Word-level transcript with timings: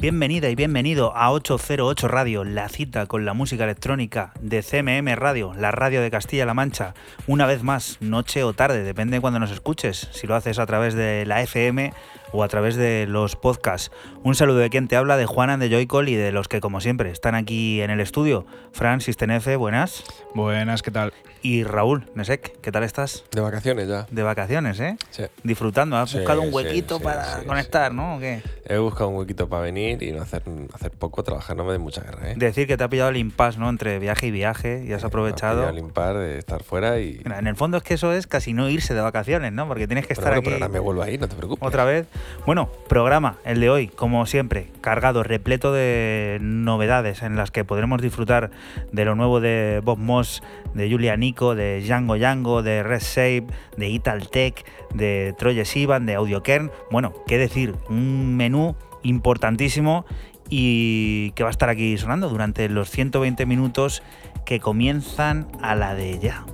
Bienvenida 0.00 0.48
y 0.48 0.54
bienvenido 0.54 1.14
a 1.14 1.30
808 1.30 2.08
Radio, 2.08 2.42
la 2.42 2.70
cita 2.70 3.04
con 3.04 3.26
la 3.26 3.34
música 3.34 3.64
electrónica 3.64 4.32
de 4.40 4.62
CMM 4.62 5.14
Radio, 5.14 5.52
la 5.52 5.72
radio 5.72 6.00
de 6.00 6.10
Castilla-La 6.10 6.54
Mancha. 6.54 6.94
Una 7.26 7.44
vez 7.44 7.62
más, 7.62 7.98
noche 8.00 8.42
o 8.42 8.54
tarde, 8.54 8.82
depende 8.82 9.18
de 9.18 9.20
cuando 9.20 9.40
nos 9.40 9.50
escuches. 9.50 10.08
Si 10.12 10.26
lo 10.26 10.34
haces 10.34 10.58
a 10.58 10.64
través 10.64 10.94
de 10.94 11.26
la 11.26 11.42
FM 11.42 11.92
o 12.32 12.42
a 12.44 12.48
través 12.48 12.76
de 12.76 13.06
los 13.08 13.36
podcasts. 13.36 13.90
Un 14.22 14.34
saludo 14.34 14.58
de 14.58 14.70
quien 14.70 14.88
te 14.88 14.96
habla, 14.96 15.16
de 15.16 15.26
Juana 15.26 15.56
de 15.58 15.68
Joycall 15.68 16.08
y 16.08 16.14
de 16.16 16.32
los 16.32 16.48
que, 16.48 16.60
como 16.60 16.80
siempre, 16.80 17.10
están 17.10 17.34
aquí 17.34 17.80
en 17.82 17.90
el 17.90 18.00
estudio. 18.00 18.46
Fran 18.72 19.00
Sistenefe, 19.00 19.56
buenas. 19.56 20.04
Buenas, 20.34 20.82
¿qué 20.82 20.90
tal? 20.90 21.12
Y 21.42 21.64
Raúl 21.64 22.04
Nesek, 22.14 22.60
¿qué 22.60 22.70
tal 22.70 22.82
estás? 22.84 23.24
De 23.32 23.40
vacaciones 23.40 23.88
ya. 23.88 24.06
De 24.10 24.22
vacaciones, 24.22 24.78
¿eh? 24.78 24.96
Sí. 25.10 25.22
Disfrutando. 25.42 25.96
¿Has 25.96 26.10
Sí, 26.10 26.18
buscado 26.18 26.42
un 26.42 26.52
huequito 26.52 26.98
sí, 26.98 27.04
para 27.04 27.40
sí, 27.40 27.46
conectar, 27.46 27.94
¿no? 27.94 28.16
¿O 28.16 28.20
qué? 28.20 28.42
He 28.66 28.76
buscado 28.76 29.08
un 29.08 29.16
huequito 29.16 29.48
para 29.48 29.62
venir 29.62 30.02
y 30.02 30.12
no 30.12 30.20
hacer, 30.22 30.42
hacer 30.74 30.90
poco, 30.90 31.22
trabajar 31.24 31.56
no 31.56 31.64
me 31.64 31.72
dé 31.72 31.78
mucha 31.78 32.02
guerra, 32.02 32.32
¿eh? 32.32 32.34
Decir 32.36 32.66
que 32.66 32.76
te 32.76 32.84
ha 32.84 32.88
pillado 32.88 33.08
el 33.08 33.16
impasse, 33.16 33.58
¿no? 33.58 33.70
Entre 33.70 33.98
viaje 33.98 34.26
y 34.26 34.30
viaje 34.30 34.84
y 34.86 34.92
has 34.92 35.02
aprovechado. 35.02 35.66
Al 35.66 35.76
limpar 35.76 36.16
de 36.18 36.38
estar 36.38 36.62
fuera 36.62 36.98
y. 37.00 37.22
Mira, 37.24 37.38
En 37.38 37.46
el 37.46 37.56
fondo 37.56 37.78
es 37.78 37.82
que 37.82 37.94
eso 37.94 38.12
es 38.12 38.26
casi 38.26 38.52
no 38.52 38.68
irse 38.68 38.92
de 38.92 39.00
vacaciones, 39.00 39.50
¿no? 39.52 39.66
Porque 39.66 39.86
tienes 39.86 40.06
que 40.06 40.12
estar 40.12 40.28
bueno, 40.28 40.40
aquí 40.40 40.44
pero 40.50 40.56
ahora 40.56 40.68
me 40.68 40.78
vuelvo 40.78 41.02
a 41.02 41.10
ir, 41.10 41.20
no 41.20 41.28
te 41.28 41.36
preocupes. 41.36 41.66
otra 41.66 41.84
vez. 41.84 42.06
Bueno, 42.46 42.70
programa, 42.88 43.36
el 43.44 43.60
de 43.60 43.70
hoy, 43.70 43.88
como 43.88 44.24
siempre, 44.26 44.68
cargado, 44.80 45.22
repleto 45.22 45.72
de 45.72 46.38
novedades 46.40 47.22
en 47.22 47.36
las 47.36 47.50
que 47.50 47.64
podremos 47.64 48.00
disfrutar 48.00 48.50
de 48.92 49.04
lo 49.04 49.14
nuevo 49.14 49.40
de 49.40 49.80
Bob 49.84 49.98
Moss, 49.98 50.42
de 50.74 50.90
Julia 50.90 51.16
Nico, 51.16 51.54
de 51.54 51.80
Django 51.80 52.16
Django, 52.16 52.62
de 52.62 52.82
Red 52.82 53.02
Shape, 53.02 53.46
de 53.76 53.88
Italtech, 53.88 54.64
de 54.94 55.34
Troye 55.38 55.64
Sivan, 55.64 56.06
de 56.06 56.14
Audiokern. 56.14 56.70
Bueno, 56.90 57.12
qué 57.26 57.38
decir, 57.38 57.74
un 57.88 58.36
menú 58.36 58.74
importantísimo 59.02 60.04
y 60.48 61.30
que 61.32 61.44
va 61.44 61.50
a 61.50 61.52
estar 61.52 61.68
aquí 61.68 61.96
sonando 61.96 62.28
durante 62.28 62.68
los 62.68 62.90
120 62.90 63.46
minutos 63.46 64.02
que 64.44 64.60
comienzan 64.60 65.46
a 65.62 65.74
la 65.74 65.94
de 65.94 66.18
ya. 66.18 66.44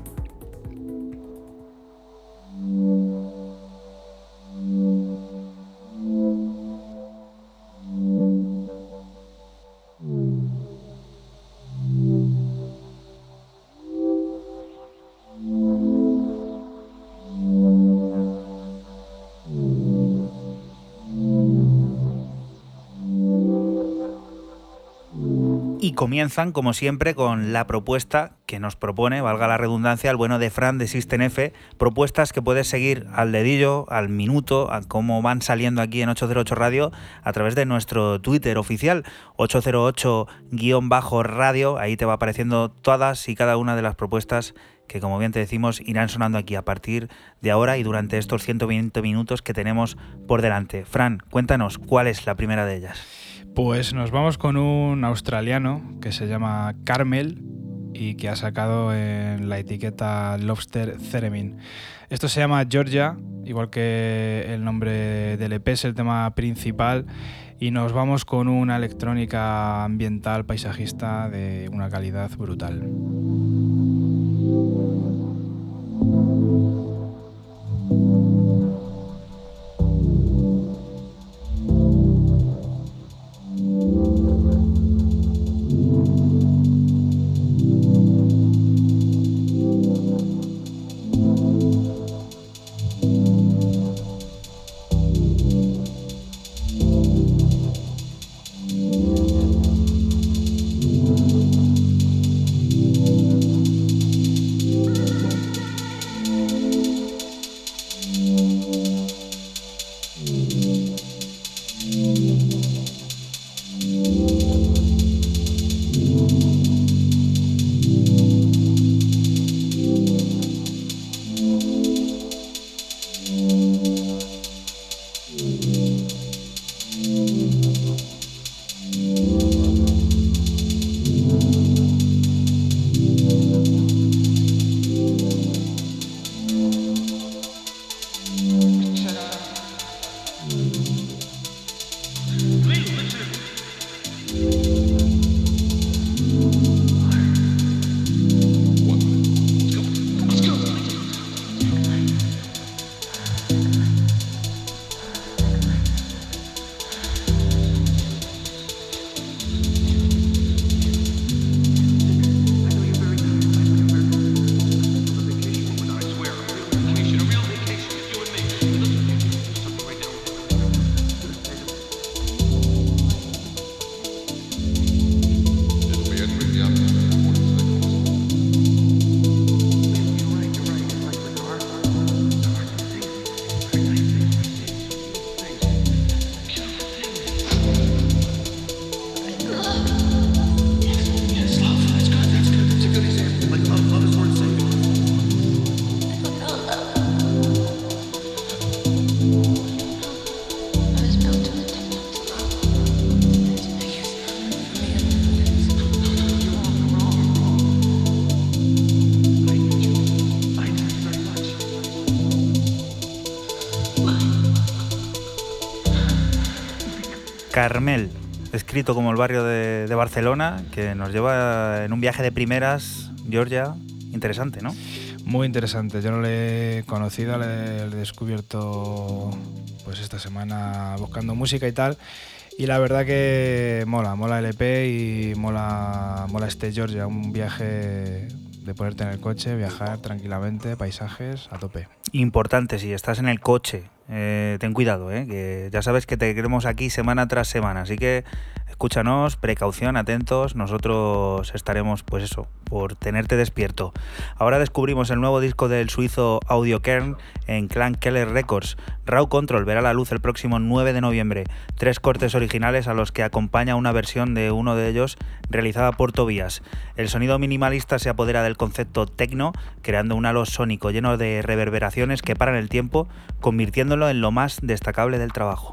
Y 25.87 25.93
comienzan, 25.93 26.51
como 26.51 26.73
siempre, 26.73 27.15
con 27.15 27.53
la 27.53 27.69
propuesta 27.69 28.33
que 28.47 28.59
nos 28.59 28.75
propone, 28.75 29.21
valga 29.21 29.47
la 29.47 29.57
redundancia, 29.57 30.11
el 30.11 30.17
bueno 30.17 30.41
de 30.41 30.51
Fran 30.51 30.79
de 30.79 30.89
System 30.89 31.23
F, 31.23 31.53
propuestas 31.79 32.33
que 32.33 32.43
puedes 32.43 32.67
seguir 32.67 33.07
al 33.13 33.31
dedillo, 33.31 33.87
al 33.89 34.09
minuto, 34.09 34.73
a 34.73 34.83
cómo 34.83 35.23
van 35.23 35.43
saliendo 35.43 35.81
aquí 35.81 36.03
en 36.03 36.09
808 36.09 36.57
Radio 36.57 36.91
a 37.23 37.33
través 37.33 37.55
de 37.55 37.67
nuestro 37.67 38.21
Twitter 38.21 38.59
oficial, 38.59 39.05
808-radio, 39.37 41.79
ahí 41.79 41.97
te 41.97 42.05
va 42.05 42.15
apareciendo 42.15 42.69
todas 42.69 43.29
y 43.29 43.37
cada 43.37 43.57
una 43.57 43.77
de 43.77 43.83
las 43.83 43.95
propuestas 43.95 44.57
que 44.89 44.99
como 44.99 45.21
bien 45.21 45.31
te 45.31 45.39
decimos 45.39 45.81
irán 45.81 46.09
sonando 46.09 46.37
aquí 46.37 46.57
a 46.57 46.65
partir 46.65 47.09
de 47.43 47.53
ahora 47.53 47.79
y 47.79 47.85
durante 47.85 48.19
estos 48.19 48.43
120 48.43 49.03
minutos 49.03 49.41
que 49.41 49.55
tenemos 49.55 49.97
por 50.27 50.43
delante. 50.43 50.85
Fran, 50.85 51.23
cuéntanos, 51.31 51.79
¿cuál 51.79 52.09
es 52.09 52.27
la 52.27 52.35
primera 52.35 52.67
de 52.67 52.75
ellas? 52.75 53.07
Pues 53.57 53.95
nos 53.95 54.11
vamos 54.11 54.37
con 54.37 54.59
un 54.59 55.03
australiano 55.03 55.97
que 56.03 56.13
se 56.13 56.27
llama 56.29 56.75
Carmel 56.85 57.43
y 57.95 58.17
que 58.17 58.29
ha 58.29 58.37
sacado 58.37 58.95
en 58.95 59.49
la 59.49 59.59
etiqueta 59.59 60.37
Lobster 60.37 60.99
Theremin. 60.99 61.57
Esto 62.11 62.29
se 62.29 62.41
llama 62.41 62.63
Georgia, 62.69 63.17
igual 63.47 63.71
que 63.71 64.45
el 64.51 64.63
nombre 64.63 65.39
del 65.39 65.55
EP 65.55 65.69
es 65.69 65.87
el 65.87 65.95
tema 65.95 66.35
principal. 66.35 67.07
Y 67.59 67.71
nos 67.71 67.95
vamos 67.95 68.27
con 68.27 68.49
una 68.49 68.77
electrónica 68.77 69.85
ambiental 69.85 70.45
paisajista 70.45 71.31
de 71.31 71.71
una 71.73 71.89
calidad 71.89 72.31
brutal. 72.37 72.83
Carmel, 217.57 218.11
escrito 218.53 218.95
como 218.95 219.11
el 219.11 219.17
barrio 219.17 219.43
de, 219.43 219.95
Barcelona, 219.95 220.63
que 220.73 220.95
nos 220.95 221.11
lleva 221.11 221.87
en 221.87 221.95
un 221.95 222.03
viaje 222.03 222.23
de 222.23 222.31
primeras, 222.31 223.13
Georgia, 223.31 223.75
interesante, 224.13 224.61
¿no? 224.61 224.77
Muy 225.25 225.47
interesante, 225.47 226.03
yo 226.03 226.11
no 226.11 226.21
le 226.21 226.81
he 226.81 226.83
conocido, 226.83 227.39
le 227.39 227.47
he 227.47 227.89
descubierto 227.89 229.31
pues 229.87 230.01
esta 230.01 230.19
semana 230.19 230.97
buscando 230.99 231.35
música 231.35 231.67
y 231.67 231.73
tal. 231.73 231.97
Y 232.59 232.67
la 232.67 232.79
verdad 232.79 233.07
que 233.07 233.85
mola, 233.87 234.15
mola 234.17 234.39
el 234.39 234.45
EP 234.45 234.61
y 234.61 235.35
mola, 235.35 236.27
mola 236.29 236.49
este 236.49 236.73
Georgia, 236.73 237.07
un 237.07 237.33
viaje 237.33 238.29
de 238.67 238.75
ponerte 238.75 239.05
en 239.05 239.11
el 239.11 239.21
coche, 239.21 239.55
viajar 239.57 239.99
tranquilamente, 239.99 240.77
paisajes 240.77 241.49
a 241.51 241.59
tope. 241.59 241.89
Importante, 242.13 242.79
si 242.79 242.93
estás 242.93 243.19
en 243.21 243.29
el 243.29 243.41
coche, 243.41 243.85
eh, 244.09 244.59
ten 244.61 244.75
cuidado, 244.75 245.13
eh, 245.13 245.27
que 245.27 245.69
ya 245.73 245.83
sabes 245.83 246.05
que 246.05 246.17
te 246.17 246.35
queremos 246.35 246.67
aquí 246.67 246.91
semana 246.91 247.29
tras 247.29 247.49
semana, 247.49 247.83
así 247.83 247.97
que 247.97 248.25
escúchanos, 248.77 249.37
precaución, 249.37 249.97
atentos, 249.97 250.55
nosotros 250.55 251.51
estaremos, 251.55 252.03
pues 252.03 252.23
eso, 252.23 252.47
por 252.65 252.95
tenerte 252.95 253.35
despierto. 253.35 253.95
Ahora 254.37 254.59
descubrimos 254.59 255.09
el 255.09 255.19
nuevo 255.19 255.41
disco 255.41 255.69
del 255.69 255.89
suizo 255.89 256.41
Audio 256.47 256.83
Kern 256.83 257.17
en 257.47 257.69
Clan 257.69 257.95
Keller 257.95 258.29
Records. 258.29 258.77
Raw 259.07 259.31
Control 259.31 259.65
verá 259.65 259.81
la 259.81 259.95
luz 259.95 260.13
el 260.13 260.21
próximo 260.21 260.59
9 260.59 260.93
de 260.93 261.01
noviembre. 261.01 261.45
Tres 261.77 262.01
cortes 262.01 262.35
originales 262.35 262.87
a 262.87 262.93
los 262.93 263.13
que 263.13 263.23
acompaña 263.23 263.77
una 263.77 263.93
versión 263.93 264.35
de 264.35 264.51
uno 264.51 264.77
de 264.77 264.91
ellos 264.91 265.17
realizada 265.49 265.93
por 265.93 266.13
Tobias. 266.13 266.63
El 266.97 267.09
sonido 267.09 267.39
minimalista 267.39 267.99
se 267.99 268.11
apodera 268.11 268.43
del 268.43 268.59
concepto 268.59 269.07
techno, 269.07 269.55
creando 269.81 270.17
un 270.17 270.27
halo 270.27 270.45
sónico 270.45 270.91
lleno 270.91 271.17
de 271.17 271.41
reverberaciones 271.41 272.21
que 272.21 272.37
paran 272.37 272.57
el 272.57 272.69
tiempo, 272.69 273.09
convirtiéndolo 273.41 274.11
en 274.11 274.21
lo 274.21 274.33
más 274.33 274.59
destacable 274.61 275.17
del 275.17 275.33
trabajo. 275.33 275.73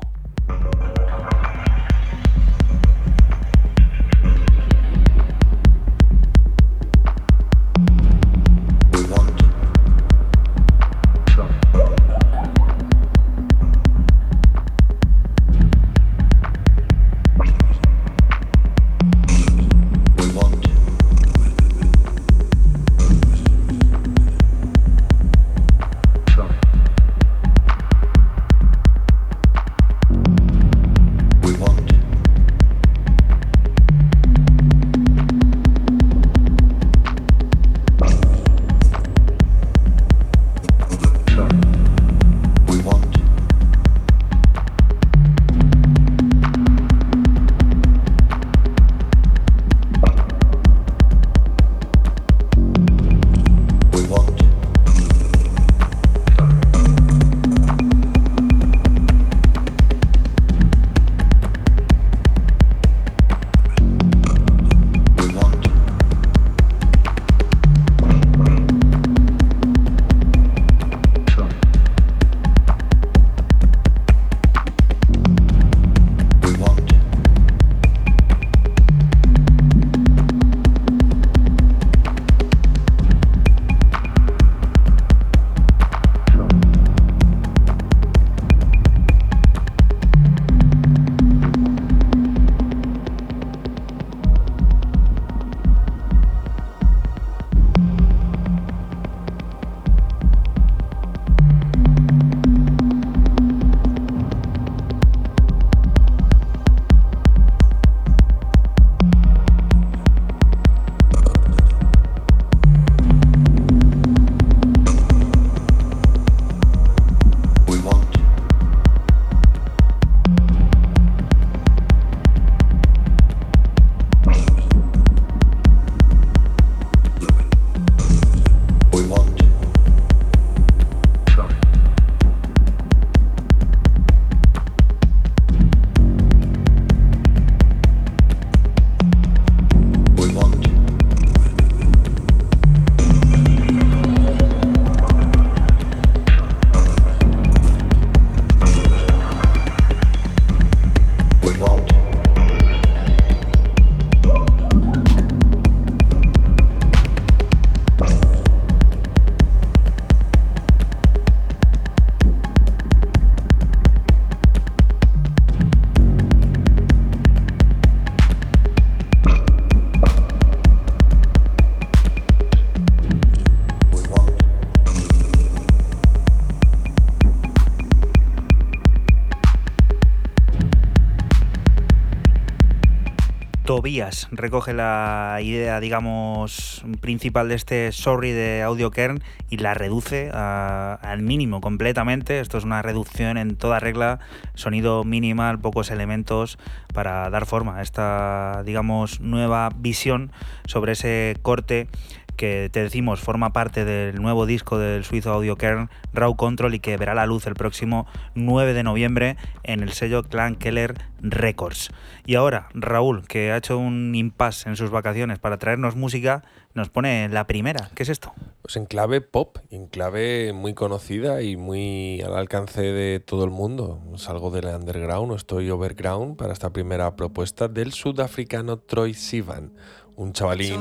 Tobías 183.83 184.29
recoge 184.31 184.71
la 184.71 185.39
idea, 185.41 185.81
digamos, 185.81 186.85
principal 187.01 187.49
de 187.49 187.55
este 187.55 187.91
Sorry 187.91 188.31
de 188.31 188.61
AudioKern 188.61 189.21
y 189.49 189.57
la 189.57 189.73
reduce 189.73 190.31
al 190.31 191.21
mínimo 191.21 191.59
completamente. 191.59 192.39
Esto 192.39 192.57
es 192.57 192.63
una 192.63 192.81
reducción 192.81 193.37
en 193.37 193.57
toda 193.57 193.81
regla, 193.81 194.19
sonido 194.53 195.03
minimal, 195.03 195.59
pocos 195.59 195.91
elementos 195.91 196.57
para 196.93 197.29
dar 197.29 197.45
forma 197.45 197.79
a 197.79 197.81
esta, 197.81 198.63
digamos, 198.65 199.19
nueva 199.19 199.69
visión 199.75 200.31
sobre 200.65 200.93
ese 200.93 201.35
corte 201.41 201.89
que 202.35 202.69
te 202.71 202.81
decimos 202.81 203.19
forma 203.19 203.53
parte 203.53 203.85
del 203.85 204.21
nuevo 204.21 204.45
disco 204.45 204.77
del 204.77 205.03
suizo 205.05 205.31
Audio 205.31 205.55
Kern, 205.55 205.89
Raw 206.13 206.35
Control, 206.35 206.73
y 206.75 206.79
que 206.79 206.97
verá 206.97 207.13
la 207.13 207.25
luz 207.25 207.47
el 207.47 207.55
próximo 207.55 208.07
9 208.35 208.73
de 208.73 208.83
noviembre 208.83 209.37
en 209.63 209.81
el 209.81 209.91
sello 209.93 210.23
Clan 210.23 210.55
Keller 210.55 210.95
Records. 211.21 211.91
Y 212.25 212.35
ahora, 212.35 212.67
Raúl, 212.73 213.27
que 213.27 213.51
ha 213.51 213.57
hecho 213.57 213.77
un 213.77 214.13
impasse 214.15 214.67
en 214.67 214.75
sus 214.75 214.89
vacaciones 214.89 215.39
para 215.39 215.57
traernos 215.57 215.95
música, 215.95 216.43
nos 216.73 216.89
pone 216.89 217.29
la 217.29 217.45
primera. 217.45 217.89
¿Qué 217.95 218.03
es 218.03 218.09
esto? 218.09 218.33
Pues 218.61 218.77
en 218.77 218.85
clave 218.85 219.21
pop, 219.21 219.57
en 219.69 219.87
clave 219.87 220.53
muy 220.53 220.73
conocida 220.73 221.41
y 221.41 221.55
muy 221.55 222.21
al 222.21 222.35
alcance 222.35 222.81
de 222.81 223.19
todo 223.19 223.43
el 223.43 223.51
mundo. 223.51 224.01
Salgo 224.15 224.51
del 224.51 224.65
underground, 224.65 225.35
estoy 225.35 225.69
overground 225.69 226.35
para 226.35 226.53
esta 226.53 226.71
primera 226.71 227.15
propuesta 227.15 227.67
del 227.67 227.93
sudafricano 227.93 228.77
Troy 228.77 229.13
Sivan 229.13 229.73
un 230.15 230.33
chavalín 230.33 230.79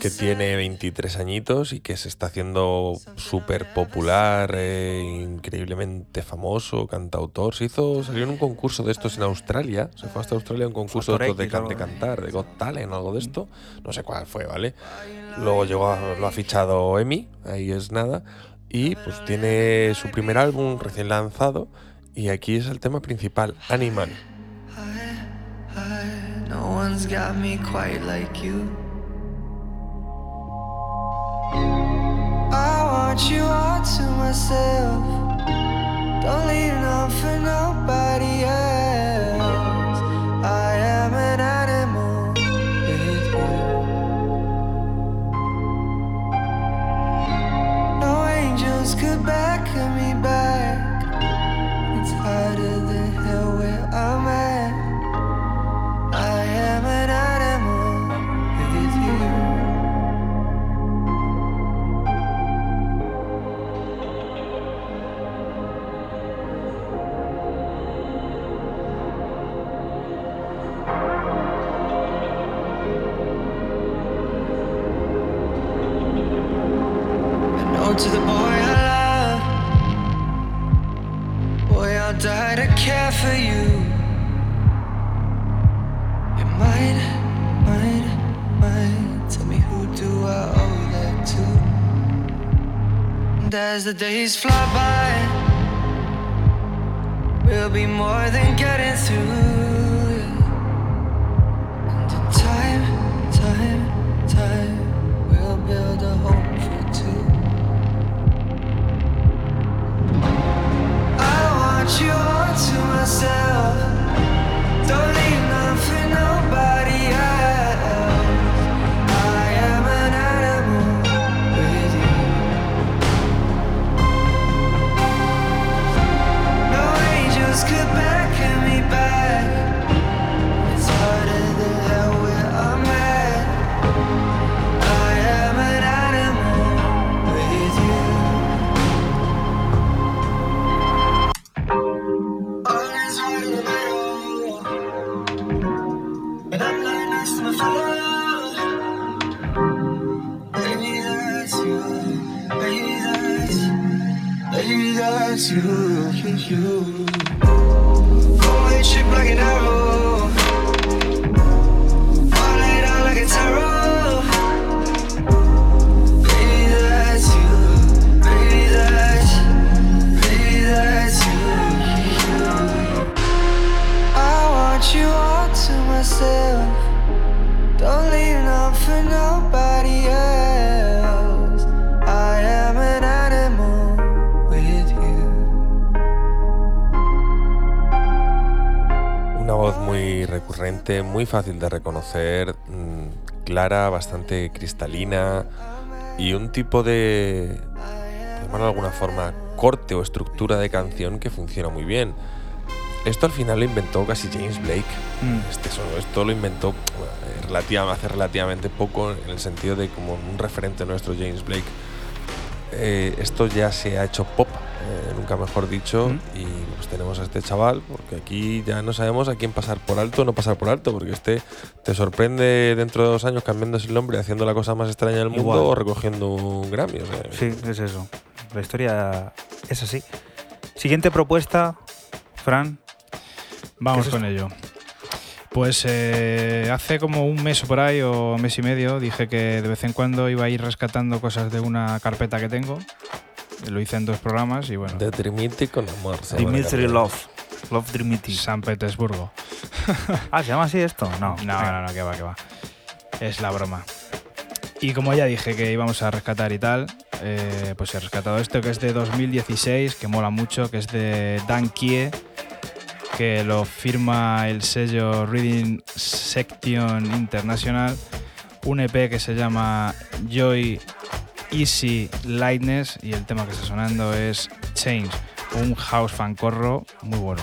que 0.00 0.10
tiene 0.10 0.56
23 0.56 1.16
añitos 1.16 1.72
y 1.72 1.80
que 1.80 1.96
se 1.96 2.08
está 2.08 2.26
haciendo 2.26 2.94
súper 3.16 3.72
popular, 3.72 4.54
eh, 4.54 5.02
increíblemente 5.22 6.22
famoso, 6.22 6.86
cantautor. 6.86 7.54
Se 7.54 7.64
hizo, 7.64 8.02
salió 8.04 8.24
en 8.24 8.30
un 8.30 8.36
concurso 8.36 8.82
de 8.82 8.92
estos 8.92 9.16
en 9.16 9.22
Australia, 9.22 9.90
se 9.94 10.08
fue 10.08 10.20
hasta 10.20 10.34
Australia 10.34 10.66
a 10.66 10.68
un 10.68 10.74
concurso 10.74 11.16
de, 11.16 11.34
de, 11.34 11.34
de, 11.34 11.48
cantar, 11.48 12.22
de 12.22 12.30
Got 12.30 12.58
Talent 12.58 12.92
o 12.92 12.96
algo 12.96 13.12
de 13.12 13.20
esto, 13.20 13.48
no 13.84 13.92
sé 13.92 14.02
cuál 14.02 14.26
fue, 14.26 14.46
¿vale? 14.46 14.74
Luego 15.38 15.64
llegó 15.64 15.96
lo 16.18 16.26
ha 16.26 16.32
fichado 16.32 16.98
Emi, 16.98 17.28
ahí 17.44 17.70
es 17.70 17.90
nada, 17.90 18.22
y 18.68 18.96
pues 18.96 19.24
tiene 19.24 19.94
su 19.94 20.10
primer 20.10 20.38
álbum 20.38 20.78
recién 20.78 21.08
lanzado 21.08 21.68
y 22.14 22.28
aquí 22.28 22.56
es 22.56 22.66
el 22.66 22.80
tema 22.80 23.00
principal, 23.00 23.54
Animal. 23.68 24.10
No 26.62 26.70
one's 26.70 27.06
got 27.06 27.36
me 27.36 27.58
quite 27.58 28.02
like 28.02 28.40
you. 28.40 28.70
I 32.52 32.74
want 32.92 33.20
you 33.28 33.42
all 33.42 33.82
to 33.96 34.02
myself. 34.22 35.02
Don't 36.22 36.46
leave 36.46 36.76
none 36.86 37.10
for 37.18 37.36
nobody 37.54 38.44
else. 38.44 39.98
I 40.44 40.74
am 40.98 41.12
an 41.30 41.40
animal 41.40 42.32
with 42.86 43.26
you. 43.26 43.48
No 48.04 48.14
angels 48.38 48.94
could 48.94 49.20
beckon 49.26 49.88
me 49.96 50.14
back. 50.22 50.78
It's 51.98 52.12
harder 52.22 52.78
than 52.88 53.12
hell 53.24 53.58
where 53.58 53.84
I'm 53.92 54.28
at. 54.28 54.51
As 93.72 93.84
the 93.84 93.94
days 93.94 94.36
fly 94.36 94.64
by, 94.74 95.10
we'll 97.46 97.70
be 97.70 97.86
more 97.86 98.28
than 98.28 98.54
getting 98.54 98.94
through. 98.96 99.71
Fácil 191.32 191.58
de 191.58 191.68
reconocer, 191.70 192.54
mm, 192.68 193.44
clara, 193.46 193.88
bastante 193.88 194.50
cristalina 194.52 195.46
y 196.18 196.34
un 196.34 196.52
tipo 196.52 196.82
de, 196.82 197.58
de 198.58 198.64
alguna 198.64 198.90
forma, 198.90 199.32
corte 199.56 199.94
o 199.94 200.02
estructura 200.02 200.58
de 200.58 200.68
canción 200.68 201.18
que 201.18 201.30
funciona 201.30 201.70
muy 201.70 201.84
bien. 201.84 202.12
Esto 203.06 203.24
al 203.24 203.32
final 203.32 203.60
lo 203.60 203.64
inventó 203.64 204.06
casi 204.06 204.28
James 204.28 204.60
Blake. 204.60 204.84
Mm. 205.22 205.38
Este 205.50 205.70
solo, 205.70 205.96
esto 205.98 206.22
lo 206.22 206.32
inventó 206.32 206.68
eh, 206.70 207.46
relativa- 207.46 207.90
hace 207.90 208.08
relativamente 208.08 208.68
poco 208.68 209.12
en 209.12 209.30
el 209.30 209.38
sentido 209.38 209.74
de 209.74 209.88
como 209.88 210.12
un 210.30 210.36
referente 210.38 210.84
nuestro, 210.84 211.14
James 211.14 211.42
Blake. 211.46 211.64
Eh, 212.72 213.14
esto 213.18 213.46
ya 213.46 213.72
se 213.72 213.98
ha 213.98 214.04
hecho 214.04 214.24
pop, 214.24 214.48
eh, 214.48 215.14
nunca 215.16 215.36
mejor 215.36 215.66
dicho, 215.68 216.08
Mm. 216.10 216.38
y 216.38 216.44
tenemos 216.92 217.18
a 217.18 217.22
este 217.22 217.40
chaval, 217.40 217.80
porque 217.88 218.16
aquí 218.16 218.62
ya 218.66 218.82
no 218.82 218.92
sabemos 218.92 219.30
a 219.30 219.36
quién 219.36 219.50
pasar 219.50 219.78
por 219.78 219.98
alto 219.98 220.22
o 220.22 220.24
no 220.26 220.34
pasar 220.34 220.58
por 220.58 220.68
alto, 220.68 220.92
porque 220.92 221.12
este 221.12 221.40
te 221.84 221.94
sorprende 221.94 222.74
dentro 222.76 223.02
de 223.04 223.08
dos 223.08 223.24
años 223.24 223.42
cambiándose 223.42 223.88
el 223.88 223.94
nombre, 223.94 224.18
haciendo 224.18 224.44
la 224.44 224.52
cosa 224.52 224.74
más 224.74 224.88
extraña 224.88 225.16
del 225.16 225.30
mundo 225.30 225.42
Igual. 225.42 225.58
o 225.60 225.74
recogiendo 225.74 226.28
un 226.28 226.70
Grammy. 226.70 226.98
o 226.98 227.06
sea, 227.06 227.22
Sí, 227.30 227.46
es 227.46 227.78
eso. 227.78 228.06
La 228.54 228.60
historia 228.60 229.32
es 229.70 229.82
así. 229.82 230.02
Siguiente 230.74 231.10
propuesta, 231.10 231.76
Fran. 232.34 232.78
Vamos 233.78 234.04
¿Qué 234.04 234.08
es 234.10 234.14
con 234.14 234.26
ello. 234.26 234.48
Pues 235.50 235.84
eh, 235.88 236.68
hace 236.70 236.98
como 236.98 237.24
un 237.24 237.42
mes 237.42 237.64
o 237.64 237.66
por 237.66 237.80
ahí, 237.80 238.02
o 238.02 238.36
mes 238.36 238.58
y 238.58 238.62
medio, 238.62 239.00
dije 239.00 239.28
que 239.28 239.62
de 239.62 239.68
vez 239.68 239.82
en 239.84 239.94
cuando 239.94 240.28
iba 240.28 240.44
a 240.44 240.50
ir 240.50 240.60
rescatando 240.60 241.22
cosas 241.22 241.50
de 241.50 241.60
una 241.60 241.98
carpeta 242.00 242.38
que 242.38 242.50
tengo. 242.50 242.78
Lo 243.68 243.80
hice 243.80 243.96
en 243.96 244.06
dos 244.06 244.18
programas 244.18 244.68
y 244.70 244.76
bueno, 244.76 244.98
De 244.98 245.10
Trimiti 245.10 245.68
con 245.68 245.88
amor. 245.88 246.18
Dimitri. 246.36 246.88
Love. 246.88 247.26
Love 247.70 247.92
Dimitri. 247.92 248.34
San 248.34 248.60
Petersburgo. 248.60 249.30
Ah, 250.30 250.42
¿se 250.42 250.48
llama 250.48 250.64
así 250.64 250.80
esto? 250.80 251.10
No. 251.20 251.36
No, 251.44 251.62
no, 251.62 251.82
no, 251.82 251.92
que 251.92 252.02
va, 252.02 252.12
que 252.14 252.22
va. 252.22 252.36
Es 253.20 253.40
la 253.40 253.50
broma. 253.50 253.84
Y 254.80 254.92
como 254.94 255.14
ya 255.14 255.26
dije 255.26 255.54
que 255.54 255.70
íbamos 255.72 256.02
a 256.02 256.10
rescatar 256.10 256.52
y 256.52 256.58
tal, 256.58 256.86
eh, 257.22 257.74
pues 257.76 257.94
he 257.94 258.00
rescatado 258.00 258.38
esto 258.38 258.60
que 258.60 258.70
es 258.70 258.80
de 258.80 258.92
2016, 258.92 259.94
que 259.94 260.08
mola 260.08 260.30
mucho, 260.30 260.70
que 260.70 260.78
es 260.78 260.88
de 260.88 261.40
Dan 261.46 261.68
Kie, 261.68 262.10
que 263.16 263.44
lo 263.44 263.64
firma 263.64 264.48
el 264.48 264.62
sello 264.62 265.24
Reading 265.26 265.82
Section 265.86 267.06
International, 267.14 267.96
un 268.64 268.80
EP 268.80 269.08
que 269.08 269.20
se 269.20 269.34
llama 269.34 269.94
Joy 270.28 270.80
Easy 271.52 272.08
Lightness 272.24 272.98
y 273.02 273.12
el 273.12 273.24
tema 273.26 273.44
que 273.44 273.52
está 273.52 273.64
sonando 273.64 274.14
es 274.14 274.48
Change, 274.74 275.10
un 275.60 275.74
house 275.74 276.12
fancorro 276.12 276.84
muy 277.02 277.18
bueno. 277.18 277.42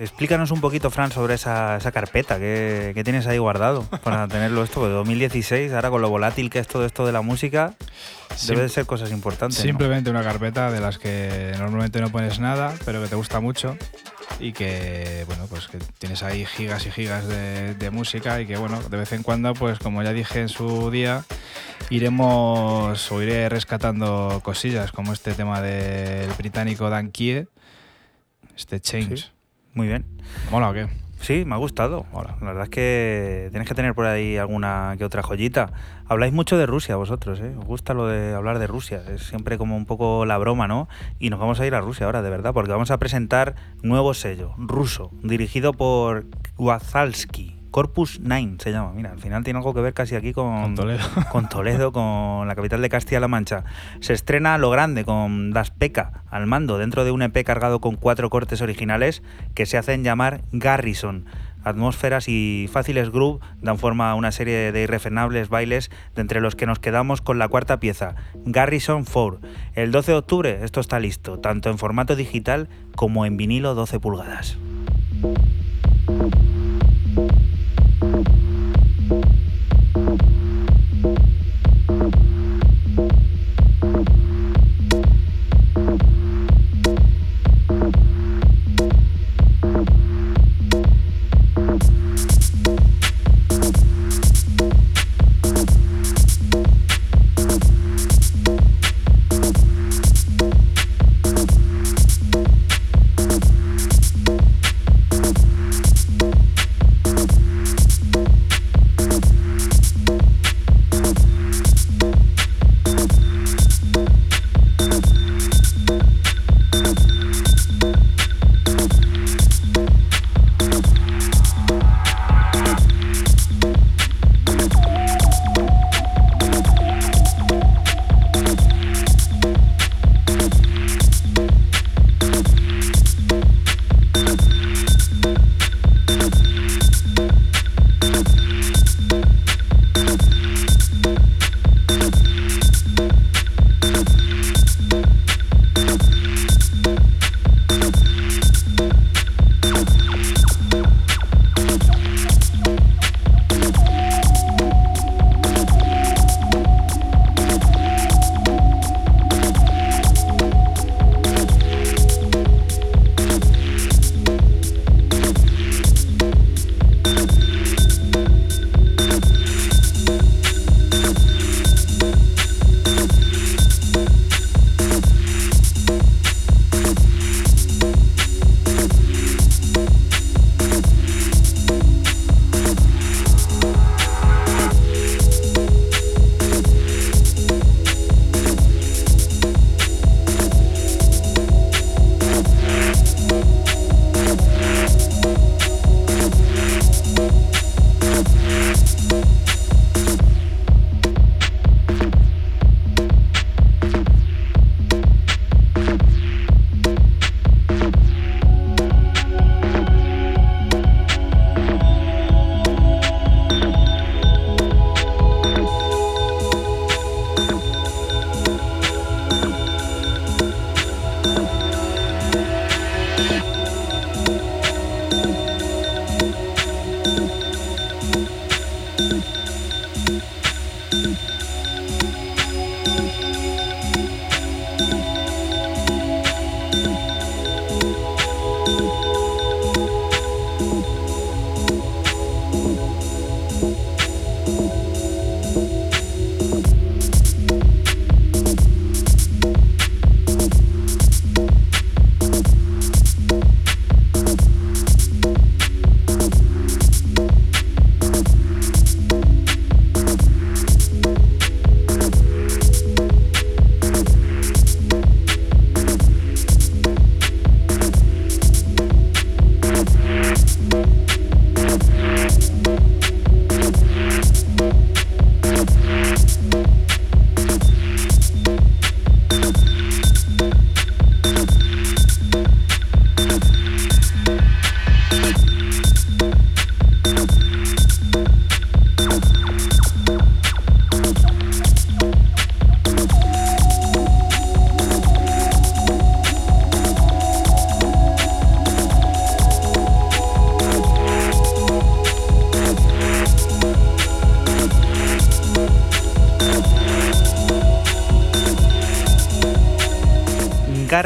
Explícanos 0.00 0.50
un 0.50 0.62
poquito, 0.62 0.90
Fran, 0.90 1.12
sobre 1.12 1.34
esa, 1.34 1.78
carpeta 1.92 2.38
que, 2.38 2.98
tienes 3.04 3.26
ahí 3.26 3.36
guardado 3.36 3.82
para 4.02 4.26
tenerlo 4.28 4.64
esto. 4.64 4.82
De 4.86 4.94
2016, 4.94 5.74
ahora 5.74 5.90
con 5.90 6.00
lo 6.00 6.08
volátil 6.08 6.48
que 6.48 6.58
es 6.58 6.66
todo 6.66 6.86
esto 6.86 7.04
de 7.04 7.12
la 7.12 7.20
música, 7.20 7.74
debe 8.46 8.62
de 8.62 8.70
ser 8.70 8.86
cosas 8.86 9.10
importantes. 9.10 9.58
Simplemente 9.58 10.08
una 10.08 10.22
carpeta 10.22 10.70
de 10.70 10.80
las 10.80 10.96
que 10.96 11.52
normalmente 11.58 12.00
no 12.00 12.08
pones 12.08 12.38
nada, 12.38 12.74
pero 12.86 13.02
que 13.02 13.08
te 13.08 13.14
gusta 13.14 13.40
mucho 13.40 13.76
y 14.38 14.52
que 14.52 15.24
bueno 15.26 15.46
pues 15.50 15.68
que 15.68 15.76
tienes 15.98 16.22
ahí 16.22 16.46
gigas 16.46 16.86
y 16.86 16.90
gigas 16.90 17.28
de, 17.28 17.90
música 17.92 18.40
y 18.40 18.46
que 18.46 18.56
bueno 18.56 18.80
de 18.80 18.96
vez 18.96 19.12
en 19.12 19.22
cuando 19.22 19.52
pues 19.52 19.78
como 19.80 20.02
ya 20.02 20.14
dije 20.14 20.40
en 20.40 20.48
su 20.48 20.90
día 20.90 21.24
iremos 21.90 23.12
o 23.12 23.22
iré 23.22 23.50
rescatando 23.50 24.40
cosillas 24.42 24.92
como 24.92 25.12
este 25.12 25.34
tema 25.34 25.60
del 25.60 26.30
británico 26.38 26.88
Dan 26.88 27.10
Kie 27.10 27.48
este 28.56 28.80
Change 28.80 29.30
muy 29.74 29.86
bien 29.86 30.04
mola 30.50 30.70
o 30.70 30.72
qué 30.72 30.88
Sí, 31.20 31.44
me 31.44 31.54
ha 31.54 31.58
gustado. 31.58 32.06
La 32.14 32.46
verdad 32.46 32.64
es 32.64 32.70
que 32.70 33.48
tienes 33.50 33.68
que 33.68 33.74
tener 33.74 33.94
por 33.94 34.06
ahí 34.06 34.38
alguna 34.38 34.94
que 34.96 35.04
otra 35.04 35.22
joyita. 35.22 35.70
Habláis 36.06 36.32
mucho 36.32 36.56
de 36.56 36.64
Rusia 36.64 36.96
vosotros, 36.96 37.40
¿eh? 37.40 37.54
Os 37.58 37.66
gusta 37.66 37.92
lo 37.92 38.06
de 38.06 38.34
hablar 38.34 38.58
de 38.58 38.66
Rusia. 38.66 39.02
Es 39.06 39.24
siempre 39.24 39.58
como 39.58 39.76
un 39.76 39.84
poco 39.84 40.24
la 40.24 40.38
broma, 40.38 40.66
¿no? 40.66 40.88
Y 41.18 41.28
nos 41.28 41.38
vamos 41.38 41.60
a 41.60 41.66
ir 41.66 41.74
a 41.74 41.82
Rusia 41.82 42.06
ahora, 42.06 42.22
de 42.22 42.30
verdad, 42.30 42.54
porque 42.54 42.72
vamos 42.72 42.90
a 42.90 42.98
presentar 42.98 43.54
nuevo 43.82 44.14
sello, 44.14 44.54
ruso, 44.56 45.10
dirigido 45.22 45.74
por 45.74 46.24
Wazalski. 46.56 47.49
Corpus 47.70 48.20
Nine 48.20 48.56
se 48.58 48.72
llama. 48.72 48.92
Mira, 48.94 49.12
al 49.12 49.18
final 49.18 49.44
tiene 49.44 49.58
algo 49.58 49.74
que 49.74 49.80
ver 49.80 49.94
casi 49.94 50.16
aquí 50.16 50.32
con, 50.32 50.74
Toledo. 50.74 51.04
con 51.32 51.48
Toledo, 51.48 51.92
con 51.92 52.46
la 52.48 52.54
capital 52.54 52.82
de 52.82 52.88
Castilla-La 52.88 53.28
Mancha. 53.28 53.64
Se 54.00 54.12
estrena 54.12 54.58
lo 54.58 54.70
grande 54.70 55.04
con 55.04 55.52
Das 55.52 55.70
Peca 55.70 56.24
al 56.30 56.46
mando 56.46 56.78
dentro 56.78 57.04
de 57.04 57.10
un 57.10 57.22
EP 57.22 57.44
cargado 57.44 57.80
con 57.80 57.96
cuatro 57.96 58.30
cortes 58.30 58.60
originales 58.60 59.22
que 59.54 59.66
se 59.66 59.78
hacen 59.78 60.04
llamar 60.04 60.42
Garrison. 60.52 61.26
Atmósferas 61.62 62.26
y 62.26 62.68
fáciles 62.72 63.10
groove 63.10 63.40
dan 63.60 63.78
forma 63.78 64.10
a 64.10 64.14
una 64.14 64.32
serie 64.32 64.72
de 64.72 64.82
irrefrenables 64.82 65.50
bailes 65.50 65.90
de 66.14 66.22
entre 66.22 66.40
los 66.40 66.56
que 66.56 66.64
nos 66.64 66.78
quedamos 66.78 67.20
con 67.20 67.38
la 67.38 67.48
cuarta 67.48 67.78
pieza, 67.80 68.14
Garrison 68.46 69.04
4. 69.04 69.40
El 69.74 69.92
12 69.92 70.12
de 70.12 70.18
octubre 70.18 70.58
esto 70.64 70.80
está 70.80 70.98
listo, 70.98 71.38
tanto 71.38 71.68
en 71.68 71.76
formato 71.76 72.16
digital 72.16 72.70
como 72.96 73.26
en 73.26 73.36
vinilo 73.36 73.74
12 73.74 74.00
pulgadas. 74.00 74.56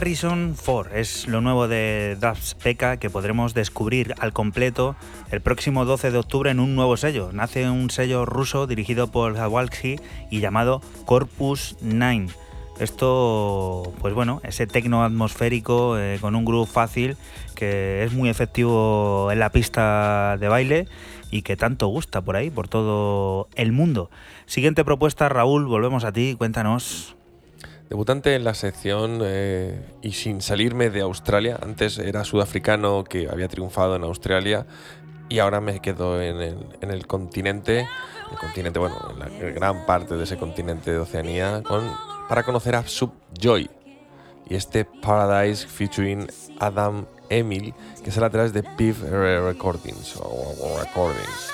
Garrison 0.04 0.54
4 0.62 0.96
es 0.96 1.28
lo 1.28 1.40
nuevo 1.40 1.66
de 1.66 2.18
Dubs 2.20 2.56
Pekka 2.62 2.98
que 2.98 3.08
podremos 3.08 3.54
descubrir 3.54 4.14
al 4.18 4.34
completo 4.34 4.96
el 5.30 5.40
próximo 5.40 5.86
12 5.86 6.10
de 6.10 6.18
octubre 6.18 6.50
en 6.50 6.60
un 6.60 6.76
nuevo 6.76 6.98
sello. 6.98 7.30
Nace 7.32 7.70
un 7.70 7.88
sello 7.88 8.26
ruso 8.26 8.66
dirigido 8.66 9.10
por 9.10 9.34
Zawalski 9.34 9.96
y 10.30 10.40
llamado 10.40 10.82
Corpus 11.06 11.78
9. 11.80 12.26
Esto, 12.78 13.94
pues 13.98 14.12
bueno, 14.12 14.42
ese 14.44 14.66
tecno 14.66 15.04
atmosférico 15.04 15.96
eh, 15.98 16.18
con 16.20 16.34
un 16.34 16.44
groove 16.44 16.70
fácil 16.70 17.16
que 17.54 18.04
es 18.04 18.12
muy 18.12 18.28
efectivo 18.28 19.30
en 19.32 19.38
la 19.38 19.52
pista 19.52 20.36
de 20.38 20.48
baile 20.48 20.86
y 21.30 21.40
que 21.40 21.56
tanto 21.56 21.86
gusta 21.86 22.20
por 22.20 22.36
ahí, 22.36 22.50
por 22.50 22.68
todo 22.68 23.48
el 23.54 23.72
mundo. 23.72 24.10
Siguiente 24.44 24.84
propuesta, 24.84 25.30
Raúl, 25.30 25.64
volvemos 25.64 26.04
a 26.04 26.12
ti, 26.12 26.34
cuéntanos. 26.36 27.16
Debutante 27.88 28.34
en 28.34 28.44
la 28.44 28.54
sección 28.54 29.20
eh, 29.22 29.78
y 30.02 30.12
sin 30.12 30.40
salirme 30.40 30.90
de 30.90 31.02
Australia. 31.02 31.58
Antes 31.62 31.98
era 31.98 32.24
sudafricano 32.24 33.04
que 33.04 33.28
había 33.28 33.48
triunfado 33.48 33.96
en 33.96 34.04
Australia 34.04 34.66
y 35.28 35.38
ahora 35.38 35.60
me 35.60 35.80
quedo 35.80 36.20
en 36.20 36.40
el, 36.80 37.06
continente, 37.06 37.86
el 38.30 38.38
continente, 38.38 38.78
bueno, 38.78 38.96
en 39.10 39.18
la 39.18 39.28
gran 39.50 39.86
parte 39.86 40.16
de 40.16 40.24
ese 40.24 40.36
continente 40.36 40.92
de 40.92 40.98
Oceanía, 40.98 41.62
con, 41.62 41.90
para 42.28 42.42
conocer 42.42 42.74
a 42.76 42.86
Subjoy 42.86 43.70
y 44.48 44.54
este 44.54 44.84
Paradise 44.84 45.66
featuring 45.66 46.26
Adam 46.58 47.06
Emil, 47.30 47.74
que 48.02 48.10
sale 48.10 48.26
a 48.26 48.30
través 48.30 48.52
de 48.52 48.62
PIV 48.62 49.10
Recordings 49.10 50.16
o 50.20 50.78
Recordings. 50.78 51.53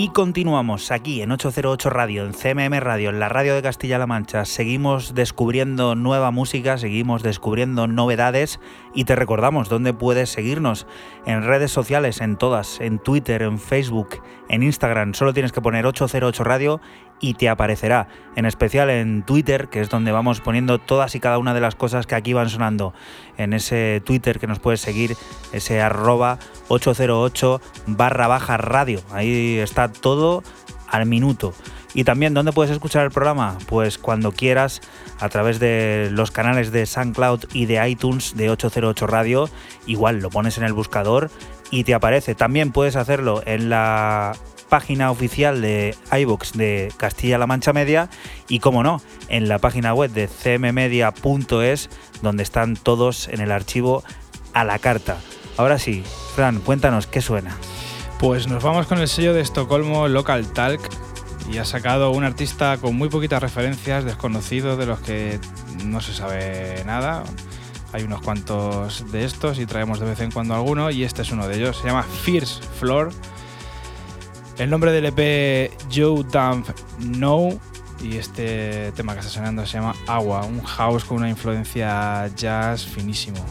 Y 0.00 0.10
continuamos 0.10 0.92
aquí 0.92 1.22
en 1.22 1.32
808 1.32 1.90
Radio, 1.90 2.24
en 2.24 2.32
CMM 2.32 2.78
Radio, 2.78 3.10
en 3.10 3.18
la 3.18 3.28
radio 3.28 3.56
de 3.56 3.62
Castilla-La 3.62 4.06
Mancha. 4.06 4.44
Seguimos 4.44 5.12
descubriendo 5.12 5.96
nueva 5.96 6.30
música, 6.30 6.78
seguimos 6.78 7.24
descubriendo 7.24 7.88
novedades 7.88 8.60
y 8.94 9.06
te 9.06 9.16
recordamos 9.16 9.68
dónde 9.68 9.94
puedes 9.94 10.30
seguirnos 10.30 10.86
en 11.26 11.42
redes 11.42 11.72
sociales, 11.72 12.20
en 12.20 12.36
todas, 12.36 12.80
en 12.80 13.00
Twitter, 13.00 13.42
en 13.42 13.58
Facebook, 13.58 14.22
en 14.48 14.62
Instagram. 14.62 15.14
Solo 15.14 15.34
tienes 15.34 15.50
que 15.50 15.62
poner 15.62 15.84
808 15.84 16.44
Radio 16.44 16.80
y 17.18 17.34
te 17.34 17.48
aparecerá, 17.48 18.06
en 18.36 18.46
especial 18.46 18.90
en 18.90 19.24
Twitter, 19.24 19.66
que 19.68 19.80
es 19.80 19.88
donde 19.88 20.12
vamos 20.12 20.40
poniendo 20.40 20.78
todas 20.78 21.16
y 21.16 21.18
cada 21.18 21.38
una 21.38 21.54
de 21.54 21.60
las 21.60 21.74
cosas 21.74 22.06
que 22.06 22.14
aquí 22.14 22.32
van 22.34 22.50
sonando. 22.50 22.94
En 23.36 23.52
ese 23.52 24.00
Twitter 24.04 24.38
que 24.38 24.46
nos 24.46 24.60
puedes 24.60 24.80
seguir, 24.80 25.16
ese 25.52 25.80
arroba 25.80 26.38
808 26.68 27.60
barra 27.86 28.28
baja 28.28 28.56
radio. 28.56 29.00
Ahí 29.10 29.58
está 29.58 29.92
todo 29.92 30.42
al 30.86 31.06
minuto. 31.06 31.54
Y 31.94 32.04
también, 32.04 32.34
¿dónde 32.34 32.52
puedes 32.52 32.70
escuchar 32.70 33.04
el 33.04 33.10
programa? 33.10 33.56
Pues 33.66 33.98
cuando 33.98 34.32
quieras, 34.32 34.80
a 35.18 35.28
través 35.28 35.58
de 35.58 36.08
los 36.12 36.30
canales 36.30 36.70
de 36.70 36.86
SoundCloud 36.86 37.46
y 37.52 37.66
de 37.66 37.88
iTunes 37.88 38.36
de 38.36 38.50
808 38.50 39.06
Radio. 39.06 39.48
Igual 39.86 40.20
lo 40.20 40.30
pones 40.30 40.58
en 40.58 40.64
el 40.64 40.74
buscador 40.74 41.30
y 41.70 41.84
te 41.84 41.94
aparece. 41.94 42.34
También 42.34 42.72
puedes 42.72 42.96
hacerlo 42.96 43.42
en 43.46 43.70
la 43.70 44.36
página 44.68 45.10
oficial 45.10 45.62
de 45.62 45.96
iVoox 46.12 46.52
de 46.52 46.92
Castilla-La 46.98 47.46
Mancha 47.46 47.72
Media 47.72 48.10
y, 48.48 48.60
como 48.60 48.82
no, 48.82 49.00
en 49.28 49.48
la 49.48 49.58
página 49.58 49.94
web 49.94 50.10
de 50.10 50.28
cmmedia.es, 50.28 51.90
donde 52.22 52.42
están 52.42 52.76
todos 52.76 53.28
en 53.28 53.40
el 53.40 53.50
archivo 53.50 54.04
a 54.52 54.64
la 54.64 54.78
carta. 54.78 55.18
Ahora 55.58 55.78
sí, 55.78 56.04
Fran, 56.34 56.60
cuéntanos 56.60 57.06
qué 57.06 57.20
suena. 57.20 57.56
Pues 58.18 58.46
nos 58.46 58.62
vamos 58.62 58.86
con 58.86 58.98
el 58.98 59.08
sello 59.08 59.34
de 59.34 59.42
Estocolmo 59.42 60.08
Local 60.08 60.46
Talk 60.52 60.80
y 61.52 61.58
ha 61.58 61.64
sacado 61.64 62.12
un 62.12 62.24
artista 62.24 62.78
con 62.78 62.96
muy 62.96 63.08
poquitas 63.08 63.42
referencias, 63.42 64.04
desconocido, 64.04 64.76
de 64.76 64.86
los 64.86 65.00
que 65.00 65.40
no 65.84 66.00
se 66.00 66.14
sabe 66.14 66.82
nada. 66.86 67.24
Hay 67.92 68.04
unos 68.04 68.22
cuantos 68.22 69.10
de 69.12 69.24
estos 69.24 69.58
y 69.58 69.66
traemos 69.66 69.98
de 69.98 70.06
vez 70.06 70.20
en 70.20 70.30
cuando 70.30 70.54
alguno 70.54 70.90
y 70.90 71.04
este 71.04 71.22
es 71.22 71.32
uno 71.32 71.46
de 71.46 71.56
ellos. 71.56 71.76
Se 71.76 71.88
llama 71.88 72.04
Fierce 72.04 72.62
Floor 72.78 73.10
el 74.58 74.70
nombre 74.70 74.90
del 74.90 75.06
EP 75.06 75.72
Joe 75.92 76.24
Dump 76.24 76.68
No 76.98 77.48
y 78.00 78.16
este 78.16 78.92
tema 78.92 79.14
que 79.14 79.20
está 79.20 79.30
sonando 79.30 79.64
se 79.66 79.74
llama 79.74 79.94
Agua, 80.06 80.44
un 80.44 80.62
house 80.62 81.04
con 81.04 81.18
una 81.18 81.28
influencia 81.28 82.28
jazz 82.36 82.84
finísimo. 82.84 83.44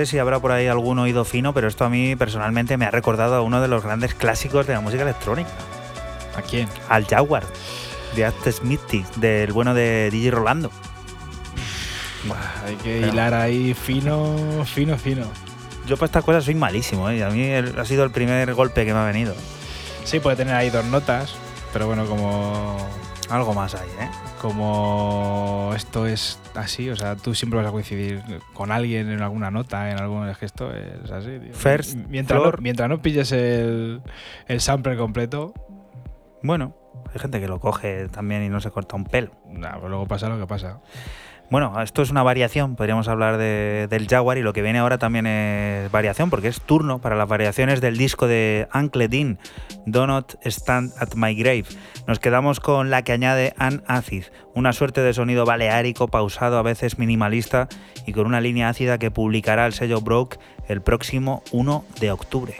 Sé 0.00 0.06
si 0.06 0.18
habrá 0.18 0.40
por 0.40 0.52
ahí 0.52 0.66
algún 0.66 0.98
oído 0.98 1.24
fino, 1.24 1.52
pero 1.52 1.68
esto 1.68 1.84
a 1.84 1.90
mí 1.90 2.16
personalmente 2.16 2.76
me 2.76 2.86
ha 2.86 2.90
recordado 2.90 3.34
a 3.34 3.42
uno 3.42 3.60
de 3.60 3.68
los 3.68 3.82
grandes 3.82 4.14
clásicos 4.14 4.66
de 4.66 4.74
la 4.74 4.80
música 4.80 5.02
electrónica. 5.02 5.50
¿A 6.36 6.42
quién? 6.42 6.68
Al 6.88 7.06
Jaguar, 7.06 7.44
de 8.16 8.24
Act 8.24 8.48
Smithy, 8.48 9.04
del 9.16 9.52
bueno 9.52 9.74
de 9.74 10.10
DJ 10.10 10.30
Rolando. 10.30 10.70
hay 12.66 12.76
que 12.76 13.00
hilar 13.00 13.34
ahí 13.34 13.74
fino, 13.74 14.64
fino, 14.64 14.96
fino. 14.96 15.26
Yo 15.86 15.96
para 15.96 16.06
estas 16.06 16.24
cosas 16.24 16.44
soy 16.44 16.54
malísimo, 16.54 17.10
¿eh? 17.10 17.22
a 17.24 17.30
mí 17.30 17.52
ha 17.52 17.84
sido 17.84 18.04
el 18.04 18.10
primer 18.10 18.54
golpe 18.54 18.84
que 18.86 18.92
me 18.92 19.00
ha 19.00 19.04
venido. 19.04 19.34
Sí, 20.04 20.20
puede 20.20 20.36
tener 20.36 20.54
ahí 20.54 20.70
dos 20.70 20.84
notas, 20.84 21.34
pero 21.72 21.86
bueno, 21.86 22.06
como 22.06 22.76
algo 23.30 23.54
más 23.54 23.74
hay, 23.74 23.88
¿eh? 24.00 24.10
Como 24.40 25.72
esto 25.76 26.06
es 26.06 26.38
así, 26.54 26.90
o 26.90 26.96
sea, 26.96 27.16
tú 27.16 27.34
siempre 27.34 27.58
vas 27.60 27.68
a 27.68 27.72
coincidir 27.72 28.22
con 28.52 28.72
alguien 28.72 29.10
en 29.10 29.22
alguna 29.22 29.50
nota, 29.50 29.90
en 29.90 29.98
algún 30.00 30.32
gesto, 30.34 30.72
es 30.74 31.10
así. 31.10 31.38
tío. 31.38 31.52
First 31.54 31.96
mientras, 32.08 32.42
no, 32.42 32.52
mientras 32.60 32.88
no 32.88 33.00
pilles 33.00 33.32
el, 33.32 34.02
el 34.46 34.60
sample 34.60 34.96
completo, 34.96 35.54
Bueno, 36.42 36.74
hay 37.12 37.20
gente 37.20 37.40
que 37.40 37.48
lo 37.48 37.60
coge 37.60 38.08
también 38.08 38.42
y 38.42 38.48
no 38.48 38.60
se 38.60 38.70
corta 38.70 38.96
un 38.96 39.04
pelo. 39.04 39.30
nah, 39.46 39.78
pues 39.78 39.90
luego 39.90 40.06
pasa 40.06 40.28
lo 40.28 40.38
que 40.38 40.46
pasa. 40.46 40.80
Bueno, 41.50 41.82
esto 41.82 42.02
es 42.02 42.10
una 42.12 42.22
variación, 42.22 42.76
podríamos 42.76 43.08
hablar 43.08 43.36
de- 43.36 43.88
del 43.90 44.06
Jaguar 44.06 44.38
y 44.38 44.42
lo 44.42 44.52
que 44.52 44.62
viene 44.62 44.78
ahora 44.78 44.98
también 44.98 45.26
es 45.26 45.90
variación, 45.90 46.30
porque 46.30 46.46
es 46.46 46.60
turno 46.60 47.00
para 47.00 47.16
las 47.16 47.28
variaciones 47.28 47.80
del 47.80 47.96
disco 47.96 48.28
de 48.28 48.68
Uncle 48.72 49.08
Dean, 49.08 49.36
Do 49.84 50.06
Not 50.06 50.34
Stand 50.44 50.92
at 51.00 51.14
My 51.16 51.34
Grave. 51.34 51.64
Nos 52.06 52.20
quedamos 52.20 52.60
con 52.60 52.88
la 52.90 53.02
que 53.02 53.10
añade 53.10 53.52
Ann 53.58 53.82
Acid, 53.88 54.26
una 54.54 54.72
suerte 54.72 55.00
de 55.00 55.12
sonido 55.12 55.44
baleárico, 55.44 56.06
pausado, 56.06 56.56
a 56.56 56.62
veces 56.62 57.00
minimalista 57.00 57.66
y 58.06 58.12
con 58.12 58.26
una 58.26 58.40
línea 58.40 58.68
ácida 58.68 58.98
que 58.98 59.10
publicará 59.10 59.66
el 59.66 59.72
sello 59.72 60.00
Broke 60.00 60.38
el 60.68 60.82
próximo 60.82 61.42
1 61.50 61.84
de 61.98 62.12
octubre. 62.12 62.54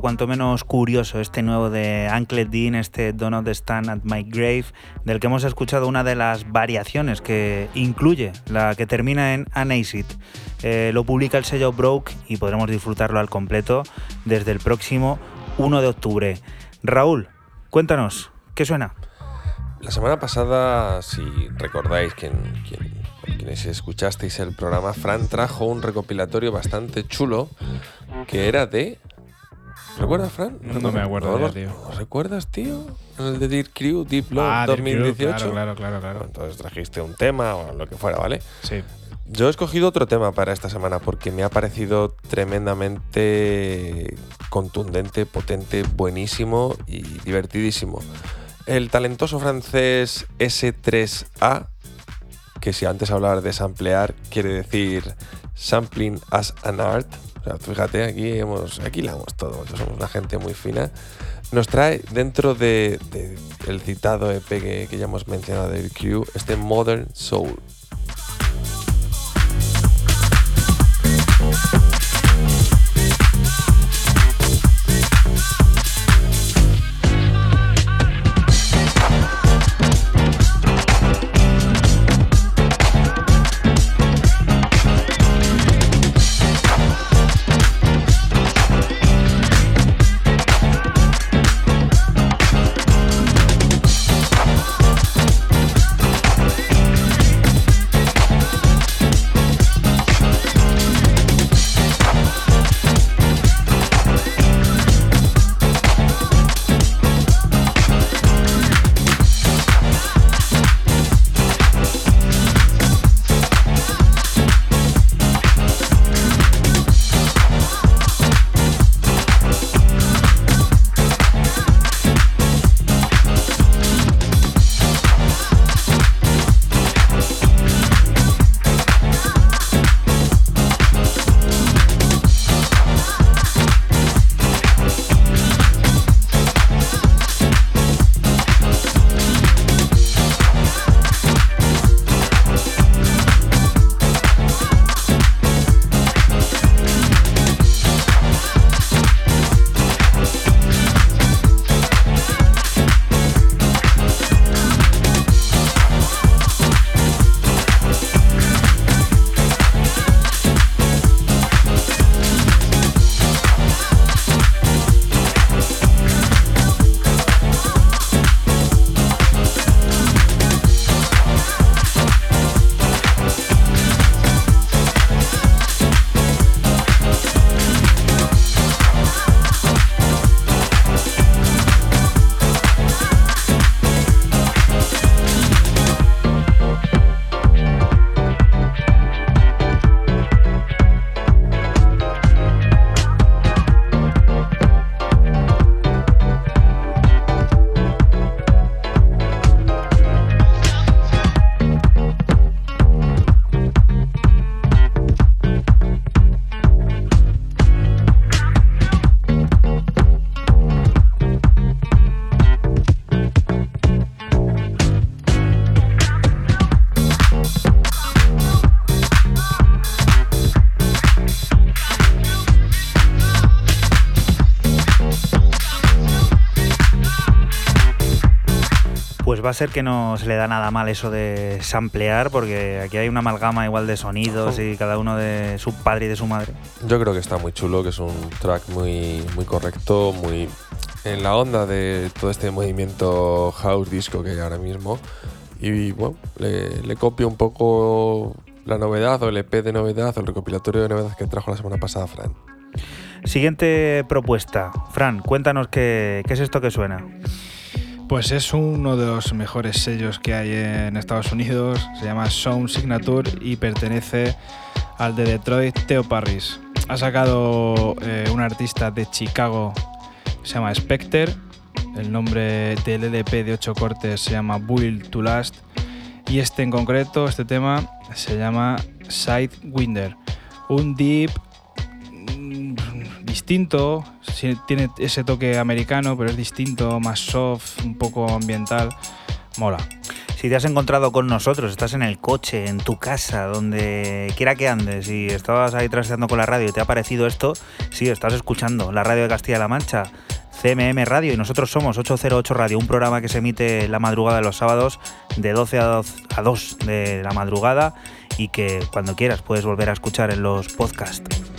Cuanto 0.00 0.26
menos 0.26 0.64
curioso, 0.64 1.20
este 1.20 1.42
nuevo 1.42 1.70
de 1.70 2.10
Uncle 2.12 2.44
Dean, 2.44 2.74
este 2.74 3.12
Don't 3.12 3.36
Understand 3.36 3.88
at 3.90 4.00
My 4.02 4.22
Grave, 4.22 4.66
del 5.04 5.20
que 5.20 5.26
hemos 5.26 5.44
escuchado 5.44 5.86
una 5.88 6.04
de 6.04 6.14
las 6.14 6.50
variaciones 6.50 7.20
que 7.20 7.68
incluye, 7.74 8.32
la 8.48 8.74
que 8.74 8.86
termina 8.86 9.34
en 9.34 9.46
Anacid. 9.52 10.06
Eh, 10.62 10.90
lo 10.94 11.04
publica 11.04 11.38
el 11.38 11.44
sello 11.44 11.72
Broke 11.72 12.12
y 12.28 12.36
podremos 12.36 12.70
disfrutarlo 12.70 13.20
al 13.20 13.28
completo 13.28 13.82
desde 14.24 14.52
el 14.52 14.60
próximo 14.60 15.18
1 15.58 15.80
de 15.80 15.88
octubre. 15.88 16.38
Raúl, 16.82 17.28
cuéntanos, 17.70 18.30
¿qué 18.54 18.64
suena? 18.64 18.94
La 19.80 19.90
semana 19.90 20.18
pasada, 20.18 21.02
si 21.02 21.22
recordáis 21.56 22.14
quien, 22.14 22.32
quienes 23.36 23.66
escuchasteis 23.66 24.40
el 24.40 24.54
programa, 24.54 24.94
Fran 24.94 25.28
trajo 25.28 25.66
un 25.66 25.82
recopilatorio 25.82 26.52
bastante 26.52 27.06
chulo 27.06 27.50
que 28.26 28.48
era 28.48 28.66
de. 28.66 28.98
¿Recuerdas, 29.98 30.32
Fran? 30.32 30.58
No 30.62 30.90
me 30.92 31.00
acuerdo 31.00 31.38
ya, 31.38 31.50
tío. 31.52 31.68
¿Lo 31.88 31.90
recuerdas, 31.96 32.48
tío? 32.48 32.84
El 33.18 33.38
de 33.38 33.48
Deep 33.48 33.68
Crew, 33.72 34.04
Deep 34.04 34.32
Love 34.32 34.44
Ah, 34.48 34.66
Deep 34.66 34.76
Crew, 34.82 35.04
2018. 35.06 35.50
claro, 35.52 35.52
claro, 35.52 35.76
claro, 35.76 36.00
claro. 36.00 36.24
Entonces 36.24 36.56
trajiste 36.56 37.00
un 37.00 37.14
tema 37.14 37.54
o 37.54 37.72
lo 37.74 37.86
que 37.86 37.96
fuera, 37.96 38.18
¿vale? 38.18 38.42
Sí. 38.62 38.82
Yo 39.26 39.46
he 39.46 39.50
escogido 39.50 39.88
otro 39.88 40.06
tema 40.06 40.32
para 40.32 40.52
esta 40.52 40.68
semana 40.68 40.98
porque 40.98 41.30
me 41.32 41.44
ha 41.44 41.48
parecido 41.48 42.14
tremendamente 42.28 44.14
contundente, 44.50 45.26
potente, 45.26 45.82
buenísimo 45.94 46.76
y 46.86 47.02
divertidísimo. 47.20 48.00
El 48.66 48.90
talentoso 48.90 49.38
francés 49.40 50.26
S3A, 50.38 51.68
que 52.60 52.72
si 52.72 52.84
antes 52.86 53.10
hablar 53.10 53.40
de 53.42 53.52
samplear 53.52 54.14
quiere 54.30 54.52
decir 54.54 55.14
Sampling 55.54 56.20
as 56.30 56.54
an 56.64 56.80
Art. 56.80 57.06
Fíjate, 57.60 58.04
aquí, 58.04 58.38
hemos, 58.38 58.80
aquí 58.80 59.02
la 59.02 59.12
hemos 59.12 59.34
todo, 59.36 59.64
somos 59.66 59.96
una 59.96 60.08
gente 60.08 60.38
muy 60.38 60.54
fina. 60.54 60.90
Nos 61.52 61.68
trae 61.68 62.00
dentro 62.10 62.54
de, 62.54 62.98
de 63.10 63.36
el 63.66 63.80
citado 63.80 64.30
EP 64.32 64.46
que, 64.46 64.86
que 64.88 64.98
ya 64.98 65.04
hemos 65.04 65.28
mencionado 65.28 65.68
del 65.68 65.90
Q, 65.92 66.26
este 66.34 66.56
Modern 66.56 67.08
Soul. 67.12 67.60
Va 229.44 229.50
a 229.50 229.54
ser 229.54 229.70
que 229.70 229.82
no 229.82 230.16
se 230.16 230.26
le 230.26 230.36
da 230.36 230.48
nada 230.48 230.70
mal 230.70 230.88
eso 230.88 231.10
de 231.10 231.58
samplear, 231.60 232.30
porque 232.30 232.80
aquí 232.80 232.96
hay 232.96 233.08
una 233.08 233.20
amalgama 233.20 233.64
igual 233.64 233.86
de 233.86 233.96
sonidos 233.96 234.58
y 234.58 234.76
cada 234.76 234.98
uno 234.98 235.16
de 235.16 235.58
su 235.58 235.72
padre 235.74 236.06
y 236.06 236.08
de 236.08 236.16
su 236.16 236.26
madre. 236.26 236.52
Yo 236.86 236.98
creo 236.98 237.12
que 237.12 237.18
está 237.18 237.36
muy 237.36 237.52
chulo, 237.52 237.82
que 237.82 237.90
es 237.90 237.98
un 237.98 238.30
track 238.40 238.68
muy, 238.70 239.24
muy 239.34 239.44
correcto, 239.44 240.12
muy 240.12 240.48
en 241.04 241.22
la 241.22 241.36
onda 241.36 241.66
de 241.66 242.10
todo 242.18 242.30
este 242.30 242.50
movimiento 242.50 243.52
house 243.52 243.90
disco 243.90 244.22
que 244.22 244.30
hay 244.30 244.38
ahora 244.38 244.58
mismo. 244.58 244.98
Y 245.60 245.92
bueno, 245.92 246.16
le, 246.38 246.96
copio 246.96 247.28
un 247.28 247.36
poco 247.36 248.34
la 248.64 248.78
novedad 248.78 249.22
o 249.22 249.28
el 249.28 249.36
EP 249.36 249.50
de 249.62 249.72
novedad 249.72 250.16
o 250.16 250.20
el 250.20 250.26
recopilatorio 250.26 250.82
de 250.82 250.88
novedad 250.88 251.16
que 251.16 251.26
trajo 251.26 251.50
la 251.50 251.56
semana 251.56 251.76
pasada 251.76 252.06
Fran. 252.06 252.32
Siguiente 253.24 254.04
propuesta. 254.08 254.72
Fran, 254.92 255.20
cuéntanos 255.20 255.68
qué, 255.68 256.22
qué 256.26 256.34
es 256.34 256.40
esto 256.40 256.60
que 256.60 256.70
suena. 256.70 257.04
Pues 258.08 258.30
es 258.30 258.52
uno 258.52 258.96
de 258.96 259.06
los 259.06 259.32
mejores 259.32 259.78
sellos 259.78 260.18
que 260.18 260.34
hay 260.34 260.52
en 260.52 260.96
Estados 260.96 261.32
Unidos, 261.32 261.80
se 261.98 262.04
llama 262.04 262.28
Sound 262.30 262.68
Signature 262.68 263.30
y 263.40 263.56
pertenece 263.56 264.36
al 264.98 265.16
de 265.16 265.24
Detroit, 265.24 265.78
Theo 265.86 266.04
Parris. 266.04 266.60
Ha 266.88 266.96
sacado 266.96 267.96
eh, 268.02 268.28
un 268.32 268.40
artista 268.40 268.90
de 268.90 269.06
Chicago 269.06 269.72
se 270.44 270.54
llama 270.54 270.74
Spectre, 270.74 271.34
el 271.96 272.12
nombre 272.12 272.76
del 272.84 273.04
LP 273.04 273.44
de 273.44 273.54
8 273.54 273.74
cortes 273.74 274.20
se 274.20 274.32
llama 274.32 274.58
Build 274.58 275.08
to 275.08 275.22
Last. 275.22 275.56
Y 276.28 276.38
este 276.38 276.62
en 276.62 276.70
concreto, 276.70 277.26
este 277.26 277.44
tema, 277.44 277.90
se 278.14 278.36
llama 278.36 278.76
Sidewinder, 279.08 280.16
un 280.68 280.94
deep 280.94 281.30
distinto, 283.34 284.04
tiene 284.68 284.90
ese 284.96 285.24
toque 285.24 285.58
americano, 285.58 286.16
pero 286.16 286.30
es 286.30 286.36
distinto, 286.36 287.00
más 287.00 287.18
soft, 287.18 287.84
un 287.84 287.98
poco 287.98 288.30
ambiental. 288.30 288.90
Mola. 289.56 289.78
Si 290.36 290.48
te 290.48 290.54
has 290.54 290.64
encontrado 290.64 291.10
con 291.10 291.26
nosotros, 291.26 291.72
estás 291.72 291.94
en 291.94 292.02
el 292.02 292.20
coche, 292.20 292.68
en 292.68 292.78
tu 292.78 292.96
casa, 292.96 293.46
donde 293.46 294.32
quiera 294.36 294.54
que 294.54 294.68
andes 294.68 295.08
y 295.08 295.26
estabas 295.26 295.74
ahí 295.74 295.88
trasteando 295.88 296.28
con 296.28 296.38
la 296.38 296.46
radio 296.46 296.68
y 296.68 296.72
te 296.72 296.80
ha 296.80 296.84
parecido 296.84 297.26
esto, 297.26 297.54
sí, 297.90 298.08
estás 298.08 298.34
escuchando 298.34 298.92
la 298.92 299.02
radio 299.02 299.24
de 299.24 299.30
Castilla-La 299.30 299.66
Mancha, 299.66 300.04
CMM 300.62 301.04
Radio 301.04 301.32
y 301.32 301.36
nosotros 301.36 301.72
somos 301.72 301.98
808 301.98 302.54
Radio, 302.54 302.78
un 302.78 302.86
programa 302.86 303.20
que 303.20 303.28
se 303.28 303.38
emite 303.38 303.88
la 303.88 303.98
madrugada 303.98 304.36
de 304.36 304.44
los 304.44 304.58
sábados 304.58 305.00
de 305.36 305.52
12 305.52 305.80
a 305.80 306.02
2 306.42 306.78
de 306.86 307.22
la 307.24 307.32
madrugada 307.32 307.94
y 308.38 308.48
que 308.48 308.80
cuando 308.92 309.16
quieras 309.16 309.42
puedes 309.42 309.64
volver 309.64 309.90
a 309.90 309.92
escuchar 309.92 310.30
en 310.30 310.44
los 310.44 310.68
podcasts. 310.68 311.53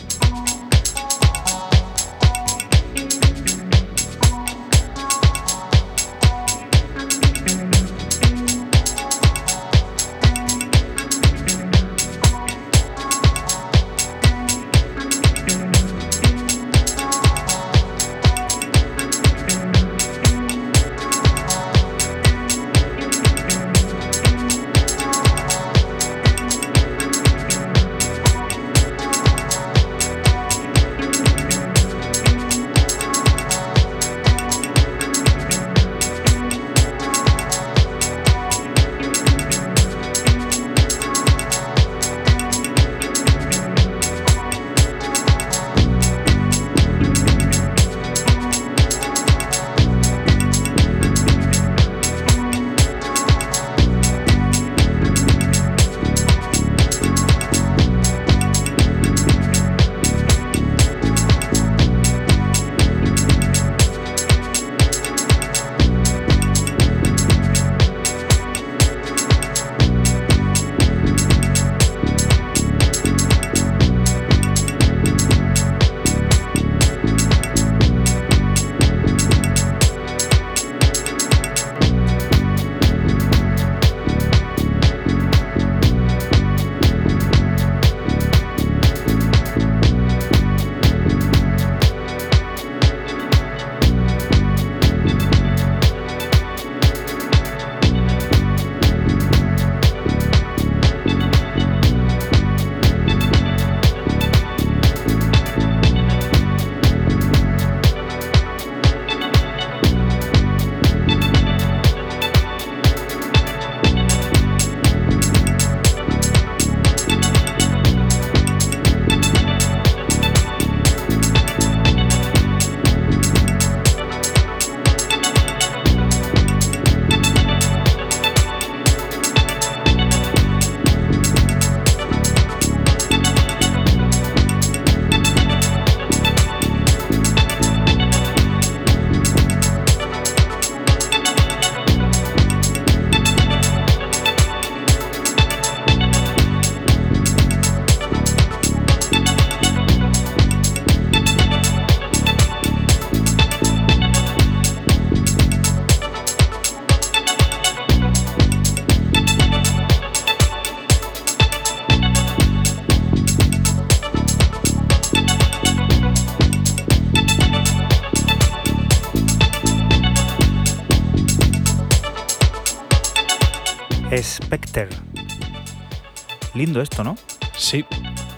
Lindo 176.66 176.82
esto, 176.82 177.04
¿no? 177.04 177.16
Sí. 177.56 177.86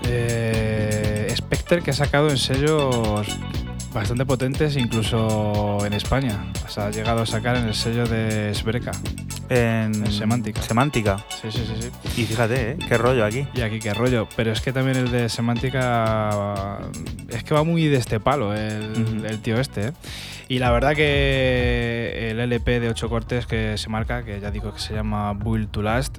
Eh, 0.03 1.33
Spectre 1.33 1.81
que 1.81 1.91
ha 1.91 1.93
sacado 1.93 2.29
en 2.29 2.37
sellos 2.37 3.25
bastante 3.93 4.25
potentes, 4.25 4.75
incluso 4.75 5.77
en 5.85 5.93
España. 5.93 6.51
O 6.65 6.69
sea, 6.69 6.87
ha 6.87 6.91
llegado 6.91 7.21
a 7.21 7.25
sacar 7.25 7.55
en 7.55 7.67
el 7.67 7.73
sello 7.73 8.05
de 8.05 8.53
Sbreca. 8.53 8.91
En, 9.47 9.95
En 9.95 10.11
Semántica. 10.11 10.61
Semántica. 10.61 11.25
Sí, 11.41 11.53
sí, 11.53 11.63
sí, 11.65 11.83
sí. 11.83 12.21
Y 12.21 12.25
fíjate, 12.25 12.71
¿eh? 12.71 12.77
qué 12.85 12.97
rollo 12.97 13.23
aquí. 13.23 13.47
Y 13.53 13.61
aquí 13.61 13.79
qué 13.79 13.93
rollo. 13.93 14.27
Pero 14.35 14.51
es 14.51 14.59
que 14.59 14.73
también 14.73 14.97
el 14.97 15.09
de 15.09 15.29
Semántica 15.29 16.79
es 17.29 17.45
que 17.45 17.53
va 17.53 17.63
muy 17.63 17.85
de 17.87 17.95
este 17.95 18.19
palo 18.19 18.53
el 18.53 19.39
tío 19.41 19.57
este. 19.57 19.87
¿eh? 19.87 19.91
Y 20.49 20.59
la 20.59 20.71
verdad 20.71 20.95
que 20.95 22.29
el 22.31 22.41
LP 22.41 22.81
de 22.81 22.89
8 22.89 23.07
cortes 23.07 23.45
que 23.45 23.77
se 23.77 23.87
marca, 23.87 24.25
que 24.25 24.41
ya 24.41 24.51
digo 24.51 24.73
que 24.73 24.79
se 24.79 24.93
llama 24.93 25.31
Build 25.31 25.71
to 25.71 25.81
Last, 25.81 26.17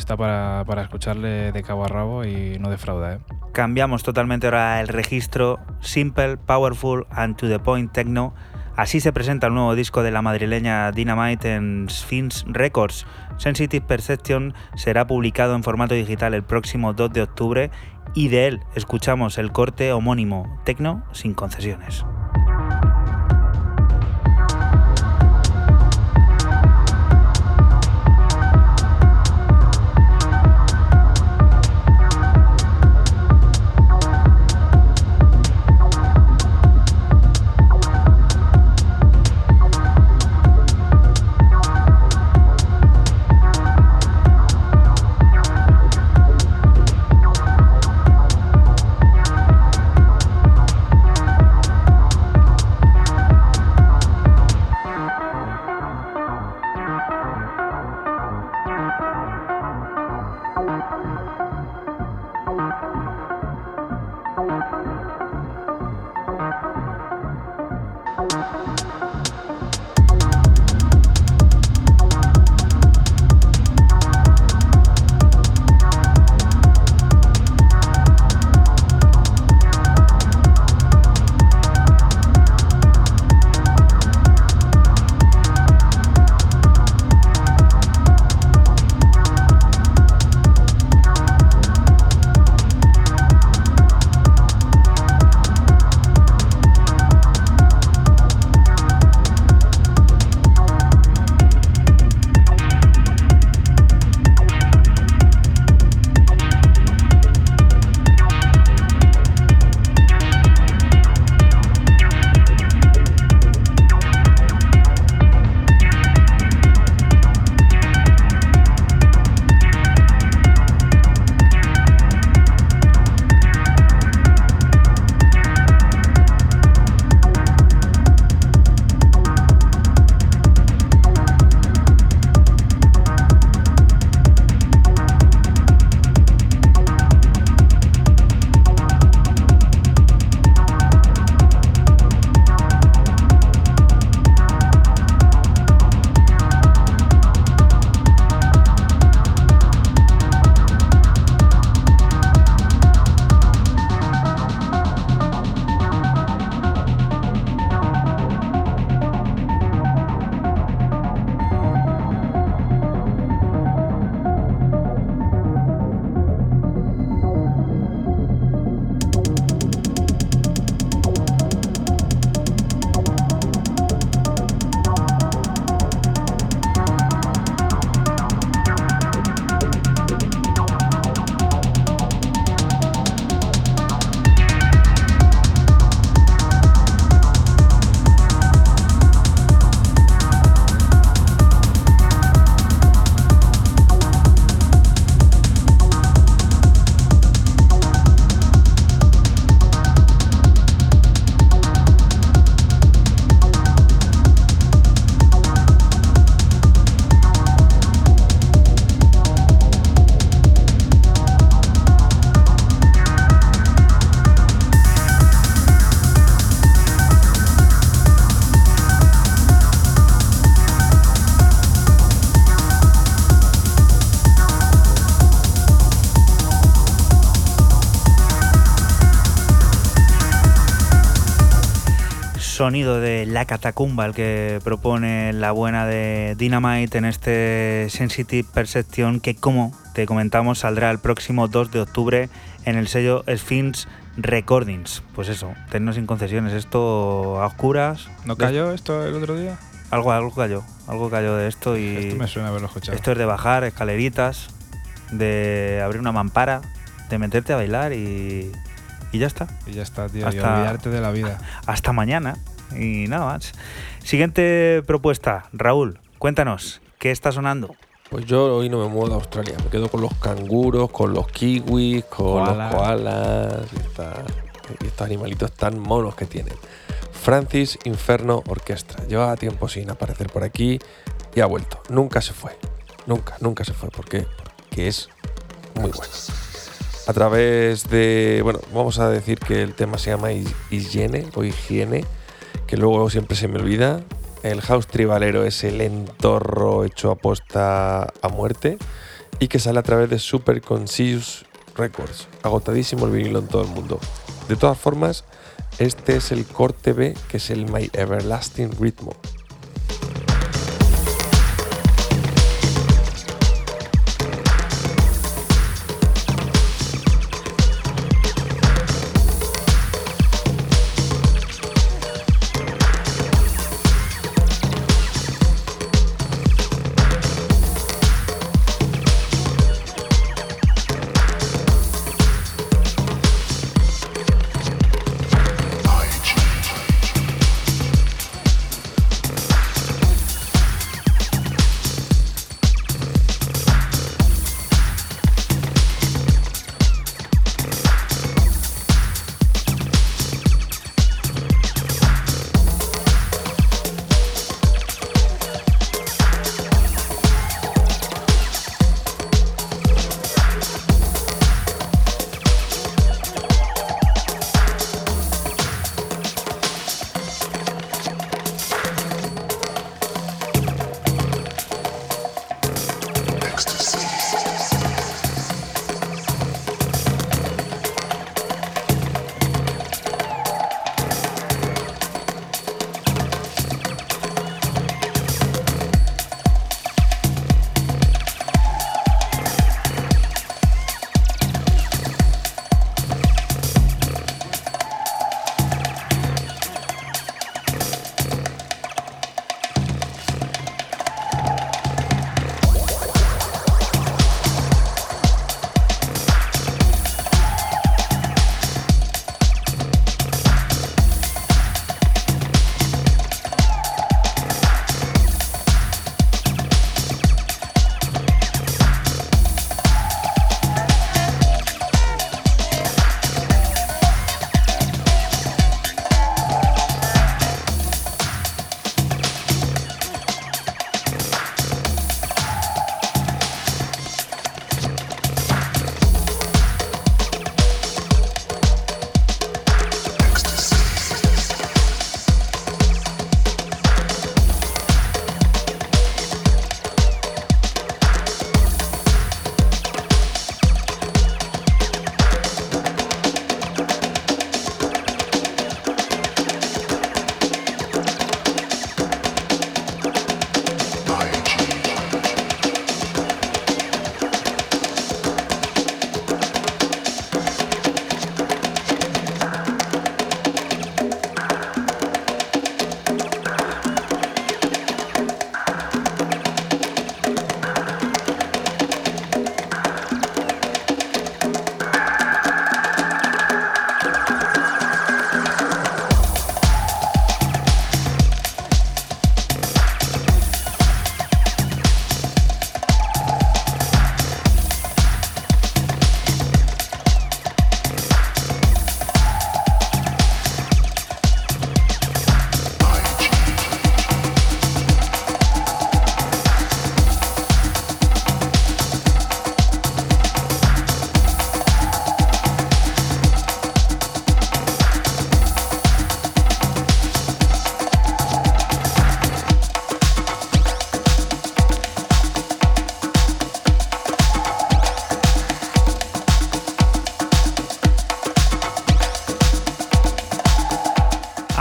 está 0.00 0.16
para, 0.16 0.64
para 0.66 0.82
escucharle 0.82 1.52
de 1.52 1.62
cabo 1.62 1.84
a 1.84 1.88
rabo 1.88 2.24
y 2.24 2.58
no 2.58 2.70
defrauda. 2.70 3.14
¿eh? 3.14 3.18
Cambiamos 3.52 4.02
totalmente 4.02 4.46
ahora 4.46 4.80
el 4.80 4.88
registro. 4.88 5.58
Simple, 5.80 6.36
Powerful 6.36 7.06
and 7.10 7.36
to 7.36 7.48
the 7.48 7.58
point 7.58 7.92
techno. 7.92 8.34
Así 8.76 9.00
se 9.00 9.12
presenta 9.12 9.48
el 9.48 9.54
nuevo 9.54 9.74
disco 9.74 10.02
de 10.02 10.10
la 10.10 10.22
madrileña 10.22 10.90
Dynamite 10.90 11.54
en 11.54 11.86
Sphinx 11.90 12.44
Records. 12.48 13.06
Sensitive 13.36 13.84
Perception 13.86 14.54
será 14.74 15.06
publicado 15.06 15.54
en 15.54 15.62
formato 15.62 15.94
digital 15.94 16.34
el 16.34 16.42
próximo 16.42 16.92
2 16.94 17.12
de 17.12 17.22
octubre 17.22 17.70
y 18.14 18.28
de 18.28 18.46
él 18.46 18.60
escuchamos 18.74 19.38
el 19.38 19.52
corte 19.52 19.92
homónimo 19.92 20.60
Tecno 20.64 21.04
sin 21.12 21.34
concesiones. 21.34 22.04
Sonido 232.60 233.00
de 233.00 233.24
La 233.24 233.46
Catacumba, 233.46 234.04
el 234.04 234.12
que 234.12 234.60
propone 234.62 235.32
la 235.32 235.50
buena 235.50 235.86
de 235.86 236.34
Dynamite 236.36 236.98
en 236.98 237.06
este 237.06 237.86
Sensitive 237.88 238.46
Perception, 238.52 239.20
que 239.20 239.34
como 239.34 239.74
te 239.94 240.04
comentamos 240.04 240.58
saldrá 240.58 240.90
el 240.90 240.98
próximo 240.98 241.48
2 241.48 241.70
de 241.70 241.80
octubre 241.80 242.28
en 242.66 242.76
el 242.76 242.86
sello 242.86 243.24
Sphinx 243.34 243.88
Recordings. 244.18 245.02
Pues 245.14 245.30
eso, 245.30 245.54
tennos 245.70 245.94
sin 245.94 246.04
concesiones, 246.04 246.52
esto 246.52 247.40
a 247.40 247.46
oscuras. 247.46 248.10
¿No 248.26 248.36
cayó 248.36 248.72
esto 248.72 249.06
el 249.06 249.14
otro 249.14 249.36
día? 249.36 249.58
Algo, 249.90 250.12
algo 250.12 250.34
cayó, 250.34 250.62
algo 250.86 251.08
cayó 251.08 251.36
de 251.36 251.48
esto 251.48 251.78
y 251.78 251.96
Esto 251.96 252.16
me 252.16 252.28
suena 252.28 252.50
haberlo 252.50 252.66
escuchado. 252.66 252.94
esto 252.94 253.12
es 253.12 253.16
de 253.16 253.24
bajar 253.24 253.64
escaleritas, 253.64 254.50
de 255.12 255.80
abrir 255.82 255.98
una 255.98 256.12
mampara, 256.12 256.60
de 257.08 257.18
meterte 257.18 257.54
a 257.54 257.56
bailar 257.56 257.94
y, 257.94 258.52
y 259.12 259.18
ya 259.18 259.26
está. 259.26 259.46
Y 259.66 259.72
ya 259.72 259.82
está, 259.82 260.08
tío. 260.08 260.20
Y 260.20 260.24
Hasta- 260.24 260.54
olvidarte 260.54 260.90
de 260.90 261.00
la 261.00 261.10
vida. 261.10 261.38
Hasta 261.66 261.92
mañana 261.92 262.38
y 262.76 263.06
nada 263.08 263.26
más. 263.26 263.52
Siguiente 264.04 264.82
propuesta, 264.86 265.44
Raúl, 265.52 265.98
cuéntanos, 266.18 266.80
¿qué 266.98 267.10
está 267.10 267.32
sonando? 267.32 267.74
Pues 268.10 268.26
yo 268.26 268.56
hoy 268.56 268.68
no 268.68 268.78
me 268.78 268.88
muevo 268.88 269.08
de 269.08 269.14
Australia, 269.14 269.54
me 269.62 269.70
quedo 269.70 269.88
con 269.88 270.00
los 270.00 270.12
canguros, 270.14 270.90
con 270.90 271.12
los 271.14 271.28
kiwis, 271.28 272.04
con 272.06 272.44
los 272.58 272.74
koalas 272.74 273.54
y, 273.72 273.76
esta- 273.80 274.24
y 274.80 274.86
estos 274.86 275.06
animalitos 275.06 275.52
tan 275.52 275.78
monos 275.78 276.14
que 276.16 276.26
tienen. 276.26 276.54
Francis 277.12 277.78
Inferno 277.84 278.42
Orquestra. 278.48 279.04
Llevaba 279.06 279.36
tiempo 279.36 279.68
sin 279.68 279.90
aparecer 279.90 280.28
por 280.28 280.42
aquí 280.42 280.78
y 281.34 281.40
ha 281.40 281.46
vuelto. 281.46 281.82
Nunca 281.88 282.20
se 282.22 282.32
fue. 282.32 282.58
Nunca, 283.06 283.36
nunca 283.40 283.64
se 283.64 283.74
fue. 283.74 283.90
¿Por 283.90 284.06
qué? 284.08 284.26
Porque 284.68 284.88
es 284.88 285.08
muy 285.74 285.90
bueno. 285.90 286.12
A 287.06 287.12
través 287.12 287.88
de. 287.90 288.40
Bueno, 288.42 288.60
vamos 288.72 288.98
a 288.98 289.08
decir 289.10 289.38
que 289.38 289.62
el 289.62 289.74
tema 289.74 289.98
se 289.98 290.10
llama 290.10 290.32
hi- 290.32 290.46
higiene 290.70 291.26
o 291.34 291.42
higiene, 291.44 292.04
que 292.66 292.76
luego 292.76 293.10
siempre 293.10 293.36
se 293.36 293.48
me 293.48 293.58
olvida. 293.58 294.02
El 294.42 294.60
house 294.62 294.86
tribalero 294.86 295.44
es 295.44 295.64
el 295.64 295.80
entorro 295.80 296.84
hecho 296.84 297.10
aposta 297.10 298.12
a 298.22 298.28
muerte 298.28 298.78
y 299.38 299.48
que 299.48 299.58
sale 299.58 299.80
a 299.80 299.82
través 299.82 300.08
de 300.08 300.18
Super 300.18 300.62
Conscious 300.62 301.44
Records. 301.76 302.28
Agotadísimo 302.42 303.06
el 303.06 303.12
vinilo 303.12 303.40
en 303.40 303.48
todo 303.48 303.62
el 303.62 303.68
mundo. 303.68 303.98
De 304.48 304.56
todas 304.56 304.78
formas, 304.78 305.24
este 305.78 306.16
es 306.16 306.32
el 306.32 306.46
corte 306.46 306.92
B, 306.92 307.14
que 307.28 307.36
es 307.38 307.50
el 307.50 307.70
My 307.70 307.90
Everlasting 307.92 308.70
Ritmo. 308.80 309.12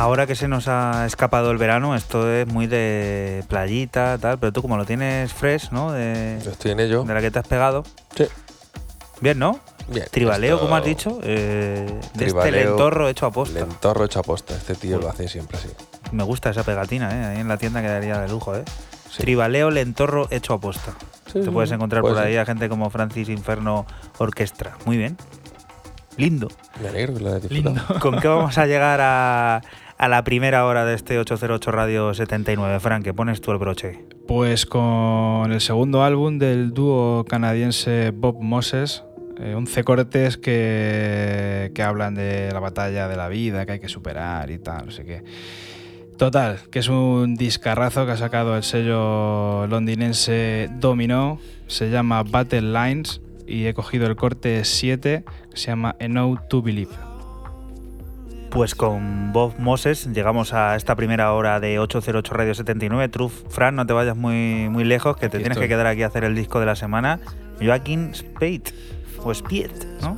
Ahora 0.10 0.26
que 0.26 0.34
se 0.34 0.48
nos 0.48 0.68
ha 0.68 1.06
escapado 1.06 1.52
el 1.52 1.60
verano, 1.60 1.96
esto 1.96 2.28
es 2.34 2.48
muy 2.48 2.66
de 2.66 3.44
playita, 3.48 4.18
tal, 4.18 4.40
pero 4.40 4.52
tú 4.52 4.64
como 4.64 4.76
lo 4.76 4.84
tienes 4.84 5.32
fresh, 5.32 5.70
¿no? 5.70 5.92
De, 5.92 6.40
Yo 6.44 6.50
estoy 6.50 6.72
en 6.72 6.80
ello. 6.80 7.04
de 7.04 7.14
la 7.14 7.22
que 7.22 7.30
te 7.30 7.38
has 7.38 7.48
pegado. 7.48 7.84
Sí. 8.16 8.26
Bien, 9.22 9.38
¿no? 9.38 9.60
Bien. 9.88 10.08
Tribaleo, 10.10 10.56
esto- 10.56 10.66
como 10.66 10.76
has 10.78 10.84
dicho, 10.84 11.20
eh, 11.22 12.00
de 12.16 12.26
este 12.26 12.52
lentorro 12.52 13.08
hecho 13.08 13.28
a 13.28 13.32
posta. 13.32 13.60
Lentorro 13.60 14.04
hecho 14.06 14.20
a 14.20 14.24
posta. 14.24 14.56
Este 14.56 14.74
tío 14.74 14.98
lo 14.98 15.10
hace 15.10 15.28
siempre 15.28 15.60
así. 15.60 15.70
Me 16.12 16.24
gusta 16.24 16.50
esa 16.50 16.64
pegatina, 16.64 17.12
¿eh? 17.12 17.26
Ahí 17.36 17.42
en 17.42 17.48
la 17.48 17.58
tienda 17.58 17.80
quedaría 17.84 18.18
de 18.20 18.30
lujo, 18.30 18.56
¿eh? 18.56 18.64
Sí. 19.12 19.22
Tribaleo, 19.22 19.70
lentorro 19.70 20.28
hecho 20.32 20.56
a 20.56 20.60
posta. 20.60 20.94
Sí, 21.32 21.42
Te 21.42 21.52
puedes 21.52 21.70
encontrar 21.72 22.02
Puede 22.02 22.16
por 22.16 22.24
ser. 22.24 22.32
ahí 22.32 22.38
a 22.38 22.46
gente 22.48 22.68
como 22.68 22.90
Francis 22.90 23.30
Inferno 23.30 23.86
Orquestra. 24.18 24.76
Muy 24.86 24.98
bien. 24.98 25.18
Lindo. 26.18 26.48
Me 26.82 26.90
alegro 26.90 27.14
que 27.14 27.20
lo. 27.22 27.38
Lindo. 27.50 27.76
¿Con 28.02 28.20
qué 28.20 28.28
vamos 28.28 28.58
a 28.58 28.66
llegar 28.66 29.00
a, 29.02 29.62
a 30.00 30.08
la 30.08 30.24
primera 30.24 30.66
hora 30.66 30.86
de 30.86 30.96
este 30.96 31.20
808 31.20 31.72
Radio 31.72 32.14
79. 32.14 32.80
Frank, 32.80 33.04
¿qué 33.04 33.14
pones 33.14 33.42
tú 33.42 33.52
el 33.52 33.58
broche? 33.58 34.00
Pues 34.28 34.66
con 34.66 35.52
el 35.52 35.60
segundo 35.60 36.04
álbum 36.04 36.40
del 36.40 36.74
dúo 36.74 37.26
canadiense 37.26 38.12
Bob 38.12 38.42
Moses, 38.42 39.04
11 39.38 39.80
eh, 39.80 39.84
cortes 39.84 40.38
que, 40.38 41.72
que 41.76 41.84
hablan 41.84 42.16
de 42.16 42.50
la 42.54 42.62
batalla 42.62 43.10
de 43.10 43.18
la 43.18 43.28
vida 43.28 43.66
que 43.66 43.74
hay 43.74 43.80
que 43.82 43.90
superar 43.90 44.50
y 44.52 44.58
tal, 44.58 44.86
no 44.86 44.92
sé 44.92 45.04
qué. 45.04 45.24
Total, 46.18 46.60
que 46.72 46.80
es 46.80 46.88
un 46.88 47.36
discarrazo 47.36 48.06
que 48.06 48.14
ha 48.14 48.18
sacado 48.18 48.56
el 48.56 48.64
sello 48.64 49.68
londinense 49.68 50.70
Domino, 50.80 51.40
se 51.68 51.90
llama 51.90 52.24
Battle 52.24 52.62
Lines 52.62 53.20
y 53.46 53.66
he 53.66 53.74
cogido 53.74 54.08
el 54.08 54.16
corte 54.16 54.64
7 54.64 55.26
que 55.52 55.58
se 55.58 55.68
llama 55.68 55.98
Enough 56.00 56.48
to 56.48 56.62
Believe. 56.62 57.09
Pues 58.50 58.74
con 58.74 59.32
Bob 59.32 59.54
Moses 59.60 60.08
llegamos 60.12 60.54
a 60.54 60.76
esta 60.76 60.96
primera 60.96 61.34
hora 61.34 61.60
de 61.60 61.80
808 61.80 62.34
Radio 62.34 62.56
79. 62.56 63.08
Truf, 63.10 63.44
Fran, 63.50 63.76
no 63.76 63.86
te 63.86 63.94
vayas 63.94 64.18
muy, 64.18 64.70
muy 64.70 64.84
lejos, 64.84 65.18
que 65.18 65.30
te 65.30 65.38
tienes 65.38 65.58
que 65.58 65.68
quedar 65.68 65.86
aquí 65.86 66.04
a 66.04 66.08
hacer 66.08 66.24
el 66.24 66.36
disco 66.36 66.60
de 66.60 66.66
la 66.66 66.76
semana. 66.76 67.20
Joaquín 67.62 68.14
Spade, 68.16 68.64
o 69.24 69.34
Spiet, 69.34 69.72
¿no? 70.02 70.18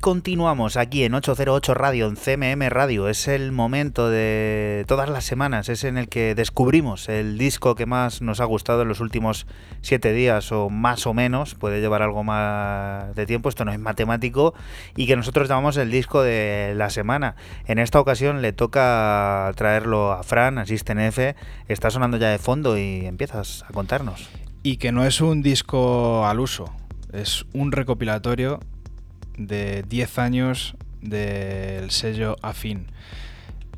continuamos 0.00 0.78
aquí 0.78 1.04
en 1.04 1.12
808 1.14 1.74
Radio, 1.74 2.08
en 2.08 2.16
CMM 2.16 2.68
Radio. 2.70 3.08
Es 3.08 3.28
el 3.28 3.52
momento 3.52 4.08
de 4.08 4.84
todas 4.88 5.10
las 5.10 5.24
semanas, 5.24 5.68
es 5.68 5.84
en 5.84 5.98
el 5.98 6.08
que 6.08 6.34
descubrimos 6.34 7.08
el 7.10 7.36
disco 7.36 7.74
que 7.74 7.84
más 7.84 8.22
nos 8.22 8.40
ha 8.40 8.46
gustado 8.46 8.82
en 8.82 8.88
los 8.88 9.00
últimos 9.00 9.46
siete 9.82 10.12
días 10.12 10.52
o 10.52 10.70
más 10.70 11.06
o 11.06 11.12
menos, 11.12 11.54
puede 11.54 11.80
llevar 11.80 12.00
algo 12.02 12.24
más 12.24 13.14
de 13.14 13.26
tiempo, 13.26 13.50
esto 13.50 13.66
no 13.66 13.72
es 13.72 13.78
matemático, 13.78 14.54
y 14.96 15.06
que 15.06 15.16
nosotros 15.16 15.48
llamamos 15.48 15.76
el 15.76 15.90
disco 15.90 16.22
de 16.22 16.72
la 16.76 16.88
semana. 16.88 17.36
En 17.66 17.78
esta 17.78 18.00
ocasión 18.00 18.40
le 18.40 18.52
toca 18.52 19.52
traerlo 19.54 20.12
a 20.12 20.22
Fran, 20.22 20.58
a 20.58 20.64
F, 20.64 21.36
está 21.68 21.90
sonando 21.90 22.16
ya 22.16 22.30
de 22.30 22.38
fondo 22.38 22.78
y 22.78 23.04
empiezas 23.04 23.64
a 23.68 23.72
contarnos. 23.72 24.30
Y 24.62 24.78
que 24.78 24.92
no 24.92 25.04
es 25.04 25.20
un 25.20 25.42
disco 25.42 26.26
al 26.26 26.40
uso, 26.40 26.72
es 27.12 27.44
un 27.52 27.72
recopilatorio 27.72 28.60
de 29.40 29.84
10 29.88 30.18
años 30.18 30.76
del 31.00 31.90
sello 31.90 32.36
Afin, 32.42 32.86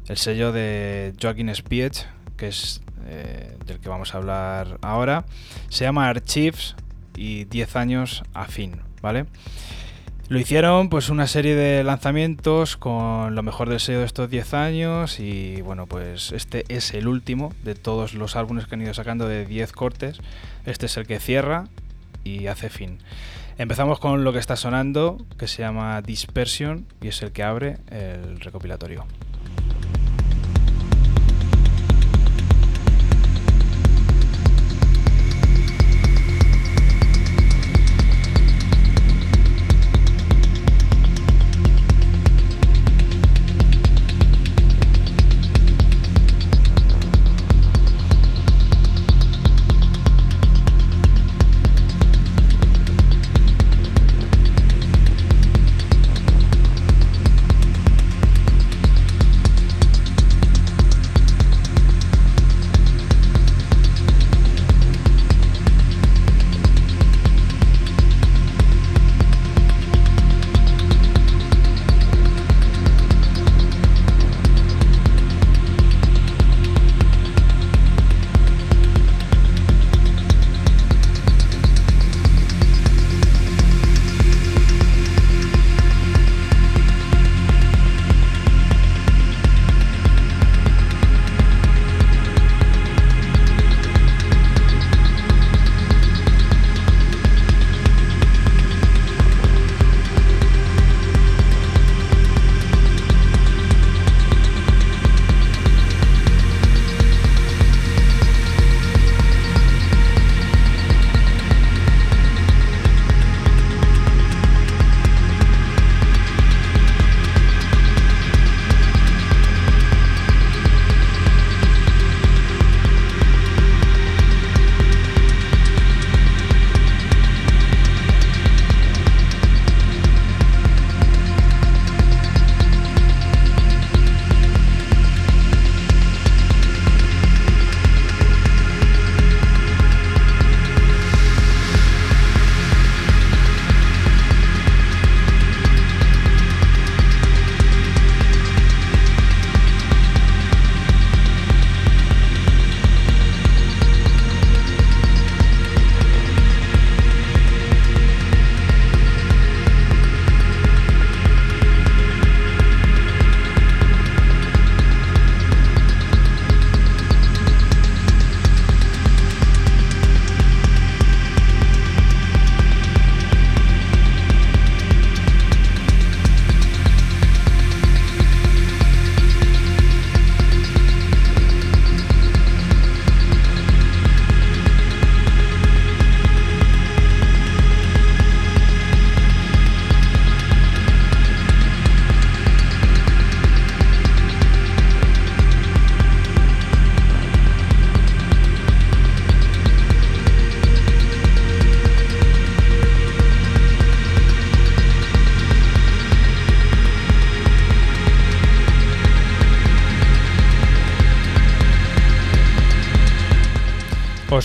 el 0.08 0.16
sello 0.16 0.52
de 0.52 1.14
Joaquín 1.20 1.54
Spiech, 1.54 2.06
que 2.36 2.48
es 2.48 2.82
eh, 3.06 3.56
del 3.64 3.78
que 3.78 3.88
vamos 3.88 4.14
a 4.14 4.18
hablar 4.18 4.78
ahora. 4.82 5.24
Se 5.68 5.84
llama 5.84 6.08
Archives 6.08 6.74
y 7.16 7.44
10 7.44 7.76
años 7.76 8.22
Afin, 8.34 8.80
¿vale? 9.00 9.26
Lo 10.28 10.38
hicieron 10.38 10.88
pues 10.88 11.10
una 11.10 11.26
serie 11.26 11.54
de 11.54 11.84
lanzamientos 11.84 12.76
con 12.76 13.34
lo 13.34 13.42
mejor 13.42 13.68
del 13.68 13.80
sello 13.80 14.00
de 14.00 14.06
estos 14.06 14.30
10 14.30 14.54
años 14.54 15.20
y 15.20 15.60
bueno 15.60 15.86
pues 15.86 16.32
este 16.32 16.64
es 16.68 16.94
el 16.94 17.06
último 17.06 17.52
de 17.64 17.74
todos 17.74 18.14
los 18.14 18.34
álbumes 18.34 18.66
que 18.66 18.76
han 18.76 18.82
ido 18.82 18.94
sacando 18.94 19.28
de 19.28 19.46
10 19.46 19.72
cortes. 19.72 20.20
Este 20.64 20.86
es 20.86 20.96
el 20.96 21.06
que 21.06 21.20
cierra 21.20 21.68
y 22.24 22.46
hace 22.46 22.70
fin. 22.70 22.98
Empezamos 23.62 24.00
con 24.00 24.24
lo 24.24 24.32
que 24.32 24.40
está 24.40 24.56
sonando 24.56 25.24
que 25.38 25.46
se 25.46 25.62
llama 25.62 26.02
Dispersion 26.02 26.84
y 27.00 27.06
es 27.06 27.22
el 27.22 27.30
que 27.30 27.44
abre 27.44 27.78
el 27.90 28.40
recopilatorio. 28.40 29.06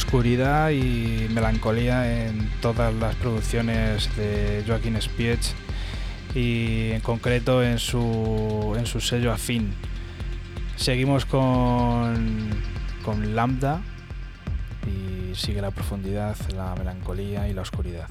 Oscuridad 0.07 0.69
y 0.69 1.27
melancolía 1.33 2.27
en 2.27 2.49
todas 2.61 2.93
las 2.93 3.13
producciones 3.15 4.15
de 4.15 4.63
Joaquín 4.65 4.95
Spiech 5.01 5.53
y 6.33 6.91
en 6.91 7.01
concreto 7.01 7.61
en 7.61 7.77
su, 7.77 8.73
en 8.77 8.85
su 8.85 9.01
sello 9.01 9.33
afín. 9.33 9.73
Seguimos 10.77 11.25
con, 11.25 12.49
con 13.03 13.35
Lambda 13.35 13.81
y 14.87 15.35
sigue 15.35 15.61
la 15.61 15.71
profundidad, 15.71 16.37
la 16.55 16.73
melancolía 16.75 17.49
y 17.49 17.53
la 17.53 17.63
oscuridad. 17.63 18.07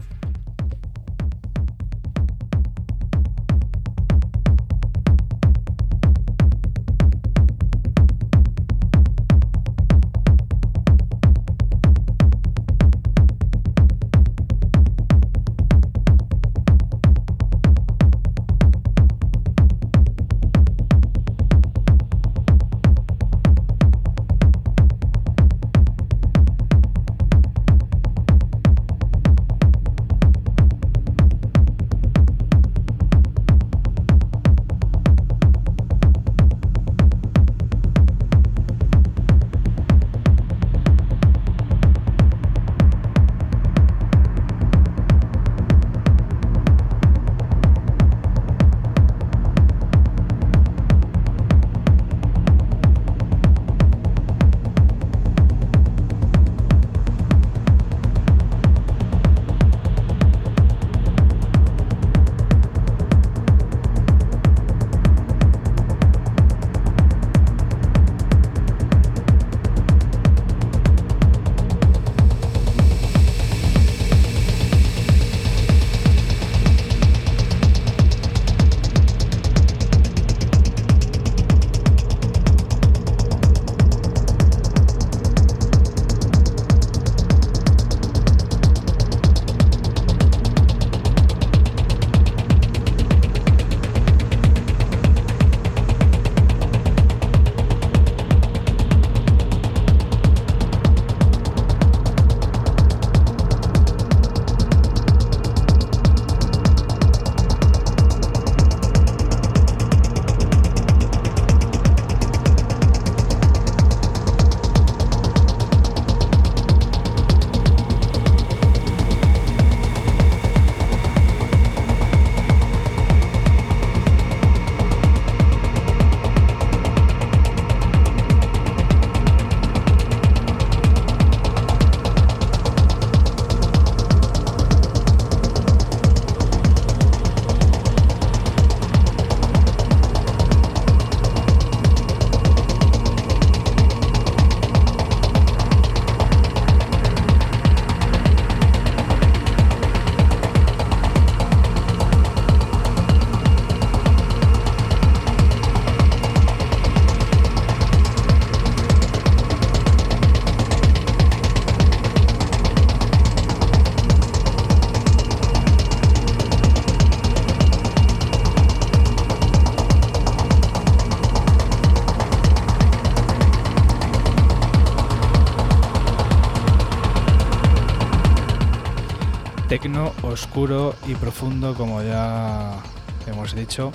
Tecno 179.68 180.12
oscuro 180.22 180.94
y 181.08 181.14
profundo, 181.14 181.74
como 181.74 182.00
ya 182.02 182.78
hemos 183.26 183.54
dicho 183.54 183.92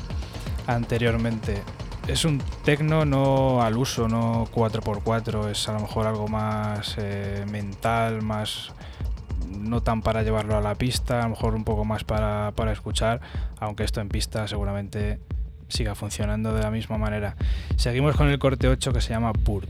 anteriormente. 0.67 1.61
Es 2.07 2.26
un 2.26 2.39
tecno 2.65 3.05
no 3.05 3.61
al 3.61 3.78
uso, 3.78 4.09
no 4.09 4.47
4x4, 4.47 5.49
es 5.49 5.69
a 5.69 5.74
lo 5.74 5.80
mejor 5.80 6.07
algo 6.07 6.28
más 6.28 6.95
eh, 6.97 7.45
mental, 7.49 8.22
más 8.22 8.74
no 9.47 9.82
tan 9.82 10.01
para 10.01 10.24
llevarlo 10.24 10.57
a 10.57 10.61
la 10.61 10.76
pista, 10.76 11.22
a 11.22 11.24
lo 11.24 11.30
mejor 11.30 11.55
un 11.55 11.63
poco 11.63 11.86
más 11.86 12.03
para, 12.03 12.51
para 12.55 12.74
escuchar, 12.74 13.22
aunque 13.59 13.84
esto 13.84 14.01
en 14.01 14.09
pista 14.09 14.47
seguramente 14.49 15.19
siga 15.69 15.95
funcionando 15.95 16.53
de 16.53 16.63
la 16.63 16.72
misma 16.72 16.97
manera. 16.97 17.38
Seguimos 17.78 18.17
con 18.17 18.28
el 18.28 18.39
corte 18.39 18.67
8 18.67 18.91
que 18.91 18.99
se 18.99 19.09
llama 19.11 19.32
Purt. 19.32 19.69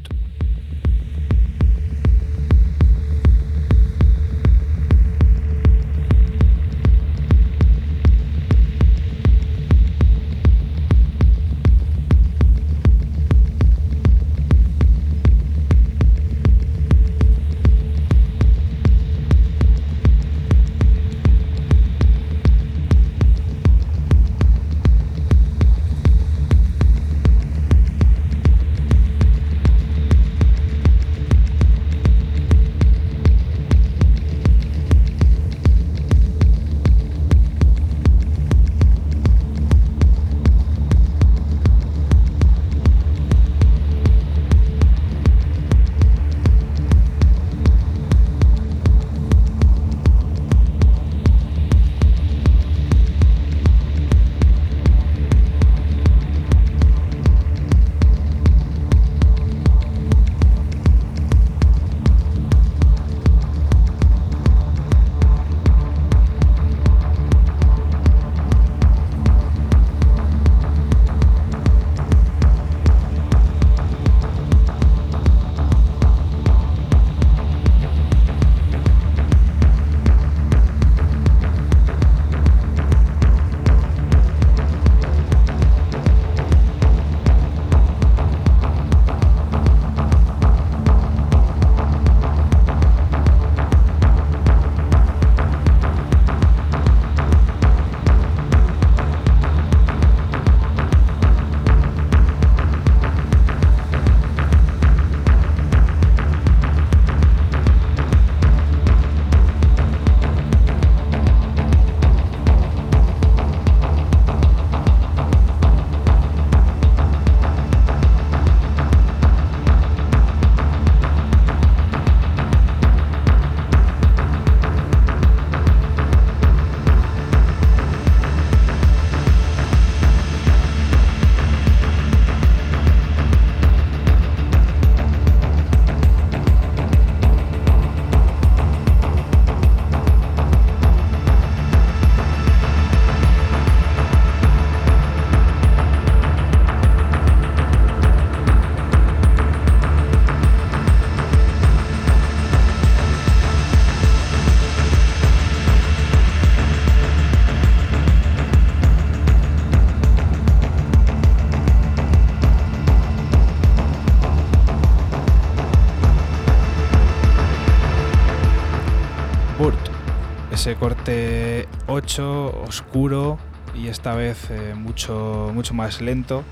Esta 174.02 174.16
vez 174.16 174.50
eh, 174.50 174.74
mucho, 174.74 175.52
mucho 175.54 175.76
más 175.76 176.02
lento 176.02 176.44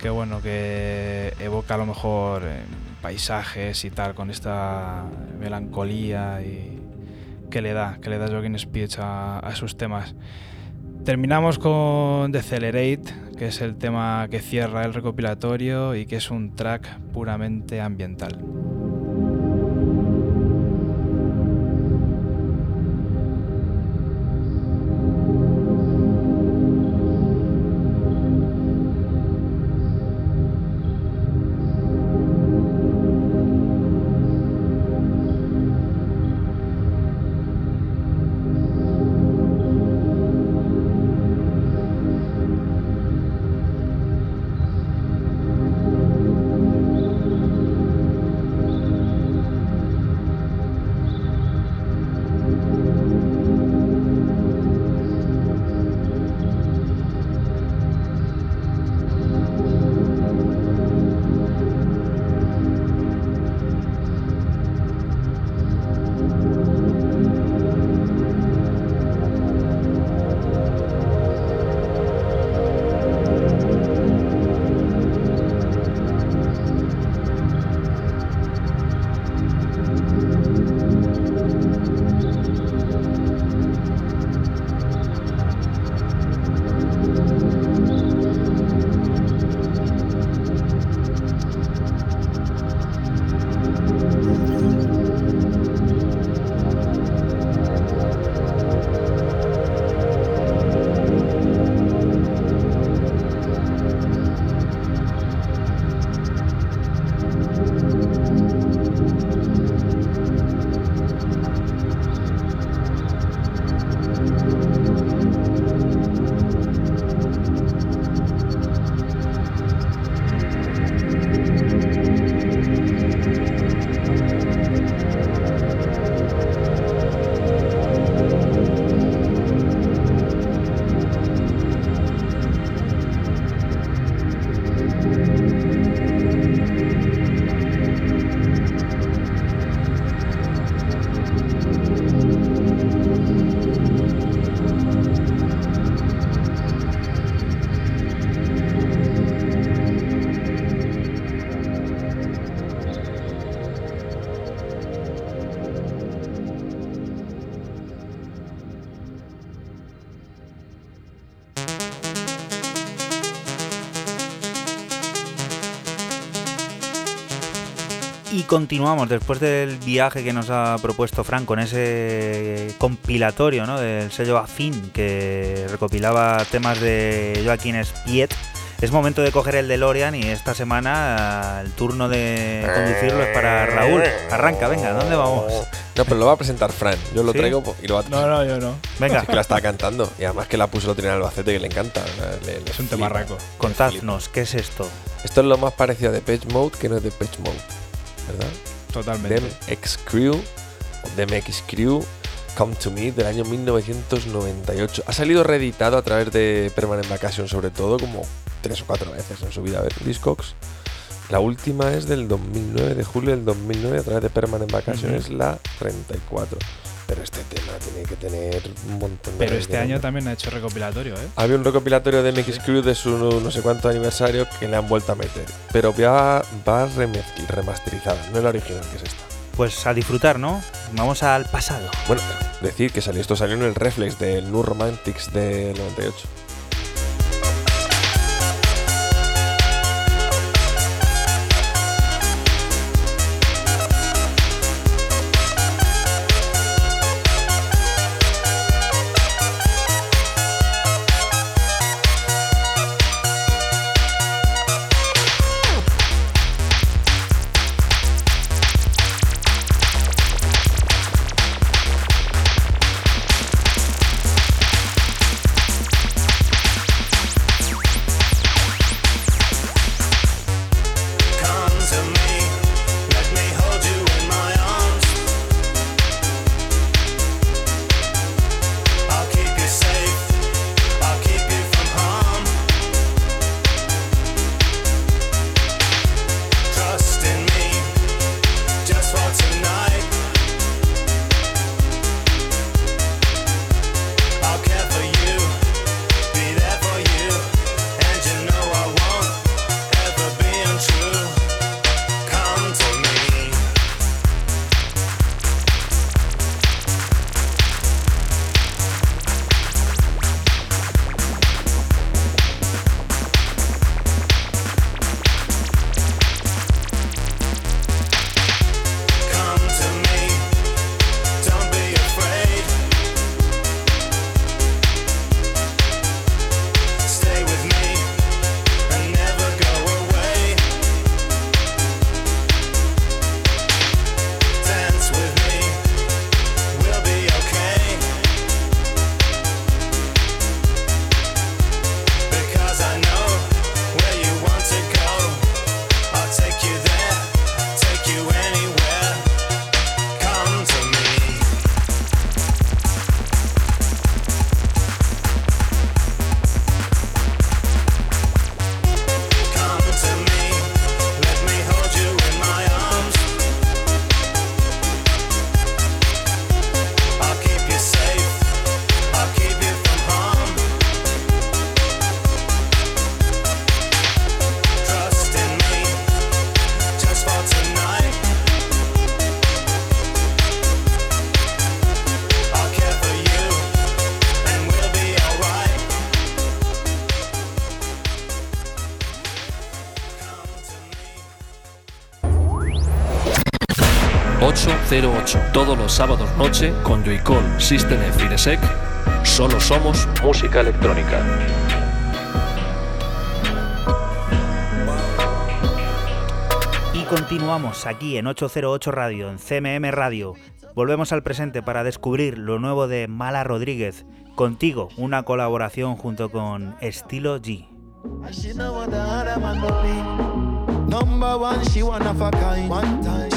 que 0.00 0.10
bueno 0.10 0.40
que 0.40 1.34
evoca 1.40 1.74
a 1.74 1.76
lo 1.76 1.86
mejor 1.86 2.42
eh, 2.44 2.60
paisajes 3.02 3.84
y 3.84 3.90
tal 3.90 4.14
con 4.14 4.30
esta 4.30 5.06
melancolía 5.40 6.40
y 6.40 6.78
que 7.50 7.60
le 7.60 7.72
da 7.72 7.98
que 8.00 8.10
le 8.10 8.18
da 8.18 8.28
Jogging 8.28 8.56
Speech 8.56 9.00
a, 9.00 9.40
a 9.40 9.56
sus 9.56 9.76
temas 9.76 10.14
terminamos 11.04 11.58
con 11.58 12.30
Decelerate 12.30 13.12
que 13.36 13.48
es 13.48 13.60
el 13.60 13.74
tema 13.74 14.28
que 14.30 14.38
cierra 14.38 14.84
el 14.84 14.94
recopilatorio 14.94 15.96
y 15.96 16.06
que 16.06 16.14
es 16.14 16.30
un 16.30 16.54
track 16.54 17.00
puramente 17.12 17.80
ambiental. 17.80 18.38
Continuamos 168.54 169.08
después 169.08 169.38
del 169.38 169.76
viaje 169.78 170.24
que 170.24 170.32
nos 170.32 170.50
ha 170.50 170.74
propuesto 170.82 171.22
Frank 171.22 171.44
con 171.44 171.60
ese 171.60 172.74
compilatorio 172.78 173.64
¿no? 173.64 173.78
del 173.78 174.10
sello 174.10 174.38
Afin 174.38 174.90
que 174.90 175.66
recopilaba 175.70 176.44
temas 176.50 176.80
de 176.80 177.42
Joaquín 177.44 177.76
Spiet. 177.84 178.30
Es 178.80 178.90
momento 178.90 179.22
de 179.22 179.30
coger 179.30 179.54
el 179.54 179.68
DeLorean 179.68 180.16
y 180.16 180.22
esta 180.24 180.52
semana 180.54 181.60
el 181.64 181.70
turno 181.70 182.08
de 182.08 182.68
conducirlo 182.74 183.22
es 183.22 183.28
para 183.28 183.66
Raúl. 183.66 184.02
Arranca, 184.32 184.66
venga, 184.66 184.94
¿dónde 184.94 185.14
vamos? 185.14 185.52
No, 185.94 186.04
pero 186.04 186.16
lo 186.16 186.26
va 186.26 186.32
a 186.32 186.36
presentar 186.36 186.72
Fran. 186.72 186.96
Yo 187.14 187.22
lo 187.22 187.30
¿Sí? 187.32 187.38
traigo 187.38 187.62
y 187.80 187.86
lo 187.86 187.94
va 187.94 188.00
a 188.00 188.08
No, 188.08 188.26
no, 188.26 188.42
yo 188.44 188.58
no. 188.58 188.74
Venga, 188.98 189.20
Sí 189.20 189.26
que 189.28 189.34
la 189.36 189.42
estaba 189.42 189.60
cantando. 189.60 190.10
Y 190.18 190.24
además 190.24 190.48
que 190.48 190.56
la 190.56 190.66
puso 190.66 190.86
el 190.86 190.90
otro 190.92 191.02
día 191.02 191.12
en 191.12 191.18
Albacete 191.18 191.52
que 191.52 191.60
le 191.60 191.66
encanta. 191.68 192.02
Le- 192.44 192.54
le 192.62 192.70
Es 192.70 192.80
un 192.80 192.88
flipa. 192.88 192.96
temarraco. 192.96 193.38
contadnos, 193.58 194.28
¿qué 194.28 194.40
es 194.40 194.54
esto? 194.54 194.88
Esto 195.22 195.40
es 195.42 195.46
lo 195.46 195.56
más 195.56 195.72
parecido 195.74 196.08
a 196.10 196.12
Depeche 196.14 196.48
Mode 196.48 196.72
que 196.80 196.88
no 196.88 196.96
es 196.96 197.02
Depeche 197.04 197.38
Mode. 197.44 197.60
¿Verdad? 198.32 198.52
Totalmente. 198.92 199.40
Dem 199.40 199.50
X 199.68 199.98
Crew, 200.04 200.34
o 200.34 201.16
Dem 201.16 201.32
X 201.34 201.64
Crew, 201.66 202.04
Come 202.56 202.74
to 202.74 202.90
Me 202.90 203.12
del 203.12 203.26
año 203.26 203.44
1998. 203.44 205.04
Ha 205.06 205.12
salido 205.12 205.44
reeditado 205.44 205.96
a 205.96 206.02
través 206.02 206.32
de 206.32 206.72
Permanent 206.74 207.08
Vacation, 207.08 207.48
sobre 207.48 207.70
todo, 207.70 207.98
como 207.98 208.22
tres 208.60 208.82
o 208.82 208.86
cuatro 208.86 209.12
veces 209.12 209.42
en 209.42 209.52
su 209.52 209.62
vida. 209.62 209.78
A 209.78 209.82
ver, 209.82 209.94
Discogs. 210.04 210.54
La 211.30 211.38
última 211.38 211.92
es 211.92 212.06
del 212.08 212.26
2009, 212.26 212.94
de 212.94 213.04
julio 213.04 213.30
del 213.30 213.44
2009, 213.44 213.98
a 213.98 214.02
través 214.02 214.22
de 214.22 214.30
Permanent 214.30 214.72
Vacation, 214.72 215.14
es 215.14 215.30
la 215.30 215.58
34. 215.78 216.58
Pero 217.10 217.24
este 217.24 217.42
tema 217.42 217.72
tiene 217.80 218.08
que 218.08 218.14
tener 218.14 218.62
un 218.86 219.00
montón 219.00 219.36
de. 219.36 219.44
Pero 219.44 219.56
este 219.56 219.72
de 219.72 219.78
año 219.78 219.94
nombre. 219.94 220.00
también 220.00 220.28
ha 220.28 220.32
hecho 220.32 220.48
recopilatorio, 220.48 221.14
¿eh? 221.14 221.26
Había 221.34 221.56
un 221.56 221.64
recopilatorio 221.64 222.22
de 222.22 222.30
MX 222.30 222.60
Crew 222.60 222.82
de 222.82 222.94
su 222.94 223.18
no, 223.18 223.50
sé 223.50 223.62
cuánto 223.62 223.88
aniversario 223.88 224.46
que 224.60 224.68
le 224.68 224.76
han 224.76 224.88
vuelto 224.88 225.10
a 225.10 225.16
meter. 225.16 225.44
Pero 225.72 225.92
va, 225.92 226.44
va 226.68 226.88
remasterizada, 227.48 228.30
no 228.30 228.38
es 228.38 228.44
la 228.44 228.50
original 228.50 228.82
que 228.92 228.96
es 228.98 229.02
esta. 229.02 229.24
Pues 229.56 229.84
a 229.88 229.92
disfrutar, 229.92 230.38
¿no? 230.38 230.62
Vamos 230.92 231.24
al 231.24 231.46
pasado. 231.46 231.90
Bueno, 232.06 232.22
decir 232.60 232.92
que 232.92 233.00
salió, 233.00 233.20
esto 233.20 233.34
salió 233.34 233.56
en 233.56 233.62
el 233.62 233.74
Reflex 233.74 234.20
del 234.20 234.52
New 234.52 234.62
Romantics 234.62 235.32
del 235.32 235.76
98. 235.76 236.28
808. 394.90 395.38
Todos 395.52 395.78
los 395.78 395.92
sábados 395.92 396.28
noche 396.36 396.74
con 396.82 397.04
Joycall, 397.04 397.60
System 397.60 398.02
F 398.02 398.24
y 398.24 398.28
Desec. 398.28 398.58
Solo 399.22 399.60
somos 399.60 400.08
música 400.20 400.62
electrónica. 400.62 401.24
Y 406.92 407.04
continuamos 407.04 407.86
aquí 407.86 408.16
en 408.16 408.26
808 408.26 408.90
Radio, 408.90 409.30
en 409.30 409.38
CMM 409.38 409.92
Radio. 409.92 410.34
Volvemos 410.74 411.12
al 411.12 411.22
presente 411.22 411.62
para 411.62 411.84
descubrir 411.84 412.36
lo 412.36 412.58
nuevo 412.58 412.88
de 412.88 413.06
Mala 413.06 413.44
Rodríguez. 413.44 414.06
Contigo, 414.34 414.88
una 414.96 415.22
colaboración 415.22 415.94
junto 415.94 416.30
con 416.32 416.74
Estilo 416.80 417.40
G. 417.40 417.68
Number 420.90 421.36
one, 421.36 421.64
she 421.66 421.84
one 421.84 422.04
of 422.04 422.20
a 422.20 422.30
kind. 422.32 422.68
One 422.68 423.00
time, 423.00 423.29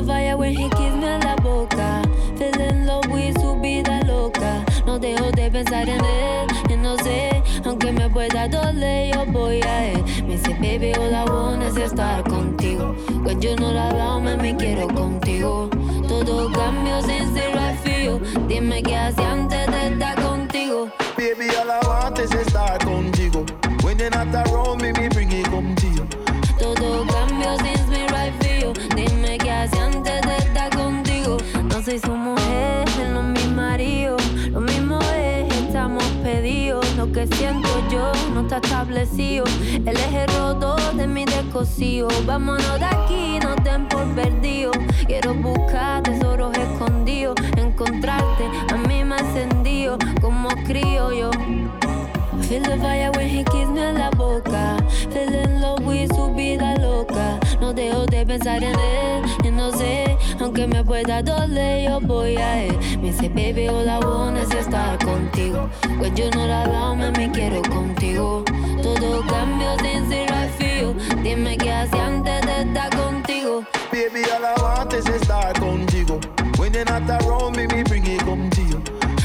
the 0.00 0.06
fire 0.06 0.36
when 0.36 0.54
he 0.54 0.68
kiss 0.70 0.94
me 0.94 1.06
en 1.06 1.20
la 1.20 1.36
boca. 1.36 2.02
Feel 2.36 2.60
in 2.60 2.86
love 2.86 3.06
with 3.10 3.38
su 3.40 3.54
vida 3.60 4.00
loca. 4.06 4.64
No 4.86 4.98
dejo 4.98 5.30
de 5.32 5.50
pensar 5.50 5.88
en 5.88 6.04
él. 6.04 6.46
Y 6.68 6.76
no 6.76 6.96
sé, 6.98 7.42
aunque 7.64 7.92
me 7.92 8.08
pueda 8.08 8.48
doler, 8.48 9.14
yo 9.14 9.26
voy 9.26 9.60
a 9.62 9.92
él. 9.92 10.04
Me 10.26 10.36
dice, 10.36 10.54
baby, 10.60 10.92
all 10.94 11.14
I 11.14 11.24
want 11.24 11.62
is 11.62 11.76
estar 11.76 12.22
contigo. 12.24 12.94
When 13.24 13.40
you 13.40 13.56
know 13.56 13.72
la 13.72 14.18
me 14.20 14.36
me 14.36 14.56
quiero 14.56 14.88
contigo. 14.88 15.68
Todo 16.06 16.50
cambio 16.52 17.00
sin 17.02 17.34
ser 17.34 17.76
feel. 17.82 18.20
Dime 18.46 18.82
qué 18.82 18.96
hacía 18.96 19.32
antes 19.32 19.66
de 19.66 19.88
estar 19.88 20.07
establecido. 38.98 39.44
El 39.74 39.96
eje 39.96 40.26
roto 40.26 40.76
de 40.94 41.06
mi 41.06 41.24
descosío. 41.24 42.08
Vámonos 42.26 42.78
de 42.78 42.84
aquí, 42.84 43.38
no 43.42 43.54
den 43.56 43.86
por 43.88 44.06
perdido. 44.14 44.72
Quiero 45.06 45.34
buscar 45.34 46.02
tesoros 46.02 46.56
escondidos. 46.56 47.36
Encontrarte, 47.56 48.44
a 48.72 48.76
mí 48.76 49.04
me 49.04 49.16
encendido 49.16 49.98
como 50.20 50.48
crío 50.66 51.12
yo. 51.12 51.30
Feel 52.48 52.62
the 52.62 52.78
fire 52.78 53.10
when 53.14 53.28
he 53.28 53.44
kiss 53.44 53.68
me 53.68 53.90
en 53.90 53.98
la 53.98 54.10
boca. 54.10 54.76
Fell 55.10 55.34
in 55.34 55.60
love 55.60 55.84
with 55.84 56.10
su 56.14 56.32
vida 56.34 56.76
loca. 56.76 57.38
No 57.60 57.74
dejo 57.74 58.06
de 58.06 58.24
pensar 58.24 58.62
en 58.62 58.74
él. 58.78 59.22
Y 59.44 59.50
no 59.50 59.70
sé, 59.72 60.16
aunque 60.40 60.66
me 60.66 60.82
pueda 60.82 61.22
doler, 61.22 61.90
yo 61.90 62.00
voy 62.00 62.36
a 62.36 62.64
él. 62.64 62.78
Me 63.02 63.12
dice, 63.12 63.28
baby, 63.28 63.66
I 63.66 63.98
want 64.02 64.38
is 64.38 64.50
estar 64.54 64.98
contigo. 65.04 65.68
When 65.98 66.16
you're 66.16 66.30
not 66.34 66.68
around, 66.68 67.16
me 67.18 67.30
quiero 67.30 67.60
contigo. 67.62 68.44
Todo 68.82 69.22
cambio 69.26 69.76
sin 69.82 70.08
ser 70.08 70.28
feel. 70.58 70.94
Dime 71.22 71.56
qué 71.56 71.72
hacía 71.72 72.06
antes 72.06 72.46
de 72.46 72.62
estar 72.62 72.90
contigo. 72.96 73.64
Baby, 73.92 74.22
all 74.30 74.44
I 74.44 74.54
want 74.62 74.92
is 74.92 75.06
estar 75.06 75.52
contigo. 75.58 76.20
When 76.58 76.72
you're 76.72 76.84
not 76.84 77.08
around 77.22 77.56
me, 77.56 77.66
me 77.66 77.82
bring 77.82 78.06
it 78.06 78.20
come 78.24 78.48
to 78.50 78.62
you. 78.62 78.80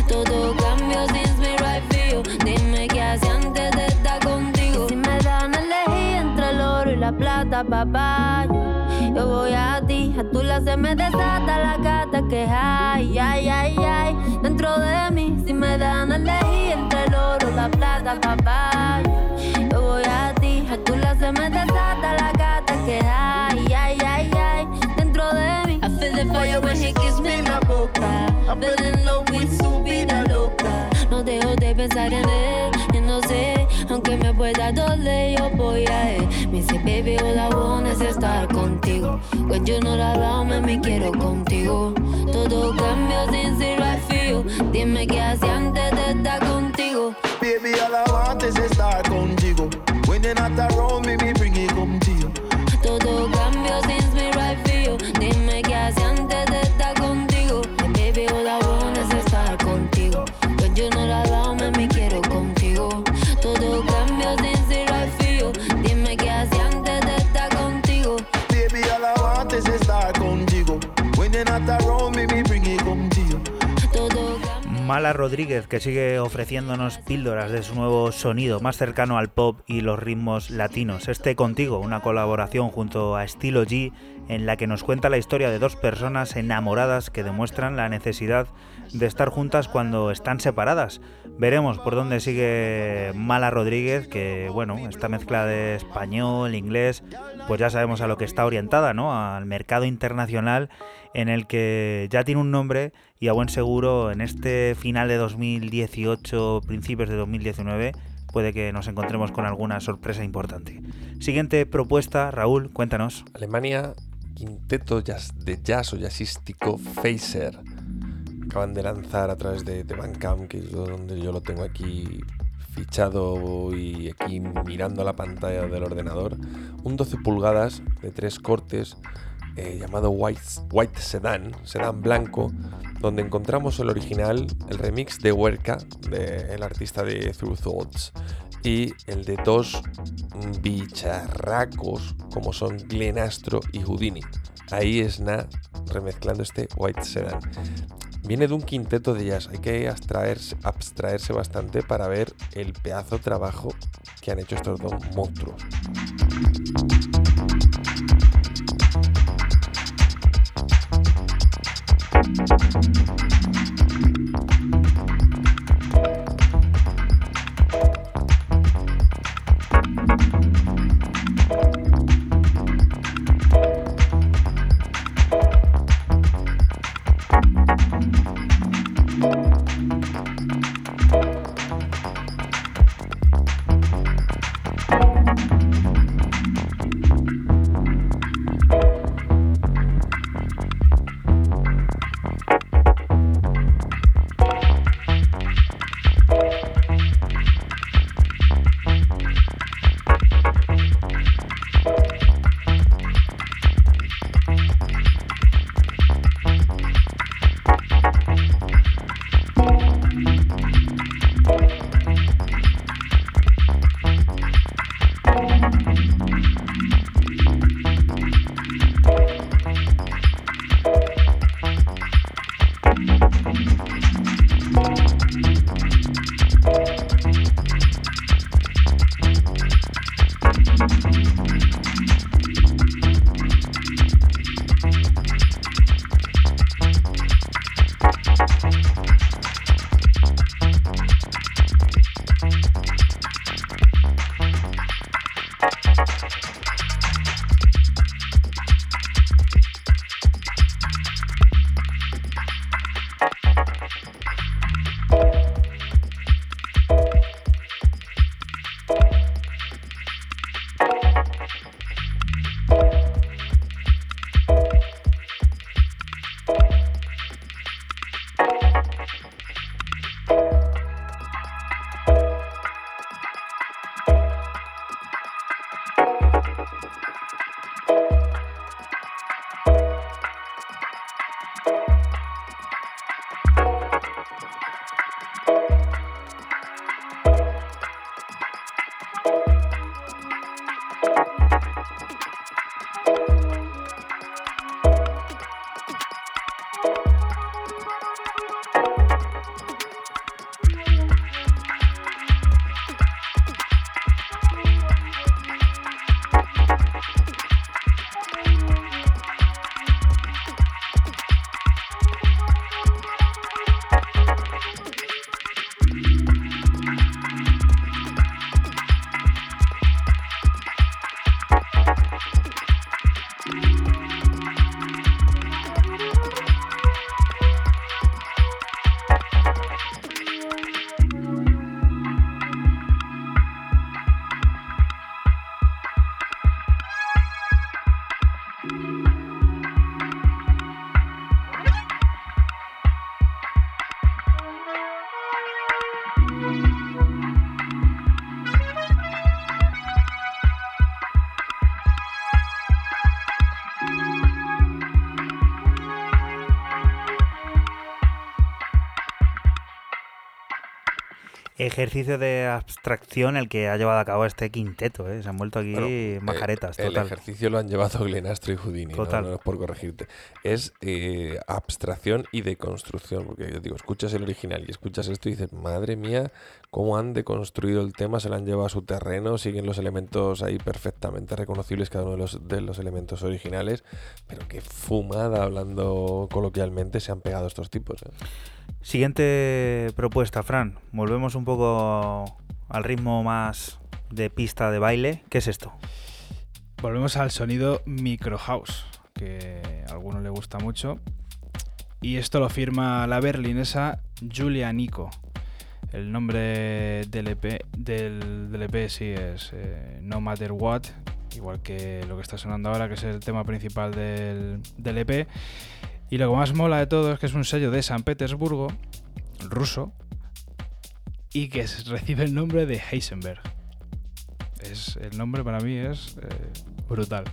Todo 0.07 0.55
cambio 0.55 1.05
sin 1.07 1.39
me 1.39 1.55
right 1.57 1.83
feel. 1.91 2.23
Dime 2.43 2.87
qué 2.87 3.01
hacía 3.01 3.35
antes 3.35 3.71
de 3.75 3.85
estar 3.87 4.19
contigo. 4.23 4.87
Si 4.89 4.95
me 4.95 5.19
dan 5.19 5.53
a 5.55 5.59
elegir 5.59 6.17
entre 6.17 6.49
el 6.49 6.61
oro 6.61 6.91
y 6.91 6.95
la 6.95 7.11
plata, 7.11 7.63
papá, 7.63 8.45
yo, 8.47 9.15
yo 9.15 9.27
voy 9.27 9.53
a 9.53 9.81
ti. 9.87 10.15
A 10.19 10.23
tu 10.23 10.41
lado 10.43 10.65
se 10.65 10.77
me 10.77 10.95
desata 10.95 11.59
la 11.59 11.77
gata 11.77 12.23
que 12.29 12.45
hay, 12.49 13.17
ay, 13.17 13.49
ay, 13.49 13.75
ay. 13.77 14.17
Dentro 14.41 14.77
de 14.79 15.11
mí, 15.11 15.37
si 15.45 15.53
me 15.53 15.77
dan 15.77 16.11
a 16.11 16.15
elegir 16.15 16.71
entre 16.73 17.05
el 17.05 17.15
oro 17.15 17.49
y 17.49 17.53
la 17.55 17.69
plata, 17.69 18.19
papá, 18.19 19.01
a 20.73 20.77
ti. 20.77 20.81
A 20.81 20.85
tu 20.85 20.95
lado 20.95 21.19
se 21.19 21.31
me 21.31 21.49
desata 21.49 22.13
la 22.17 22.31
gata 22.31 22.73
que 22.85 22.99
hay, 22.99 23.73
ay, 23.73 23.97
ay, 24.05 24.31
ay. 24.35 24.67
Dentro 24.97 25.33
de 25.33 25.67
mí, 25.67 25.79
I 25.83 25.89
feel 25.99 26.15
the 26.15 26.25
fire 26.33 26.59
when 26.61 26.77
he 26.77 26.93
kiss 26.93 27.19
me 27.21 27.35
en 27.35 27.45
la 27.45 27.59
boca. 27.61 28.33
Fell 28.59 28.83
in 28.83 29.05
love 29.05 29.29
with 29.31 29.51
su 29.61 29.83
vida 29.83 30.23
loca. 30.29 30.89
No 31.09 31.23
dejo 31.23 31.55
de 31.55 31.75
pensar 31.75 32.13
en 32.13 32.27
él, 32.27 32.71
y 32.93 33.01
no 33.01 33.21
sé, 33.21 33.67
aunque 33.89 34.17
me 34.17 34.33
pueda 34.33 34.71
doler, 34.71 35.37
yo 35.37 35.49
voy 35.51 35.85
a 35.85 36.15
él. 36.15 36.27
Me 36.51 36.61
dice, 36.61 36.79
baby, 36.79 37.17
all 37.17 37.37
I 37.37 37.49
want 37.53 37.87
es 37.87 38.01
estar 38.01 38.47
contigo. 38.47 39.19
When 39.47 39.65
you're 39.65 39.81
not 39.81 39.99
around, 39.99 40.49
me, 40.49 40.61
me 40.61 40.79
quiero 40.79 41.11
contigo. 41.11 41.93
Todo 42.31 42.75
cambio 42.75 43.31
sin 43.31 43.57
ser 43.57 43.79
feel. 44.07 44.43
Dime 44.71 45.05
qué 45.07 45.21
hacía 45.21 45.55
antes 45.55 45.91
de 45.91 46.11
estar 46.11 46.39
contigo. 46.39 47.13
Baby, 47.41 47.73
all 47.79 47.93
I 47.93 48.11
want 48.11 48.43
estar 48.43 49.03
contigo. 49.09 49.69
When 50.23 50.37
you're 50.37 50.49
not 50.49 50.71
around 50.71 51.05
me, 51.05 51.17
me 51.17 51.33
bring 51.33 51.53
it 51.53 51.69
come 51.71 51.99
to 51.99 52.11
you. 52.11 52.31
Todo 52.81 53.32
Mala 74.83 75.13
Rodríguez, 75.13 75.67
que 75.67 75.79
sigue 75.79 76.19
ofreciéndonos 76.19 76.97
píldoras 76.97 77.51
de 77.51 77.63
su 77.63 77.73
nuevo 77.73 78.11
sonido 78.11 78.59
más 78.59 78.77
cercano 78.77 79.17
al 79.17 79.29
pop 79.29 79.61
y 79.65 79.79
los 79.79 79.97
ritmos 79.97 80.49
latinos. 80.49 81.07
Este 81.07 81.37
contigo, 81.37 81.79
una 81.79 82.01
colaboración 82.01 82.69
junto 82.69 83.15
a 83.15 83.23
Estilo 83.23 83.63
G, 83.63 83.93
en 84.27 84.45
la 84.45 84.57
que 84.57 84.67
nos 84.67 84.83
cuenta 84.83 85.09
la 85.09 85.17
historia 85.17 85.49
de 85.49 85.59
dos 85.59 85.77
personas 85.77 86.35
enamoradas 86.35 87.09
que 87.09 87.23
demuestran 87.23 87.77
la 87.77 87.87
necesidad 87.87 88.47
de 88.91 89.05
estar 89.05 89.29
juntas 89.29 89.69
cuando 89.69 90.11
están 90.11 90.41
separadas. 90.41 90.99
Veremos 91.37 91.79
por 91.79 91.95
dónde 91.95 92.19
sigue 92.19 93.11
Mala 93.15 93.51
Rodríguez, 93.51 94.07
que 94.07 94.49
bueno, 94.51 94.77
esta 94.89 95.07
mezcla 95.07 95.45
de 95.45 95.75
español, 95.75 96.55
inglés, 96.55 97.03
pues 97.47 97.59
ya 97.59 97.69
sabemos 97.69 98.01
a 98.01 98.07
lo 98.07 98.17
que 98.17 98.25
está 98.25 98.45
orientada, 98.45 98.93
¿no? 98.93 99.17
Al 99.17 99.45
mercado 99.45 99.85
internacional 99.85 100.69
en 101.13 101.29
el 101.29 101.47
que 101.47 102.07
ya 102.09 102.23
tiene 102.23 102.41
un 102.41 102.51
nombre 102.51 102.91
y 103.23 103.29
a 103.29 103.31
buen 103.31 103.47
seguro 103.47 104.11
en 104.11 104.19
este 104.19 104.75
final 104.75 105.07
de 105.07 105.15
2018, 105.15 106.59
principios 106.67 107.07
de 107.07 107.15
2019, 107.15 107.93
puede 108.33 108.51
que 108.51 108.73
nos 108.73 108.89
encontremos 108.89 109.31
con 109.31 109.45
alguna 109.45 109.79
sorpresa 109.79 110.25
importante. 110.25 110.81
Siguiente 111.21 111.65
propuesta, 111.65 112.31
Raúl, 112.31 112.69
cuéntanos. 112.73 113.23
Alemania, 113.33 113.93
quinteto 114.35 115.01
de 115.01 115.59
jazz 115.63 115.93
o 115.93 115.97
jazzístico 115.97 116.77
Phaser. 116.77 117.57
Acaban 118.45 118.73
de 118.73 118.83
lanzar 118.83 119.29
a 119.29 119.37
través 119.37 119.63
de, 119.63 119.85
de 119.85 119.95
Bandcamp, 119.95 120.49
que 120.49 120.57
es 120.57 120.71
donde 120.73 121.17
yo 121.21 121.31
lo 121.31 121.39
tengo 121.39 121.63
aquí 121.63 122.19
fichado 122.71 123.73
y 123.73 124.09
aquí 124.09 124.41
mirando 124.41 125.05
la 125.05 125.15
pantalla 125.15 125.65
del 125.67 125.83
ordenador, 125.83 126.35
un 126.83 126.97
12 126.97 127.19
pulgadas 127.19 127.83
de 128.01 128.11
tres 128.11 128.37
cortes 128.37 128.97
eh, 129.55 129.77
llamado 129.79 130.09
White, 130.09 130.41
White 130.71 130.99
Sedan, 130.99 131.51
Sedan 131.63 132.01
blanco, 132.01 132.51
donde 133.03 133.21
encontramos 133.21 133.79
el 133.79 133.89
original, 133.89 134.47
el 134.69 134.77
remix 134.77 135.19
de 135.19 135.33
Huerca, 135.33 135.77
del 136.09 136.63
artista 136.63 137.03
de 137.03 137.33
Through 137.33 137.59
Thoughts, 137.59 138.13
y 138.63 138.93
el 139.07 139.25
de 139.25 139.37
dos 139.43 139.83
bicharracos 140.61 142.15
como 142.33 142.53
son 142.53 142.77
Glen 142.87 143.19
Astro 143.19 143.59
y 143.73 143.81
Houdini. 143.81 144.21
Ahí 144.71 145.01
es 145.01 145.19
Na 145.19 145.47
remezclando 145.87 146.43
este 146.43 146.69
White 146.77 147.03
Sedan. 147.03 147.41
Viene 148.25 148.47
de 148.47 148.53
un 148.53 148.61
quinteto 148.61 149.13
de 149.13 149.25
jazz, 149.25 149.49
hay 149.51 149.59
que 149.59 149.89
abstraerse, 149.89 150.55
abstraerse 150.63 151.33
bastante 151.33 151.83
para 151.83 152.07
ver 152.07 152.33
el 152.53 152.71
pedazo 152.71 153.17
de 153.17 153.23
trabajo 153.23 153.73
que 154.21 154.31
han 154.31 154.39
hecho 154.39 154.55
estos 154.55 154.79
dos 154.79 154.93
monstruos. 155.13 155.61
Ejercicio 361.65 362.17
de 362.17 362.47
abstracción 362.47 363.37
el 363.37 363.49
que 363.49 363.69
ha 363.69 363.77
llevado 363.77 363.99
a 363.99 364.05
cabo 364.05 364.25
este 364.25 364.49
quinteto. 364.49 365.09
¿eh? 365.09 365.23
Se 365.23 365.29
han 365.29 365.37
vuelto 365.37 365.59
aquí 365.59 365.73
Bueno, 365.73 365.87
eh, 365.89 366.19
majaretas, 366.21 366.79
el 366.79 366.89
total. 366.89 367.05
ejercicio 367.07 367.49
lo 367.49 367.57
han 367.57 367.67
llevado 367.67 368.03
Glenastro 368.05 368.53
y 368.53 368.57
Houdini, 368.57 368.93
¿no? 368.93 369.05
No, 369.05 369.33
es 369.35 369.39
por 369.39 369.57
corregirte. 369.57 370.07
Es 370.43 370.73
eh, 370.81 371.39
abstracción 371.47 372.25
y 372.31 372.41
deconstrucción, 372.41 373.25
porque 373.25 373.51
yo 373.51 373.59
digo, 373.59 373.75
escuchas 373.75 374.13
el 374.13 374.23
original 374.23 374.63
y 374.67 374.71
escuchas 374.71 375.07
esto 375.07 375.29
y 375.29 375.33
dices, 375.33 375.53
madre 375.53 375.95
mía, 375.95 376.31
cómo 376.69 376.97
han 376.97 377.13
deconstruido 377.13 377.81
el 377.81 377.93
tema, 377.93 378.19
se 378.19 378.29
lo 378.29 378.35
han 378.35 378.45
llevado 378.45 378.65
a 378.65 378.69
su 378.69 378.81
terreno, 378.81 379.37
siguen 379.37 379.65
los 379.65 379.77
elementos 379.77 380.41
ahí 380.41 380.57
perfectamente 380.57 381.35
reconocibles 381.35 381.89
cada 381.89 382.05
uno 382.05 382.13
de 382.13 382.17
los, 382.17 382.47
de 382.47 382.61
los 382.61 382.79
elementos 382.79 383.23
originales, 383.23 383.83
pero 384.27 384.47
qué 384.47 384.61
fumada, 384.61 385.43
hablando 385.43 386.27
coloquialmente, 386.31 386.99
se 386.99 387.11
han 387.11 387.21
pegado 387.21 387.47
estos 387.47 387.69
tipos. 387.69 388.01
¿eh? 388.03 388.09
Siguiente 388.83 389.91
propuesta, 389.95 390.43
Fran. 390.43 390.77
Volvemos 390.91 391.35
un 391.35 391.45
poco 391.45 392.25
al 392.67 392.83
ritmo 392.83 393.23
más 393.23 393.79
de 394.11 394.29
pista 394.29 394.71
de 394.71 394.77
baile. 394.77 395.23
¿Qué 395.29 395.37
es 395.37 395.47
esto? 395.47 395.71
Volvemos 396.81 397.15
al 397.15 397.31
sonido 397.31 397.81
Micro 397.85 398.37
House, 398.37 398.85
que 399.13 399.85
a 399.87 399.93
alguno 399.93 400.19
le 400.19 400.29
gusta 400.29 400.59
mucho. 400.59 400.99
Y 402.01 402.17
esto 402.17 402.41
lo 402.41 402.49
firma 402.49 403.07
la 403.07 403.21
berlinesa 403.21 404.01
Julia 404.19 404.71
Nico. 404.73 405.09
El 405.93 406.11
nombre 406.11 407.05
del 407.07 407.29
EP, 407.29 407.65
del, 407.77 408.51
del 408.51 408.63
EP 408.63 408.89
sí 408.89 409.05
es 409.05 409.51
eh, 409.53 409.99
No 410.01 410.19
Matter 410.19 410.51
What, 410.51 410.83
igual 411.37 411.61
que 411.61 412.03
lo 412.05 412.17
que 412.17 412.21
está 412.21 412.37
sonando 412.37 412.69
ahora, 412.69 412.89
que 412.89 412.95
es 412.95 413.03
el 413.03 413.21
tema 413.21 413.45
principal 413.45 413.93
del, 413.93 414.59
del 414.77 414.97
EP. 414.97 415.27
Y 416.13 416.19
lo 416.19 416.29
que 416.29 416.35
más 416.35 416.53
mola 416.53 416.77
de 416.77 416.85
todo 416.85 417.11
es 417.11 417.19
que 417.19 417.25
es 417.25 417.33
un 417.33 417.43
sello 417.43 417.71
de 417.71 417.81
San 417.81 418.03
Petersburgo, 418.03 418.67
ruso, 419.49 419.93
y 421.33 421.49
que 421.49 421.65
recibe 421.87 422.23
el 422.23 422.35
nombre 422.35 422.67
de 422.67 422.79
Heisenberg. 422.79 423.41
Es, 424.61 424.95
el 424.97 425.17
nombre 425.17 425.43
para 425.43 425.59
mí 425.59 425.75
es 425.75 426.15
eh, 426.17 426.27
brutal. 426.87 427.23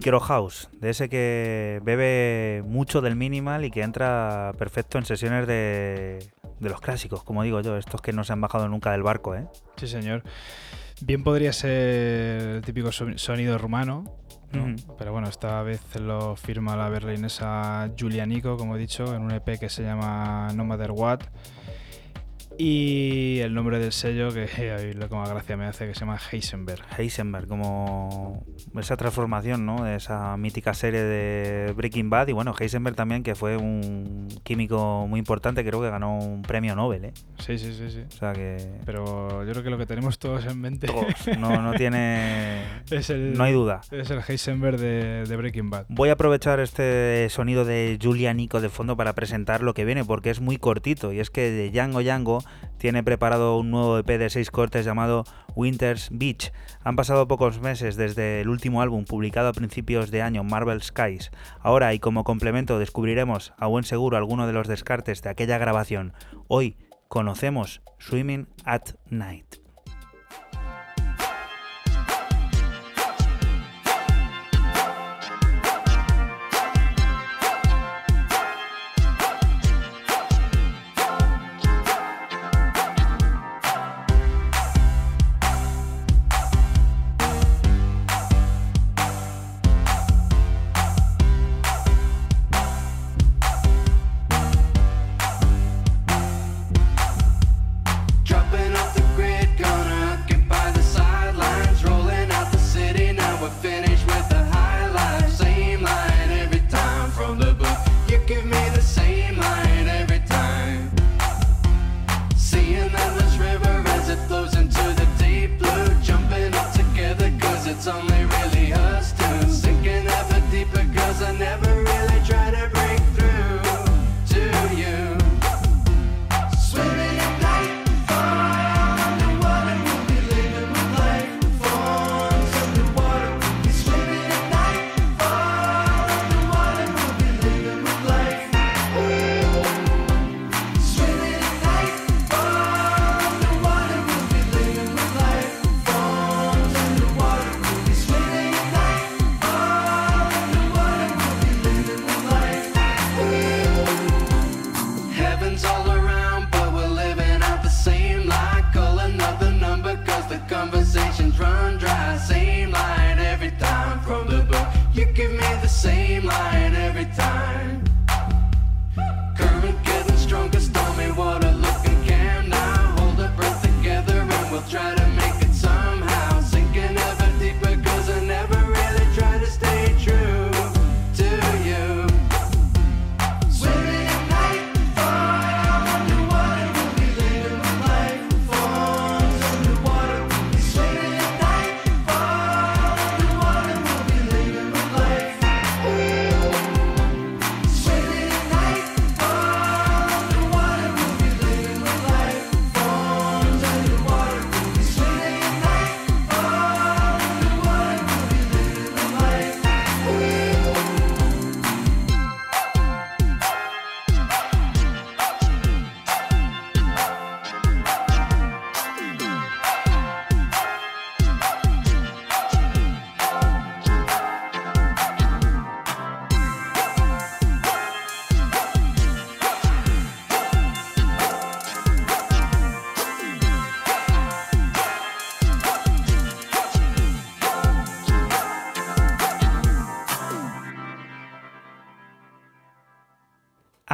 Micro 0.00 0.18
House, 0.20 0.70
de 0.80 0.88
ese 0.88 1.10
que 1.10 1.78
bebe 1.84 2.62
mucho 2.66 3.02
del 3.02 3.16
minimal 3.16 3.66
y 3.66 3.70
que 3.70 3.82
entra 3.82 4.54
perfecto 4.56 4.96
en 4.96 5.04
sesiones 5.04 5.46
de, 5.46 6.26
de 6.58 6.68
los 6.70 6.80
clásicos, 6.80 7.22
como 7.22 7.42
digo 7.42 7.60
yo, 7.60 7.76
estos 7.76 8.00
que 8.00 8.14
no 8.14 8.24
se 8.24 8.32
han 8.32 8.40
bajado 8.40 8.66
nunca 8.66 8.92
del 8.92 9.02
barco, 9.02 9.34
¿eh? 9.34 9.46
Sí, 9.76 9.86
señor. 9.86 10.22
Bien 11.02 11.22
podría 11.22 11.52
ser 11.52 11.70
el 12.40 12.62
típico 12.62 12.92
so- 12.92 13.18
sonido 13.18 13.58
rumano, 13.58 14.04
pero 14.98 15.12
bueno, 15.12 15.28
esta 15.28 15.62
vez 15.62 15.82
lo 16.00 16.34
firma 16.34 16.74
la 16.76 16.88
berlinesa 16.88 17.90
Julia 17.98 18.24
Nico, 18.24 18.56
como 18.56 18.76
he 18.76 18.78
dicho, 18.78 19.14
en 19.14 19.20
un 19.20 19.32
EP 19.32 19.58
que 19.60 19.68
se 19.68 19.82
llama 19.82 20.48
No 20.54 20.64
Matter 20.64 20.92
What. 20.92 21.20
Y 22.62 23.40
el 23.40 23.54
nombre 23.54 23.78
del 23.78 23.90
sello, 23.90 24.34
que 24.34 24.42
ahí 24.78 24.92
lo 24.92 25.08
como 25.08 25.24
gracia 25.24 25.56
me 25.56 25.64
hace, 25.64 25.86
que 25.86 25.94
se 25.94 26.00
llama 26.00 26.18
Heisenberg. 26.30 26.82
Heisenberg, 26.98 27.48
como 27.48 28.44
esa 28.78 28.98
transformación, 28.98 29.64
¿no? 29.64 29.82
De 29.82 29.96
esa 29.96 30.36
mítica 30.36 30.74
serie 30.74 31.02
de 31.02 31.72
Breaking 31.72 32.10
Bad. 32.10 32.28
Y 32.28 32.32
bueno, 32.32 32.54
Heisenberg 32.58 32.94
también, 32.94 33.22
que 33.22 33.34
fue 33.34 33.56
un 33.56 34.28
químico 34.42 35.06
muy 35.08 35.18
importante, 35.18 35.64
creo 35.64 35.80
que 35.80 35.88
ganó 35.88 36.18
un 36.18 36.42
premio 36.42 36.76
Nobel, 36.76 37.06
¿eh? 37.06 37.12
Sí, 37.38 37.56
sí, 37.56 37.72
sí, 37.72 37.90
sí. 37.90 38.02
O 38.06 38.10
sea 38.10 38.34
que. 38.34 38.58
Pero 38.84 39.42
yo 39.42 39.52
creo 39.52 39.64
que 39.64 39.70
lo 39.70 39.78
que 39.78 39.86
tenemos 39.86 40.18
todos 40.18 40.44
en 40.44 40.60
mente 40.60 40.86
todos, 40.86 41.06
no, 41.38 41.62
no 41.62 41.72
tiene. 41.72 42.60
es 42.90 43.08
el, 43.08 43.38
No 43.38 43.44
hay 43.44 43.54
duda. 43.54 43.80
es 43.90 44.10
el 44.10 44.20
Heisenberg 44.28 44.78
de, 44.78 45.24
de 45.24 45.36
Breaking 45.36 45.70
Bad. 45.70 45.86
Voy 45.88 46.10
a 46.10 46.12
aprovechar 46.12 46.60
este 46.60 47.26
sonido 47.30 47.64
de 47.64 47.98
Julia 48.02 48.34
Nico 48.34 48.60
de 48.60 48.68
fondo 48.68 48.98
para 48.98 49.14
presentar 49.14 49.62
lo 49.62 49.72
que 49.72 49.86
viene, 49.86 50.04
porque 50.04 50.28
es 50.28 50.42
muy 50.42 50.58
cortito. 50.58 51.10
Y 51.10 51.20
es 51.20 51.30
que 51.30 51.50
de 51.50 51.70
Django 51.70 52.02
Django 52.02 52.44
tiene 52.78 53.02
preparado 53.02 53.58
un 53.58 53.70
nuevo 53.70 53.98
EP 53.98 54.06
de 54.06 54.30
seis 54.30 54.50
cortes 54.50 54.84
llamado 54.84 55.24
Winter's 55.54 56.08
Beach. 56.10 56.52
Han 56.82 56.96
pasado 56.96 57.28
pocos 57.28 57.60
meses 57.60 57.96
desde 57.96 58.40
el 58.40 58.48
último 58.48 58.82
álbum 58.82 59.04
publicado 59.04 59.48
a 59.48 59.52
principios 59.52 60.10
de 60.10 60.22
año, 60.22 60.44
Marvel 60.44 60.82
Skies. 60.82 61.30
Ahora, 61.60 61.92
y 61.94 61.98
como 61.98 62.24
complemento, 62.24 62.78
descubriremos 62.78 63.52
a 63.58 63.66
buen 63.66 63.84
seguro 63.84 64.16
alguno 64.16 64.46
de 64.46 64.54
los 64.54 64.66
descartes 64.66 65.22
de 65.22 65.30
aquella 65.30 65.58
grabación. 65.58 66.14
Hoy 66.48 66.78
conocemos 67.08 67.82
Swimming 67.98 68.48
at 68.64 68.94
Night. 69.10 69.59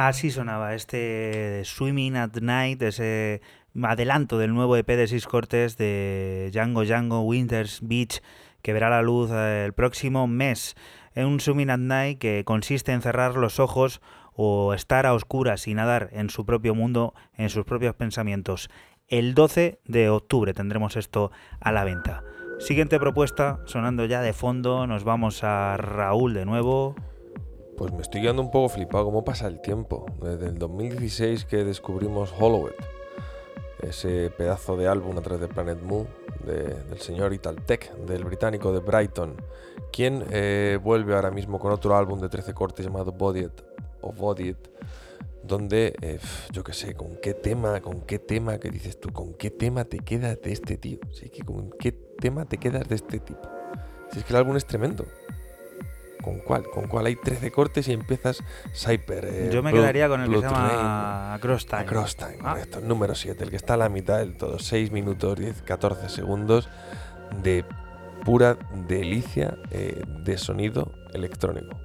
Así 0.07 0.31
sonaba 0.31 0.73
este 0.73 1.63
Swimming 1.65 2.15
at 2.15 2.33
Night, 2.39 2.81
ese 2.81 3.41
adelanto 3.83 4.37
del 4.37 4.53
nuevo 4.53 4.77
EP 4.77 4.87
de 4.87 5.05
seis 5.05 5.27
cortes 5.27 5.75
de 5.75 6.49
Django 6.53 6.85
Django 6.85 7.23
Winters 7.23 7.81
Beach 7.83 8.21
que 8.61 8.71
verá 8.71 8.89
la 8.89 9.01
luz 9.01 9.31
eh, 9.33 9.65
el 9.65 9.73
próximo 9.73 10.25
mes. 10.25 10.77
Es 11.13 11.25
un 11.25 11.41
Swimming 11.41 11.71
at 11.71 11.79
Night 11.79 12.19
que 12.19 12.43
consiste 12.45 12.93
en 12.93 13.01
cerrar 13.01 13.35
los 13.35 13.59
ojos 13.59 13.99
o 14.31 14.73
estar 14.73 15.05
a 15.05 15.13
oscuras 15.13 15.67
y 15.67 15.73
nadar 15.73 16.07
en 16.13 16.29
su 16.29 16.45
propio 16.45 16.73
mundo, 16.73 17.13
en 17.35 17.49
sus 17.49 17.65
propios 17.65 17.93
pensamientos. 17.93 18.69
El 19.09 19.33
12 19.33 19.81
de 19.83 20.09
octubre 20.09 20.53
tendremos 20.53 20.95
esto 20.95 21.31
a 21.59 21.73
la 21.73 21.83
venta. 21.83 22.23
Siguiente 22.59 22.97
propuesta, 22.97 23.59
sonando 23.65 24.05
ya 24.05 24.21
de 24.21 24.31
fondo, 24.31 24.87
nos 24.87 25.03
vamos 25.03 25.43
a 25.43 25.75
Raúl 25.75 26.33
de 26.33 26.45
nuevo. 26.45 26.95
Pues 27.77 27.93
me 27.93 28.01
estoy 28.01 28.21
quedando 28.21 28.41
un 28.41 28.49
poco 28.51 28.69
flipado 28.69 29.05
cómo 29.05 29.23
pasa 29.23 29.47
el 29.47 29.61
tiempo. 29.61 30.05
Desde 30.21 30.47
el 30.47 30.57
2016 30.57 31.45
que 31.45 31.63
descubrimos 31.63 32.33
Hollowed, 32.39 32.71
ese 33.81 34.31
pedazo 34.35 34.75
de 34.75 34.87
álbum 34.87 35.15
a 35.17 35.21
través 35.21 35.41
de 35.41 35.47
Planet 35.47 35.79
Mu 35.83 36.05
de- 36.43 36.73
del 36.89 36.99
señor 36.99 37.33
Italtec, 37.33 37.93
del 38.07 38.23
británico 38.25 38.71
de 38.73 38.79
Brighton, 38.79 39.35
quien 39.91 40.25
eh, 40.31 40.79
vuelve 40.81 41.13
ahora 41.15 41.29
mismo 41.29 41.59
con 41.59 41.71
otro 41.71 41.95
álbum 41.95 42.19
de 42.19 42.29
13 42.29 42.53
cortes 42.55 42.85
llamado 42.85 43.11
Body 43.11 43.41
It 43.41 43.61
o 44.01 44.11
Body 44.11 44.49
It, 44.49 44.57
donde 45.43 45.93
eh, 46.01 46.19
yo 46.51 46.63
qué 46.63 46.73
sé, 46.73 46.95
con 46.95 47.17
qué 47.21 47.35
tema, 47.35 47.79
con 47.81 48.01
qué 48.01 48.17
tema 48.17 48.57
que 48.57 48.71
dices 48.71 48.99
tú, 48.99 49.13
con 49.13 49.35
qué 49.35 49.51
tema 49.51 49.85
te 49.85 49.99
quedas 49.99 50.41
de 50.41 50.51
este 50.51 50.77
tío, 50.77 50.97
sí 51.13 51.29
que 51.29 51.43
con 51.43 51.69
qué 51.79 51.91
tema 51.91 52.45
te 52.45 52.57
quedas 52.57 52.87
de 52.89 52.95
este 52.95 53.19
tipo. 53.19 53.47
Si 54.11 54.19
es 54.19 54.25
que 54.25 54.33
el 54.33 54.37
álbum 54.37 54.57
es 54.57 54.65
tremendo. 54.65 55.05
¿Con 56.27 56.39
cuál? 56.39 56.63
¿Con 56.65 56.87
cuál? 56.89 57.05
Hay 57.05 57.15
13 57.15 57.51
cortes 57.51 57.87
y 57.87 57.93
empiezas 57.93 58.43
Cyper. 58.75 59.23
eh, 59.31 59.49
Yo 59.49 59.63
me 59.63 59.71
Blood- 59.71 59.79
quedaría 59.79 60.09
con 60.09 60.19
el 60.19 60.29
que 60.29 60.35
se 60.35 60.41
llama 60.41 61.33
Across 61.35 61.65
Time. 61.67 61.81
Across 61.83 62.15
Time, 62.17 62.37
Ah. 62.43 62.49
correcto. 62.51 62.81
Número 62.81 63.15
7, 63.15 63.45
el 63.45 63.49
que 63.49 63.55
está 63.55 63.75
a 63.75 63.77
la 63.77 63.87
mitad 63.87 64.17
del 64.17 64.35
todo. 64.35 64.59
6 64.59 64.91
minutos 64.91 65.39
10, 65.39 65.61
14 65.61 66.09
segundos 66.09 66.67
de 67.41 67.63
pura 68.25 68.57
delicia 68.89 69.57
eh, 69.71 70.03
de 70.25 70.37
sonido 70.37 70.91
electrónico. 71.13 71.79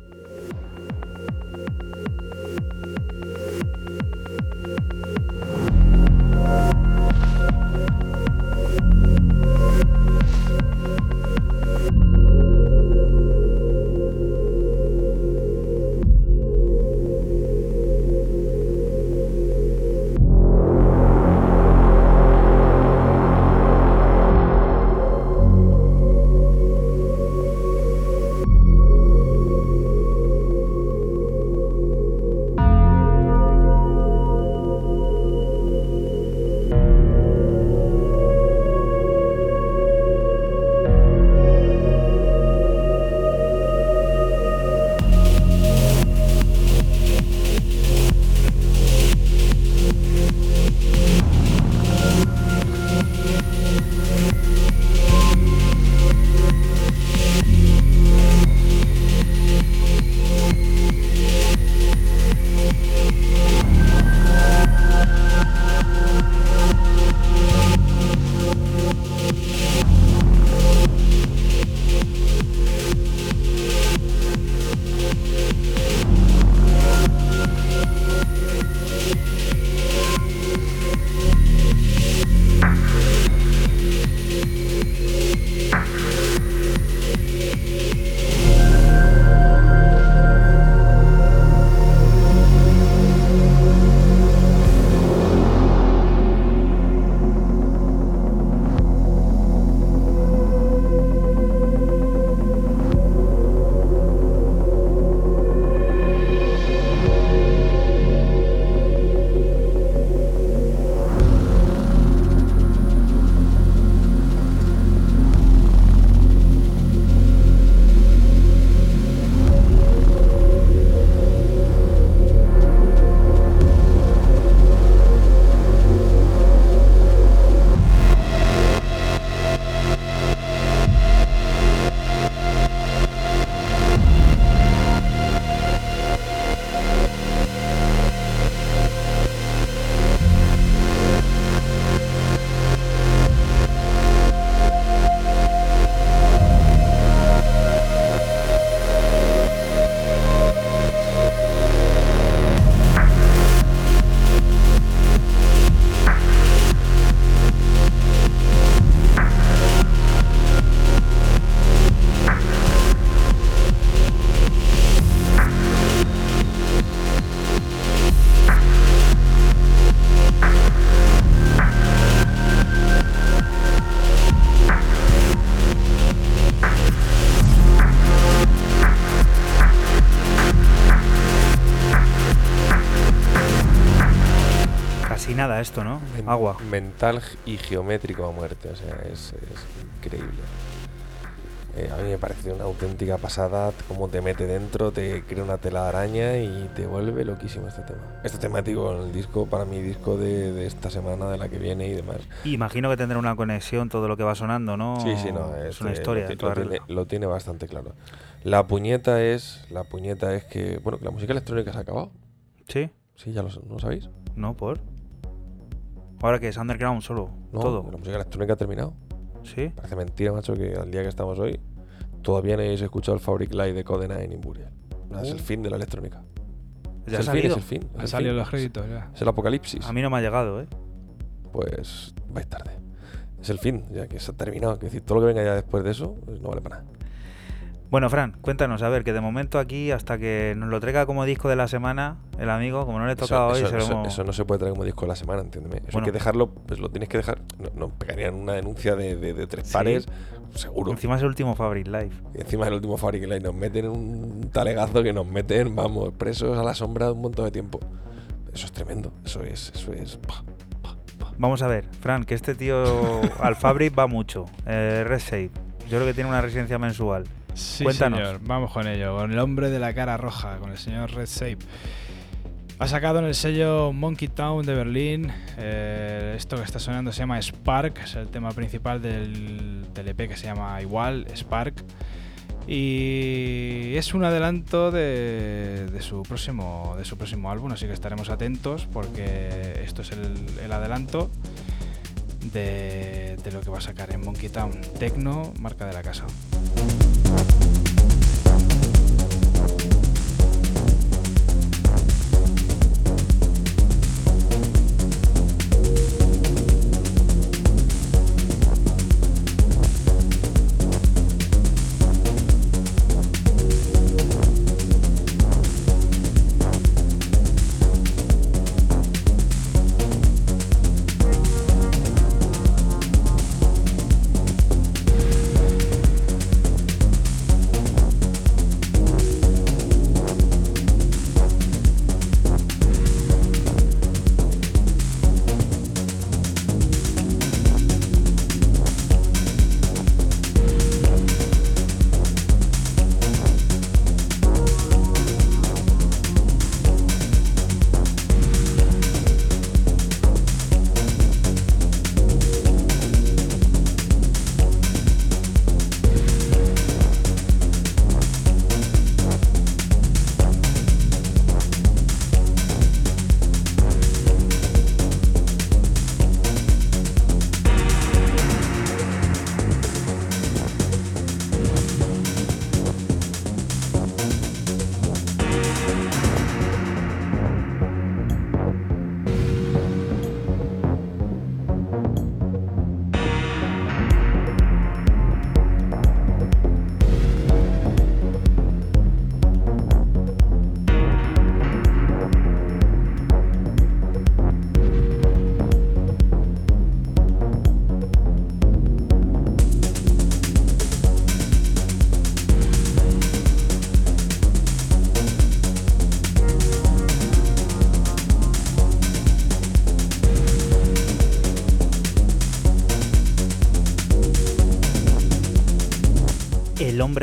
Agua. 186.26 186.56
Mental 186.70 187.20
y 187.46 187.56
geométrico 187.56 188.24
a 188.24 188.32
muerte, 188.32 188.68
o 188.68 188.76
sea, 188.76 188.94
es, 189.10 189.32
es 189.32 189.96
increíble. 189.96 190.40
Eh, 191.74 191.88
a 191.90 191.96
mí 191.96 192.10
me 192.10 192.18
parece 192.18 192.52
una 192.52 192.64
auténtica 192.64 193.16
pasada 193.16 193.72
cómo 193.88 194.08
te 194.08 194.20
mete 194.20 194.46
dentro, 194.46 194.92
te 194.92 195.22
crea 195.22 195.42
una 195.42 195.56
tela 195.56 195.84
de 195.84 195.88
araña 195.88 196.36
y 196.36 196.68
te 196.74 196.86
vuelve 196.86 197.24
loquísimo 197.24 197.66
este 197.66 197.80
tema. 197.82 198.20
Este 198.22 198.36
temático 198.36 198.92
en 198.94 199.06
el 199.06 199.12
disco, 199.12 199.46
para 199.46 199.64
mi 199.64 199.80
disco 199.80 200.18
de, 200.18 200.52
de 200.52 200.66
esta 200.66 200.90
semana, 200.90 201.30
de 201.30 201.38
la 201.38 201.48
que 201.48 201.58
viene 201.58 201.86
y 201.86 201.94
demás. 201.94 202.18
Imagino 202.44 202.90
que 202.90 202.98
tendrá 202.98 203.18
una 203.18 203.36
conexión 203.36 203.88
todo 203.88 204.06
lo 204.06 204.18
que 204.18 204.22
va 204.22 204.34
sonando, 204.34 204.76
¿no? 204.76 205.00
Sí, 205.00 205.16
sí, 205.16 205.32
no, 205.32 205.56
es 205.56 205.80
una 205.80 205.92
historia. 205.92 206.24
Lo, 206.24 206.34
lo 206.34 206.36
tiene, 206.36 206.54
regla. 206.54 206.84
lo 206.88 207.06
tiene 207.06 207.24
bastante 207.26 207.66
claro. 207.66 207.94
La 208.44 208.66
puñeta 208.66 209.22
es, 209.22 209.64
la 209.70 209.84
puñeta 209.84 210.34
es 210.34 210.44
que, 210.44 210.78
bueno, 210.78 210.98
que 210.98 211.06
la 211.06 211.10
música 211.10 211.32
electrónica 211.32 211.72
se 211.72 211.78
ha 211.78 211.80
acabado. 211.80 212.10
¿Sí? 212.68 212.90
Sí, 213.14 213.32
ya 213.32 213.42
lo, 213.42 213.48
¿no 213.48 213.74
lo 213.74 213.78
sabéis. 213.78 214.10
No, 214.36 214.54
por. 214.54 214.78
Ahora 216.22 216.38
que 216.38 216.48
es 216.48 216.56
underground 216.56 217.02
solo. 217.02 217.30
No, 217.52 217.60
todo. 217.60 217.84
la 217.90 217.98
música 217.98 218.14
electrónica 218.14 218.52
ha 218.52 218.56
terminado. 218.56 218.94
Sí. 219.42 219.70
Parece 219.74 219.96
mentira, 219.96 220.32
macho, 220.32 220.54
que 220.54 220.74
al 220.74 220.90
día 220.90 221.02
que 221.02 221.08
estamos 221.08 221.38
hoy 221.40 221.58
todavía 222.22 222.56
no 222.56 222.62
hayáis 222.62 222.80
escuchado 222.80 223.16
el 223.16 223.20
Fabric 223.20 223.52
Light 223.52 223.74
de 223.74 223.82
Code 223.82 224.06
9 224.06 224.30
Imperial. 224.32 224.70
Es 225.20 225.30
el 225.30 225.40
fin 225.40 225.62
de 225.62 225.70
la 225.70 225.76
electrónica. 225.76 226.22
Ya 227.06 227.18
es 227.18 227.28
el 227.28 227.34
fin, 227.34 227.50
es 227.50 227.56
el 227.56 227.62
fin. 227.62 227.88
es 228.00 228.14
el 228.14 228.24
fin. 228.24 228.36
los 228.36 228.48
créditos 228.48 228.88
ya. 228.88 229.10
Es 229.12 229.20
el 229.20 229.28
apocalipsis. 229.28 229.84
A 229.84 229.92
mí 229.92 230.00
no 230.00 230.10
me 230.10 230.18
ha 230.18 230.20
llegado, 230.20 230.60
¿eh? 230.62 230.68
Pues 231.52 232.14
vais 232.30 232.48
tarde. 232.48 232.70
Es 233.40 233.50
el 233.50 233.58
fin, 233.58 233.84
ya 233.90 234.06
que 234.06 234.20
se 234.20 234.30
ha 234.30 234.34
terminado. 234.34 234.78
Que 234.78 234.86
decir, 234.86 235.00
todo 235.02 235.16
lo 235.16 235.22
que 235.22 235.26
venga 235.26 235.42
ya 235.42 235.56
después 235.56 235.82
de 235.82 235.90
eso 235.90 236.14
pues 236.24 236.40
no 236.40 236.50
vale 236.50 236.60
para 236.60 236.76
nada. 236.76 236.88
Bueno, 237.92 238.08
Fran, 238.08 238.32
cuéntanos, 238.40 238.80
a 238.82 238.88
ver, 238.88 239.04
que 239.04 239.12
de 239.12 239.20
momento 239.20 239.58
aquí, 239.58 239.90
hasta 239.90 240.16
que 240.16 240.54
nos 240.56 240.70
lo 240.70 240.80
traiga 240.80 241.04
como 241.04 241.26
disco 241.26 241.50
de 241.50 241.56
la 241.56 241.68
semana, 241.68 242.16
el 242.38 242.48
amigo, 242.48 242.86
como 242.86 242.98
no 242.98 243.04
le 243.06 243.12
he 243.12 243.16
tocado 243.16 243.52
eso, 243.52 243.58
hoy, 243.58 243.60
eso- 243.60 243.68
se 243.68 243.76
lo 243.76 243.82
eso- 243.82 243.92
hemos- 243.92 244.08
eso 244.08 244.24
no 244.24 244.32
se 244.32 244.46
puede 244.46 244.60
traer 244.60 244.72
como 244.72 244.84
disco 244.86 245.02
de 245.02 245.08
la 245.08 245.16
semana, 245.16 245.42
entiéndeme. 245.42 245.76
Eso 245.76 245.88
Bueno. 245.92 246.06
hay 246.06 246.10
que 246.10 246.12
dejarlo, 246.12 246.48
pues 246.54 246.80
lo 246.80 246.88
tienes 246.88 247.10
que 247.10 247.18
dejar. 247.18 247.42
No- 247.58 247.68
Nos 247.88 247.92
pegarían 247.92 248.34
una 248.34 248.54
denuncia 248.54 248.96
de, 248.96 249.16
de- 249.16 249.34
de 249.34 249.46
tres 249.46 249.66
Sí. 249.66 249.74
pares, 249.74 250.06
seguro. 250.54 250.90
Encima 250.90 251.16
es 251.16 251.20
el 251.20 251.28
último 251.28 251.54
Fabric 251.54 251.86
Live. 251.86 252.10
Y 252.34 252.40
encima 252.40 252.64
del 252.64 252.74
último 252.74 252.96
Fabric 252.96 253.26
Light 253.28 253.42
nos 253.42 253.54
meten 253.54 253.86
un 253.88 254.48
talegazo 254.50 255.02
que 255.02 255.12
nos 255.12 255.26
meten, 255.26 255.76
vamos, 255.76 256.14
presos 256.16 256.56
a 256.56 256.62
la 256.62 256.74
sombra 256.74 257.12
un 257.12 257.20
montón 257.20 257.44
de 257.44 257.50
tiempo. 257.50 257.78
Eso 258.54 258.64
es 258.64 258.72
tremendo. 258.72 259.12
Eso 259.22 259.42
es, 259.42 259.70
eso 259.74 259.92
es. 259.92 260.16
pa. 260.16 260.42
Vamos 261.36 261.60
a 261.60 261.66
ver, 261.66 261.84
Fran, 262.00 262.24
que 262.24 262.34
este 262.34 262.54
tío 262.54 262.84
al 263.40 263.54
Fabric 263.56 263.98
va 263.98 264.06
mucho. 264.06 264.46
Eh, 264.64 265.04
Red 265.06 265.18
Shape. 265.20 265.50
Yo 265.90 265.98
creo 265.98 266.06
que 266.06 266.14
tiene 266.14 266.30
una 266.30 266.40
residencia 266.40 266.78
mensual. 266.78 267.24
Sí, 267.54 267.84
Cuéntanos. 267.84 268.18
señor. 268.18 268.40
Vamos 268.44 268.72
con 268.72 268.86
ello. 268.88 269.16
Con 269.16 269.32
el 269.32 269.38
hombre 269.38 269.70
de 269.70 269.78
la 269.78 269.94
cara 269.94 270.16
roja, 270.16 270.56
con 270.58 270.70
el 270.70 270.78
señor 270.78 271.12
Red 271.12 271.26
Shape. 271.28 271.58
Ha 272.78 272.88
sacado 272.88 273.20
en 273.20 273.26
el 273.26 273.34
sello 273.34 273.92
Monkey 273.92 274.28
Town 274.28 274.64
de 274.66 274.74
Berlín. 274.74 275.30
eh, 275.58 276.34
esto 276.36 276.56
que 276.56 276.62
está 276.64 276.78
sonando 276.78 277.12
se 277.12 277.20
llama 277.20 277.40
Spark. 277.40 277.98
Es 278.02 278.14
el 278.16 278.28
tema 278.28 278.50
principal 278.50 279.00
del, 279.00 279.86
del 279.94 280.08
EP 280.08 280.28
que 280.28 280.36
se 280.36 280.46
llama 280.46 280.80
igual, 280.82 281.26
Spark. 281.36 281.74
Y 282.66 283.94
es 283.96 284.14
un 284.14 284.24
adelanto 284.24 284.90
de, 284.90 285.86
de 285.92 286.00
su 286.00 286.22
próximo, 286.22 286.94
de 286.96 287.04
su 287.04 287.16
próximo 287.16 287.50
álbum, 287.50 287.72
así 287.72 287.86
que 287.86 287.92
estaremos 287.92 288.30
atentos 288.30 288.86
porque 288.92 289.80
esto 289.84 290.02
es 290.02 290.12
el, 290.12 290.32
el 290.64 290.70
adelanto 290.72 291.28
de, 292.52 293.36
de 293.42 293.52
lo 293.52 293.60
que 293.60 293.70
va 293.70 293.78
a 293.78 293.82
sacar 293.82 294.12
en 294.12 294.20
Monkey 294.24 294.48
Town. 294.48 294.72
Tecno, 294.98 295.52
marca 295.60 295.86
de 295.86 295.92
la 295.92 296.02
casa. 296.02 296.24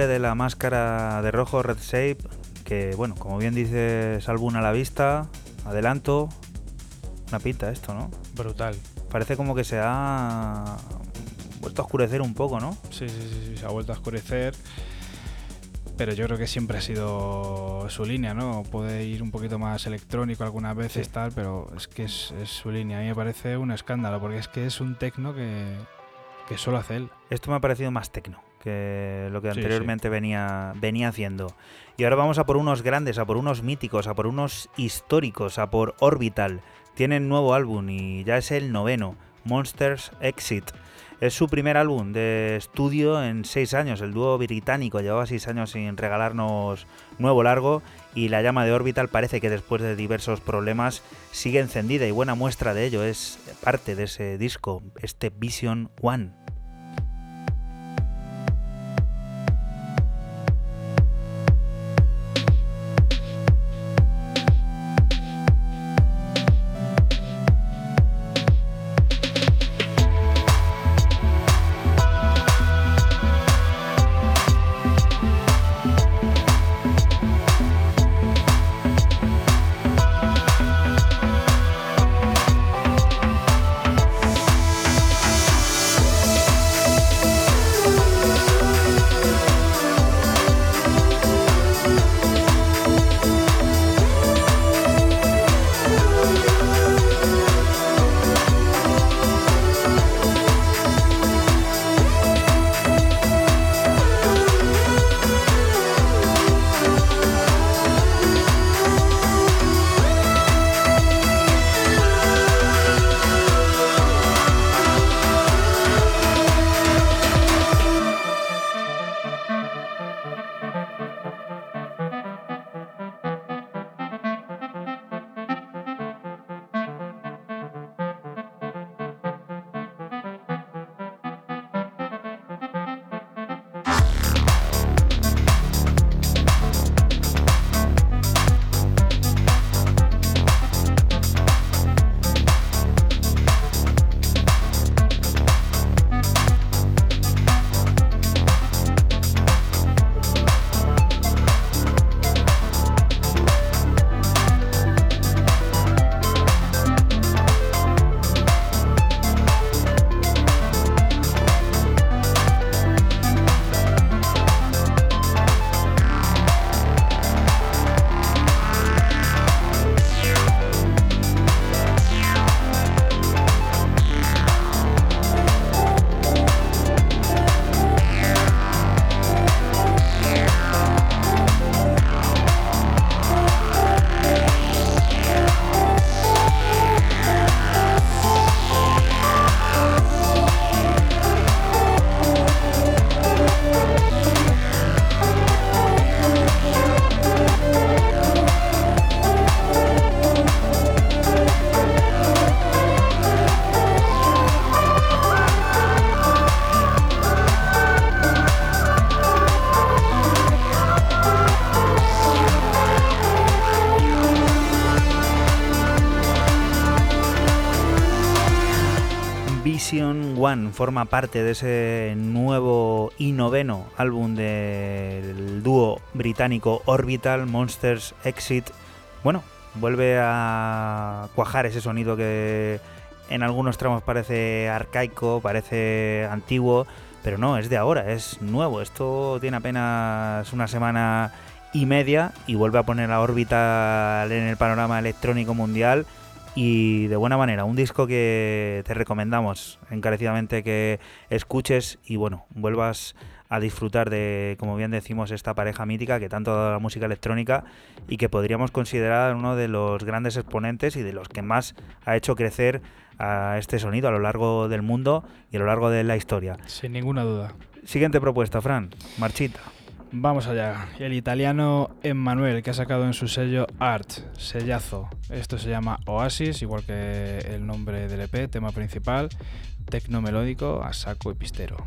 De 0.08 0.18
la 0.20 0.34
máscara 0.34 1.22
de 1.22 1.30
rojo, 1.32 1.62
Red 1.62 1.78
Shape, 1.80 2.18
que 2.64 2.94
bueno, 2.96 3.16
como 3.16 3.38
bien 3.38 3.54
dices, 3.54 4.28
álbum 4.30 4.56
a 4.56 4.62
la 4.62 4.72
vista, 4.72 5.28
adelanto, 5.66 6.30
una 7.30 7.40
pinta 7.40 7.70
esto, 7.72 7.94
¿no? 7.94 8.10
Brutal. 8.36 8.76
Parece 9.12 9.36
como 9.36 9.56
que 9.56 9.64
se 9.64 9.78
ha 9.82 10.78
vuelto 11.62 11.82
a 11.82 11.86
oscurecer 11.86 12.22
un 12.22 12.34
poco, 12.34 12.60
¿no? 12.60 12.72
Sí, 12.92 13.10
sí, 13.10 13.22
sí, 13.30 13.44
sí, 13.48 13.58
se 13.58 13.66
ha 13.66 13.70
vuelto 13.70 13.92
a 13.92 13.96
oscurecer. 13.96 14.56
Pero 15.98 16.14
yo 16.14 16.26
creo 16.28 16.38
que 16.38 16.48
siempre 16.48 16.78
ha 16.78 16.82
sido 16.82 17.86
su 17.90 18.06
línea, 18.06 18.34
¿no? 18.34 18.64
Puede 18.64 19.04
ir 19.04 19.22
un 19.22 19.32
poquito 19.32 19.60
más 19.60 19.86
electrónico 19.86 20.46
algunas 20.46 20.76
veces, 20.76 21.08
Sí. 21.08 21.12
tal, 21.14 21.32
pero 21.34 21.68
es 21.76 21.88
que 21.90 22.06
es, 22.06 22.34
es 22.42 22.50
su 22.50 22.72
línea. 22.72 23.00
A 23.00 23.02
mí 23.02 23.08
me 23.08 23.16
parece 23.16 23.58
un 23.58 23.72
escándalo, 23.72 24.22
porque 24.22 24.38
es 24.38 24.48
que 24.48 24.66
es 24.66 24.80
un 24.80 24.96
tecno 24.96 25.34
que, 25.36 25.76
que 26.48 26.58
solo 26.58 26.78
hace 26.78 26.96
él. 26.96 27.10
Esto 27.30 27.52
me 27.52 27.58
ha 27.58 27.60
parecido 27.60 27.92
más 27.92 28.12
tecno 28.12 28.40
que 28.64 29.30
lo 29.31 29.41
que 29.41 29.52
Sí, 29.52 29.60
anteriormente 29.60 30.10
Venía, 30.10 30.73
venía 30.76 31.10
haciendo. 31.10 31.53
Y 31.98 32.03
ahora 32.03 32.15
vamos 32.15 32.38
a 32.40 32.45
por 32.45 32.57
unos 32.57 32.81
grandes, 32.81 33.18
a 33.18 33.26
por 33.26 33.38
unos 33.38 33.64
míticos, 33.64 34.07
a 34.07 34.15
por 34.15 34.27
unos 34.27 34.69
históricos, 34.77 35.60
a 35.60 35.69
por 35.69 35.95
Orbital. 35.99 36.61
Tienen 36.94 37.27
nuevo 37.27 37.53
álbum 37.53 37.90
y 37.90 38.23
ya 38.23 38.38
es 38.38 38.52
el 38.52 38.72
noveno, 38.72 39.15
Monsters 39.44 40.11
Exit. 40.22 40.72
Es 41.22 41.34
su 41.34 41.49
primer 41.49 41.76
álbum 41.76 42.14
de 42.14 42.56
estudio 42.56 43.22
en 43.22 43.44
seis 43.44 43.73
años. 43.73 43.99
El 43.99 44.14
dúo 44.14 44.38
británico 44.38 45.02
llevaba 45.02 45.26
seis 45.26 45.49
años 45.49 45.72
sin 45.72 45.98
regalarnos 45.98 46.88
nuevo 47.18 47.44
largo 47.44 47.81
y 48.15 48.30
la 48.30 48.41
llama 48.41 48.64
de 48.64 48.72
Orbital 48.72 49.10
parece 49.10 49.41
que 49.41 49.49
después 49.49 49.81
de 49.81 49.98
diversos 49.98 50.40
problemas 50.40 51.03
sigue 51.31 51.60
encendida 51.60 52.07
y 52.07 52.11
buena 52.11 52.36
muestra 52.36 52.73
de 52.73 52.86
ello 52.86 53.03
es 53.03 53.38
parte 53.61 53.95
de 53.95 54.03
ese 54.03 54.38
disco, 54.38 54.81
este 55.02 55.30
Vision 55.30 55.91
One. 56.02 56.31
Forma 220.80 221.03
parte 221.03 221.43
de 221.43 221.51
ese 221.51 222.14
nuevo 222.15 223.11
y 223.18 223.34
noveno 223.34 223.88
álbum 223.97 224.34
del 224.34 225.61
dúo 225.61 225.99
británico 226.14 226.84
Orbital 226.85 227.47
Monsters 227.47 228.15
Exit. 228.23 228.69
Bueno, 229.22 229.43
vuelve 229.76 230.18
a 230.22 231.27
cuajar 231.35 231.65
ese 231.65 231.81
sonido 231.81 232.15
que 232.15 232.80
en 233.30 233.43
algunos 233.43 233.77
tramos 233.77 234.03
parece 234.03 234.69
arcaico, 234.69 235.41
parece 235.41 236.26
antiguo, 236.31 236.88
pero 237.23 237.38
no, 237.38 237.57
es 237.57 237.69
de 237.69 237.76
ahora, 237.76 238.14
es 238.14 238.41
nuevo. 238.41 238.81
Esto 238.81 239.38
tiene 239.41 239.57
apenas 239.57 240.53
una 240.53 240.69
semana 240.69 241.34
y 241.73 241.88
media 241.88 242.31
y 242.47 242.56
vuelve 242.56 242.80
a 242.80 242.84
poner 242.84 243.11
a 243.11 243.19
Orbital 243.19 244.31
en 244.31 244.47
el 244.47 244.56
panorama 244.56 244.97
electrónico 244.97 245.53
mundial 245.53 246.06
y 246.61 247.07
de 247.07 247.15
buena 247.15 247.38
manera. 247.38 247.64
Un 247.64 247.77
disco 247.77 248.06
que 248.06 248.84
te 248.86 248.94
recomendamos 248.94 249.80
encarecidamente 249.90 250.61
que 250.61 250.99
escuches 251.30 251.99
y 252.03 252.18
bueno, 252.18 252.48
vuelvas 252.49 253.15
a 253.48 253.61
disfrutar 253.61 254.10
de, 254.10 254.57
como 254.60 254.76
bien 254.76 254.91
decimos, 254.91 255.31
esta 255.31 255.53
pareja 255.53 255.86
mítica 255.86 256.19
que 256.19 256.27
tanto 256.27 256.52
ha 256.52 256.56
dado 256.56 256.72
la 256.73 256.80
música 256.80 257.06
electrónica 257.06 257.64
y 258.10 258.18
que 258.18 258.27
podríamos 258.27 258.72
considerar 258.72 259.36
uno 259.36 259.56
de 259.56 259.69
los 259.69 260.03
grandes 260.03 260.36
exponentes 260.36 260.98
y 260.98 261.02
de 261.02 261.14
los 261.14 261.30
que 261.30 261.41
más 261.41 261.76
ha 262.03 262.18
hecho 262.18 262.36
crecer 262.36 262.81
a 263.18 263.57
este 263.57 263.80
sonido 263.80 264.10
a 264.10 264.11
lo 264.11 264.19
largo 264.19 264.68
del 264.68 264.81
mundo 264.81 265.23
y 265.53 265.56
a 265.56 265.60
lo 265.60 265.65
largo 265.65 265.90
de 265.90 266.03
la 266.03 266.18
historia. 266.18 266.57
Sin 266.65 266.91
ninguna 266.91 267.23
duda. 267.23 267.53
Siguiente 267.86 268.19
propuesta, 268.19 268.60
Fran, 268.60 268.90
Marchita. 269.18 269.61
Vamos 270.11 270.48
allá. 270.48 270.88
El 270.98 271.14
italiano 271.14 271.91
Emmanuel, 272.02 272.64
que 272.64 272.72
ha 272.72 272.73
sacado 272.73 273.06
en 273.06 273.14
su 273.14 273.27
sello 273.27 273.68
Art, 273.77 274.10
sellazo. 274.38 275.07
Esto 275.30 275.60
se 275.60 275.69
llama 275.69 275.99
Oasis, 276.07 276.64
igual 276.64 276.84
que 276.84 277.38
el 277.40 277.65
nombre 277.65 278.07
del 278.07 278.22
EP, 278.22 278.49
tema 278.49 278.72
principal, 278.72 279.30
tecno 279.86 280.22
melódico 280.22 280.81
a 280.84 280.94
saco 280.94 281.30
y 281.31 281.36
pistero. 281.36 281.77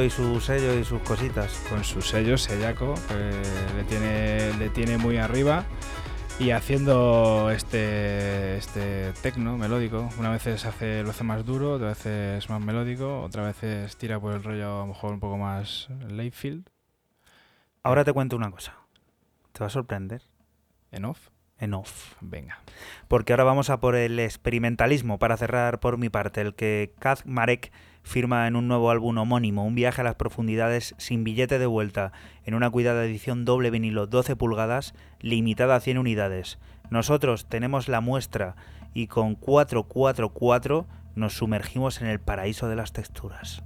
Y 0.00 0.08
su 0.08 0.40
sello 0.40 0.78
y 0.78 0.84
sus 0.84 1.02
cositas. 1.02 1.52
Con 1.68 1.84
su 1.84 2.00
sello 2.00 2.38
sellaco, 2.38 2.94
le 3.76 3.84
tiene, 3.84 4.56
le 4.58 4.70
tiene 4.70 4.96
muy 4.96 5.18
arriba. 5.18 5.64
Y 6.38 6.50
haciendo 6.50 7.50
este, 7.50 8.56
este 8.56 9.12
tecno 9.22 9.58
melódico. 9.58 10.08
Una 10.18 10.30
vez 10.30 10.46
hace, 10.46 11.02
lo 11.02 11.10
hace 11.10 11.24
más 11.24 11.44
duro, 11.44 11.74
otra 11.74 11.88
vez 11.88 12.06
es 12.06 12.48
más 12.48 12.60
melódico, 12.60 13.20
otra 13.20 13.52
vez 13.52 13.96
tira 13.96 14.18
por 14.18 14.32
el 14.32 14.42
rollo 14.42 14.76
a 14.76 14.78
lo 14.80 14.86
mejor 14.86 15.12
un 15.12 15.20
poco 15.20 15.36
más 15.36 15.88
Layfield. 16.08 16.68
Ahora 17.82 18.04
te 18.04 18.12
cuento 18.12 18.36
una 18.36 18.50
cosa. 18.50 18.74
Te 19.52 19.60
va 19.60 19.66
a 19.66 19.70
sorprender. 19.70 20.22
En 20.90 21.04
off. 21.04 21.28
En 21.58 21.74
off. 21.74 22.14
Venga. 22.20 22.60
Porque 23.12 23.34
ahora 23.34 23.44
vamos 23.44 23.68
a 23.68 23.78
por 23.78 23.94
el 23.94 24.18
experimentalismo 24.18 25.18
para 25.18 25.36
cerrar 25.36 25.80
por 25.80 25.98
mi 25.98 26.08
parte, 26.08 26.40
el 26.40 26.54
que 26.54 26.94
Kaz 26.98 27.26
Marek 27.26 27.70
firma 28.02 28.46
en 28.46 28.56
un 28.56 28.68
nuevo 28.68 28.90
álbum 28.90 29.18
homónimo, 29.18 29.66
un 29.66 29.74
viaje 29.74 30.00
a 30.00 30.04
las 30.04 30.14
profundidades 30.14 30.94
sin 30.96 31.22
billete 31.22 31.58
de 31.58 31.66
vuelta, 31.66 32.12
en 32.46 32.54
una 32.54 32.70
cuidada 32.70 33.04
edición 33.04 33.44
doble 33.44 33.68
vinilo 33.68 34.06
12 34.06 34.34
pulgadas, 34.34 34.94
limitada 35.20 35.76
a 35.76 35.80
100 35.80 35.98
unidades. 35.98 36.58
Nosotros 36.88 37.44
tenemos 37.50 37.86
la 37.86 38.00
muestra 38.00 38.56
y 38.94 39.08
con 39.08 39.34
444 39.34 40.86
nos 41.14 41.34
sumergimos 41.34 42.00
en 42.00 42.08
el 42.08 42.18
paraíso 42.18 42.70
de 42.70 42.76
las 42.76 42.94
texturas. 42.94 43.62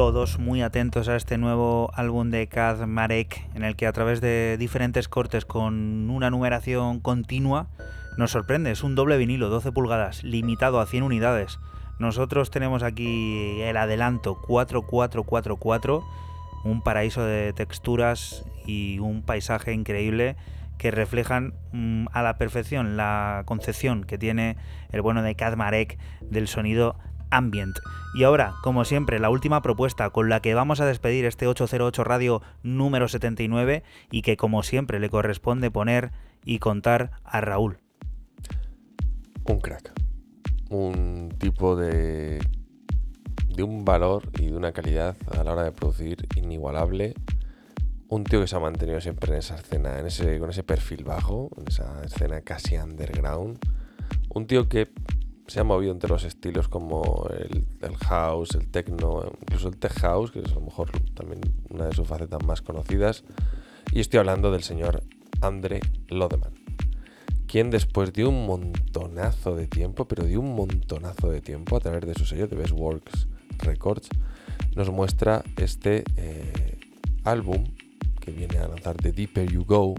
Todos 0.00 0.38
muy 0.38 0.62
atentos 0.62 1.10
a 1.10 1.16
este 1.16 1.36
nuevo 1.36 1.90
álbum 1.94 2.30
de 2.30 2.46
Kaz 2.46 2.86
Marek, 2.86 3.46
en 3.54 3.64
el 3.64 3.76
que 3.76 3.86
a 3.86 3.92
través 3.92 4.22
de 4.22 4.56
diferentes 4.58 5.08
cortes 5.08 5.44
con 5.44 6.08
una 6.08 6.30
numeración 6.30 7.00
continua 7.00 7.68
nos 8.16 8.30
sorprende. 8.30 8.70
Es 8.70 8.82
un 8.82 8.94
doble 8.94 9.18
vinilo, 9.18 9.50
12 9.50 9.72
pulgadas, 9.72 10.24
limitado 10.24 10.80
a 10.80 10.86
100 10.86 11.02
unidades. 11.02 11.58
Nosotros 11.98 12.50
tenemos 12.50 12.82
aquí 12.82 13.60
el 13.60 13.76
adelanto 13.76 14.40
4444, 14.40 16.02
un 16.64 16.82
paraíso 16.82 17.22
de 17.22 17.52
texturas 17.52 18.46
y 18.64 19.00
un 19.00 19.20
paisaje 19.20 19.74
increíble 19.74 20.34
que 20.78 20.90
reflejan 20.90 21.52
mm, 21.72 22.06
a 22.12 22.22
la 22.22 22.38
perfección 22.38 22.96
la 22.96 23.42
concepción 23.44 24.04
que 24.04 24.16
tiene 24.16 24.56
el 24.92 25.02
bueno 25.02 25.22
de 25.22 25.34
Kaz 25.34 25.58
Marek 25.58 25.98
del 26.22 26.48
sonido 26.48 26.96
ambient. 27.30 27.78
Y 28.14 28.24
ahora, 28.24 28.54
como 28.62 28.84
siempre, 28.84 29.20
la 29.20 29.30
última 29.30 29.62
propuesta 29.62 30.10
con 30.10 30.28
la 30.28 30.40
que 30.40 30.54
vamos 30.54 30.80
a 30.80 30.86
despedir 30.86 31.24
este 31.24 31.46
808 31.46 32.04
Radio 32.04 32.42
número 32.62 33.08
79 33.08 33.82
y 34.10 34.22
que 34.22 34.36
como 34.36 34.62
siempre 34.62 34.98
le 35.00 35.10
corresponde 35.10 35.70
poner 35.70 36.10
y 36.44 36.58
contar 36.58 37.12
a 37.24 37.40
Raúl. 37.40 37.78
Un 39.44 39.60
crack. 39.60 39.92
Un 40.70 41.34
tipo 41.38 41.76
de. 41.76 42.40
de 43.48 43.62
un 43.62 43.84
valor 43.84 44.28
y 44.38 44.46
de 44.46 44.56
una 44.56 44.72
calidad 44.72 45.16
a 45.32 45.42
la 45.42 45.52
hora 45.52 45.64
de 45.64 45.72
producir 45.72 46.26
inigualable. 46.36 47.14
Un 48.08 48.24
tío 48.24 48.40
que 48.40 48.48
se 48.48 48.56
ha 48.56 48.60
mantenido 48.60 49.00
siempre 49.00 49.32
en 49.32 49.38
esa 49.38 49.54
escena, 49.54 50.00
en 50.00 50.06
ese, 50.06 50.40
con 50.40 50.50
ese 50.50 50.64
perfil 50.64 51.04
bajo, 51.04 51.50
en 51.56 51.68
esa 51.68 52.02
escena 52.04 52.40
casi 52.40 52.76
underground. 52.76 53.58
Un 54.28 54.46
tío 54.46 54.68
que 54.68 54.88
se 55.50 55.58
ha 55.58 55.64
movido 55.64 55.90
entre 55.90 56.08
los 56.08 56.22
estilos 56.22 56.68
como 56.68 57.28
el, 57.36 57.96
house, 58.06 58.54
el 58.54 58.68
techno, 58.68 59.32
incluso 59.40 59.66
el 59.66 59.78
tech 59.78 59.92
house, 59.98 60.30
que 60.30 60.38
es 60.38 60.52
a 60.52 60.54
lo 60.54 60.60
mejor 60.60 60.92
también 61.14 61.40
una 61.70 61.86
de 61.86 61.92
sus 61.92 62.06
facetas 62.06 62.40
más 62.44 62.62
conocidas. 62.62 63.24
Y 63.90 63.98
estoy 63.98 64.20
hablando 64.20 64.52
del 64.52 64.62
señor 64.62 65.02
Andre 65.40 65.80
Lodeman, 66.06 66.52
quien 67.48 67.70
después 67.70 68.12
de 68.12 68.26
un 68.26 68.46
montonazo 68.46 69.56
de 69.56 69.66
tiempo, 69.66 70.06
pero 70.06 70.22
de 70.22 70.38
un 70.38 70.54
montonazo 70.54 71.28
de 71.32 71.40
tiempo, 71.40 71.76
a 71.76 71.80
través 71.80 72.06
de 72.06 72.14
su 72.14 72.26
sello 72.26 72.46
de 72.46 72.54
Best 72.54 72.72
Works 72.72 73.26
Records, 73.58 74.08
nos 74.76 74.88
muestra 74.90 75.42
este 75.56 76.04
eh, 76.16 76.78
álbum 77.24 77.64
que 78.20 78.30
viene 78.30 78.58
a 78.58 78.68
lanzar 78.68 78.94
The 78.98 79.10
Deeper 79.10 79.50
You 79.50 79.64
Go, 79.64 79.96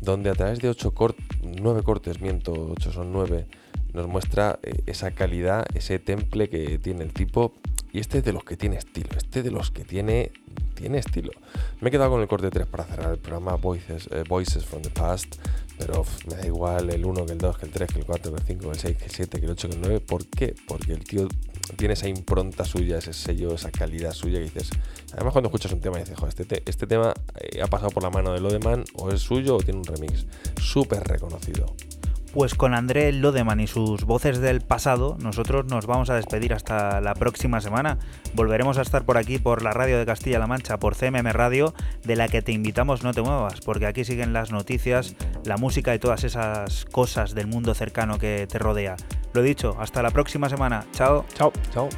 donde 0.00 0.30
a 0.30 0.34
través 0.34 0.60
de 0.60 0.70
ocho 0.70 0.94
cort 0.94 1.18
nueve 1.42 1.82
cortes, 1.82 2.22
miento, 2.22 2.52
ocho 2.70 2.90
son 2.90 3.12
nueve, 3.12 3.46
nos 3.94 4.06
muestra 4.08 4.58
eh, 4.62 4.82
esa 4.86 5.10
calidad, 5.12 5.64
ese 5.74 5.98
temple 5.98 6.48
que 6.48 6.78
tiene 6.78 7.04
el 7.04 7.12
tipo. 7.12 7.52
Y 7.92 7.98
este 7.98 8.18
es 8.18 8.24
de 8.24 8.32
los 8.32 8.44
que 8.44 8.56
tiene 8.56 8.76
estilo, 8.76 9.08
este 9.16 9.42
de 9.42 9.50
los 9.50 9.72
que 9.72 9.82
tiene, 9.84 10.30
tiene 10.74 10.98
estilo. 10.98 11.32
Me 11.80 11.88
he 11.88 11.90
quedado 11.90 12.10
con 12.10 12.20
el 12.20 12.28
corte 12.28 12.48
3 12.48 12.64
para 12.68 12.84
cerrar 12.84 13.10
el 13.10 13.18
programa 13.18 13.56
Voices, 13.56 14.08
eh, 14.12 14.22
Voices 14.28 14.64
from 14.64 14.80
the 14.82 14.90
Past, 14.90 15.34
pero 15.76 16.04
me 16.28 16.36
da 16.36 16.46
igual 16.46 16.88
el 16.90 17.04
1, 17.04 17.26
que 17.26 17.32
el 17.32 17.38
2, 17.38 17.58
que 17.58 17.66
el 17.66 17.72
3, 17.72 17.92
que 17.92 17.98
el 17.98 18.04
4, 18.06 18.32
que 18.32 18.40
el 18.40 18.46
5, 18.46 18.60
que 18.62 18.68
el 18.70 18.78
6, 18.78 18.96
que 18.96 19.04
el 19.06 19.10
7, 19.10 19.40
que 19.40 19.46
el 19.46 19.50
8, 19.52 19.68
que 19.70 19.74
el 19.74 19.80
9. 19.80 20.00
¿Por 20.00 20.24
qué? 20.28 20.54
Porque 20.68 20.92
el 20.92 21.02
tío 21.02 21.26
tiene 21.76 21.94
esa 21.94 22.06
impronta 22.08 22.64
suya, 22.64 22.98
ese 22.98 23.12
sello, 23.12 23.54
esa 23.56 23.72
calidad 23.72 24.12
suya 24.12 24.38
que 24.38 24.44
dices. 24.44 24.70
Además, 25.12 25.32
cuando 25.32 25.48
escuchas 25.48 25.72
un 25.72 25.80
tema 25.80 25.98
dices, 25.98 26.16
"Jo, 26.16 26.28
este, 26.28 26.44
te- 26.44 26.62
este 26.66 26.86
tema 26.86 27.12
eh, 27.40 27.60
ha 27.60 27.66
pasado 27.66 27.90
por 27.90 28.04
la 28.04 28.10
mano 28.10 28.32
de 28.32 28.40
Lodeman, 28.40 28.84
o 28.94 29.10
es 29.10 29.20
suyo, 29.20 29.56
o 29.56 29.60
tiene 29.62 29.80
un 29.80 29.84
remix. 29.84 30.26
Súper 30.60 31.02
reconocido. 31.02 31.74
Pues 32.32 32.54
con 32.54 32.74
André 32.74 33.12
Lodeman 33.12 33.58
y 33.58 33.66
sus 33.66 34.04
voces 34.04 34.38
del 34.38 34.60
pasado, 34.60 35.16
nosotros 35.20 35.66
nos 35.66 35.86
vamos 35.86 36.10
a 36.10 36.14
despedir 36.14 36.54
hasta 36.54 37.00
la 37.00 37.14
próxima 37.14 37.60
semana. 37.60 37.98
Volveremos 38.34 38.78
a 38.78 38.82
estar 38.82 39.04
por 39.04 39.18
aquí, 39.18 39.38
por 39.38 39.62
la 39.62 39.72
radio 39.72 39.98
de 39.98 40.06
Castilla-La 40.06 40.46
Mancha, 40.46 40.78
por 40.78 40.94
CMM 40.94 41.32
Radio, 41.32 41.74
de 42.04 42.14
la 42.14 42.28
que 42.28 42.40
te 42.40 42.52
invitamos 42.52 43.02
no 43.02 43.12
te 43.12 43.22
muevas, 43.22 43.60
porque 43.60 43.86
aquí 43.86 44.04
siguen 44.04 44.32
las 44.32 44.52
noticias, 44.52 45.16
la 45.44 45.56
música 45.56 45.92
y 45.92 45.98
todas 45.98 46.22
esas 46.22 46.84
cosas 46.84 47.34
del 47.34 47.48
mundo 47.48 47.74
cercano 47.74 48.18
que 48.18 48.46
te 48.48 48.60
rodea. 48.60 48.94
Lo 49.32 49.42
dicho, 49.42 49.76
hasta 49.80 50.00
la 50.00 50.10
próxima 50.10 50.48
semana. 50.48 50.84
Chao. 50.92 51.24
Chao. 51.34 51.52
Chao. 51.72 51.88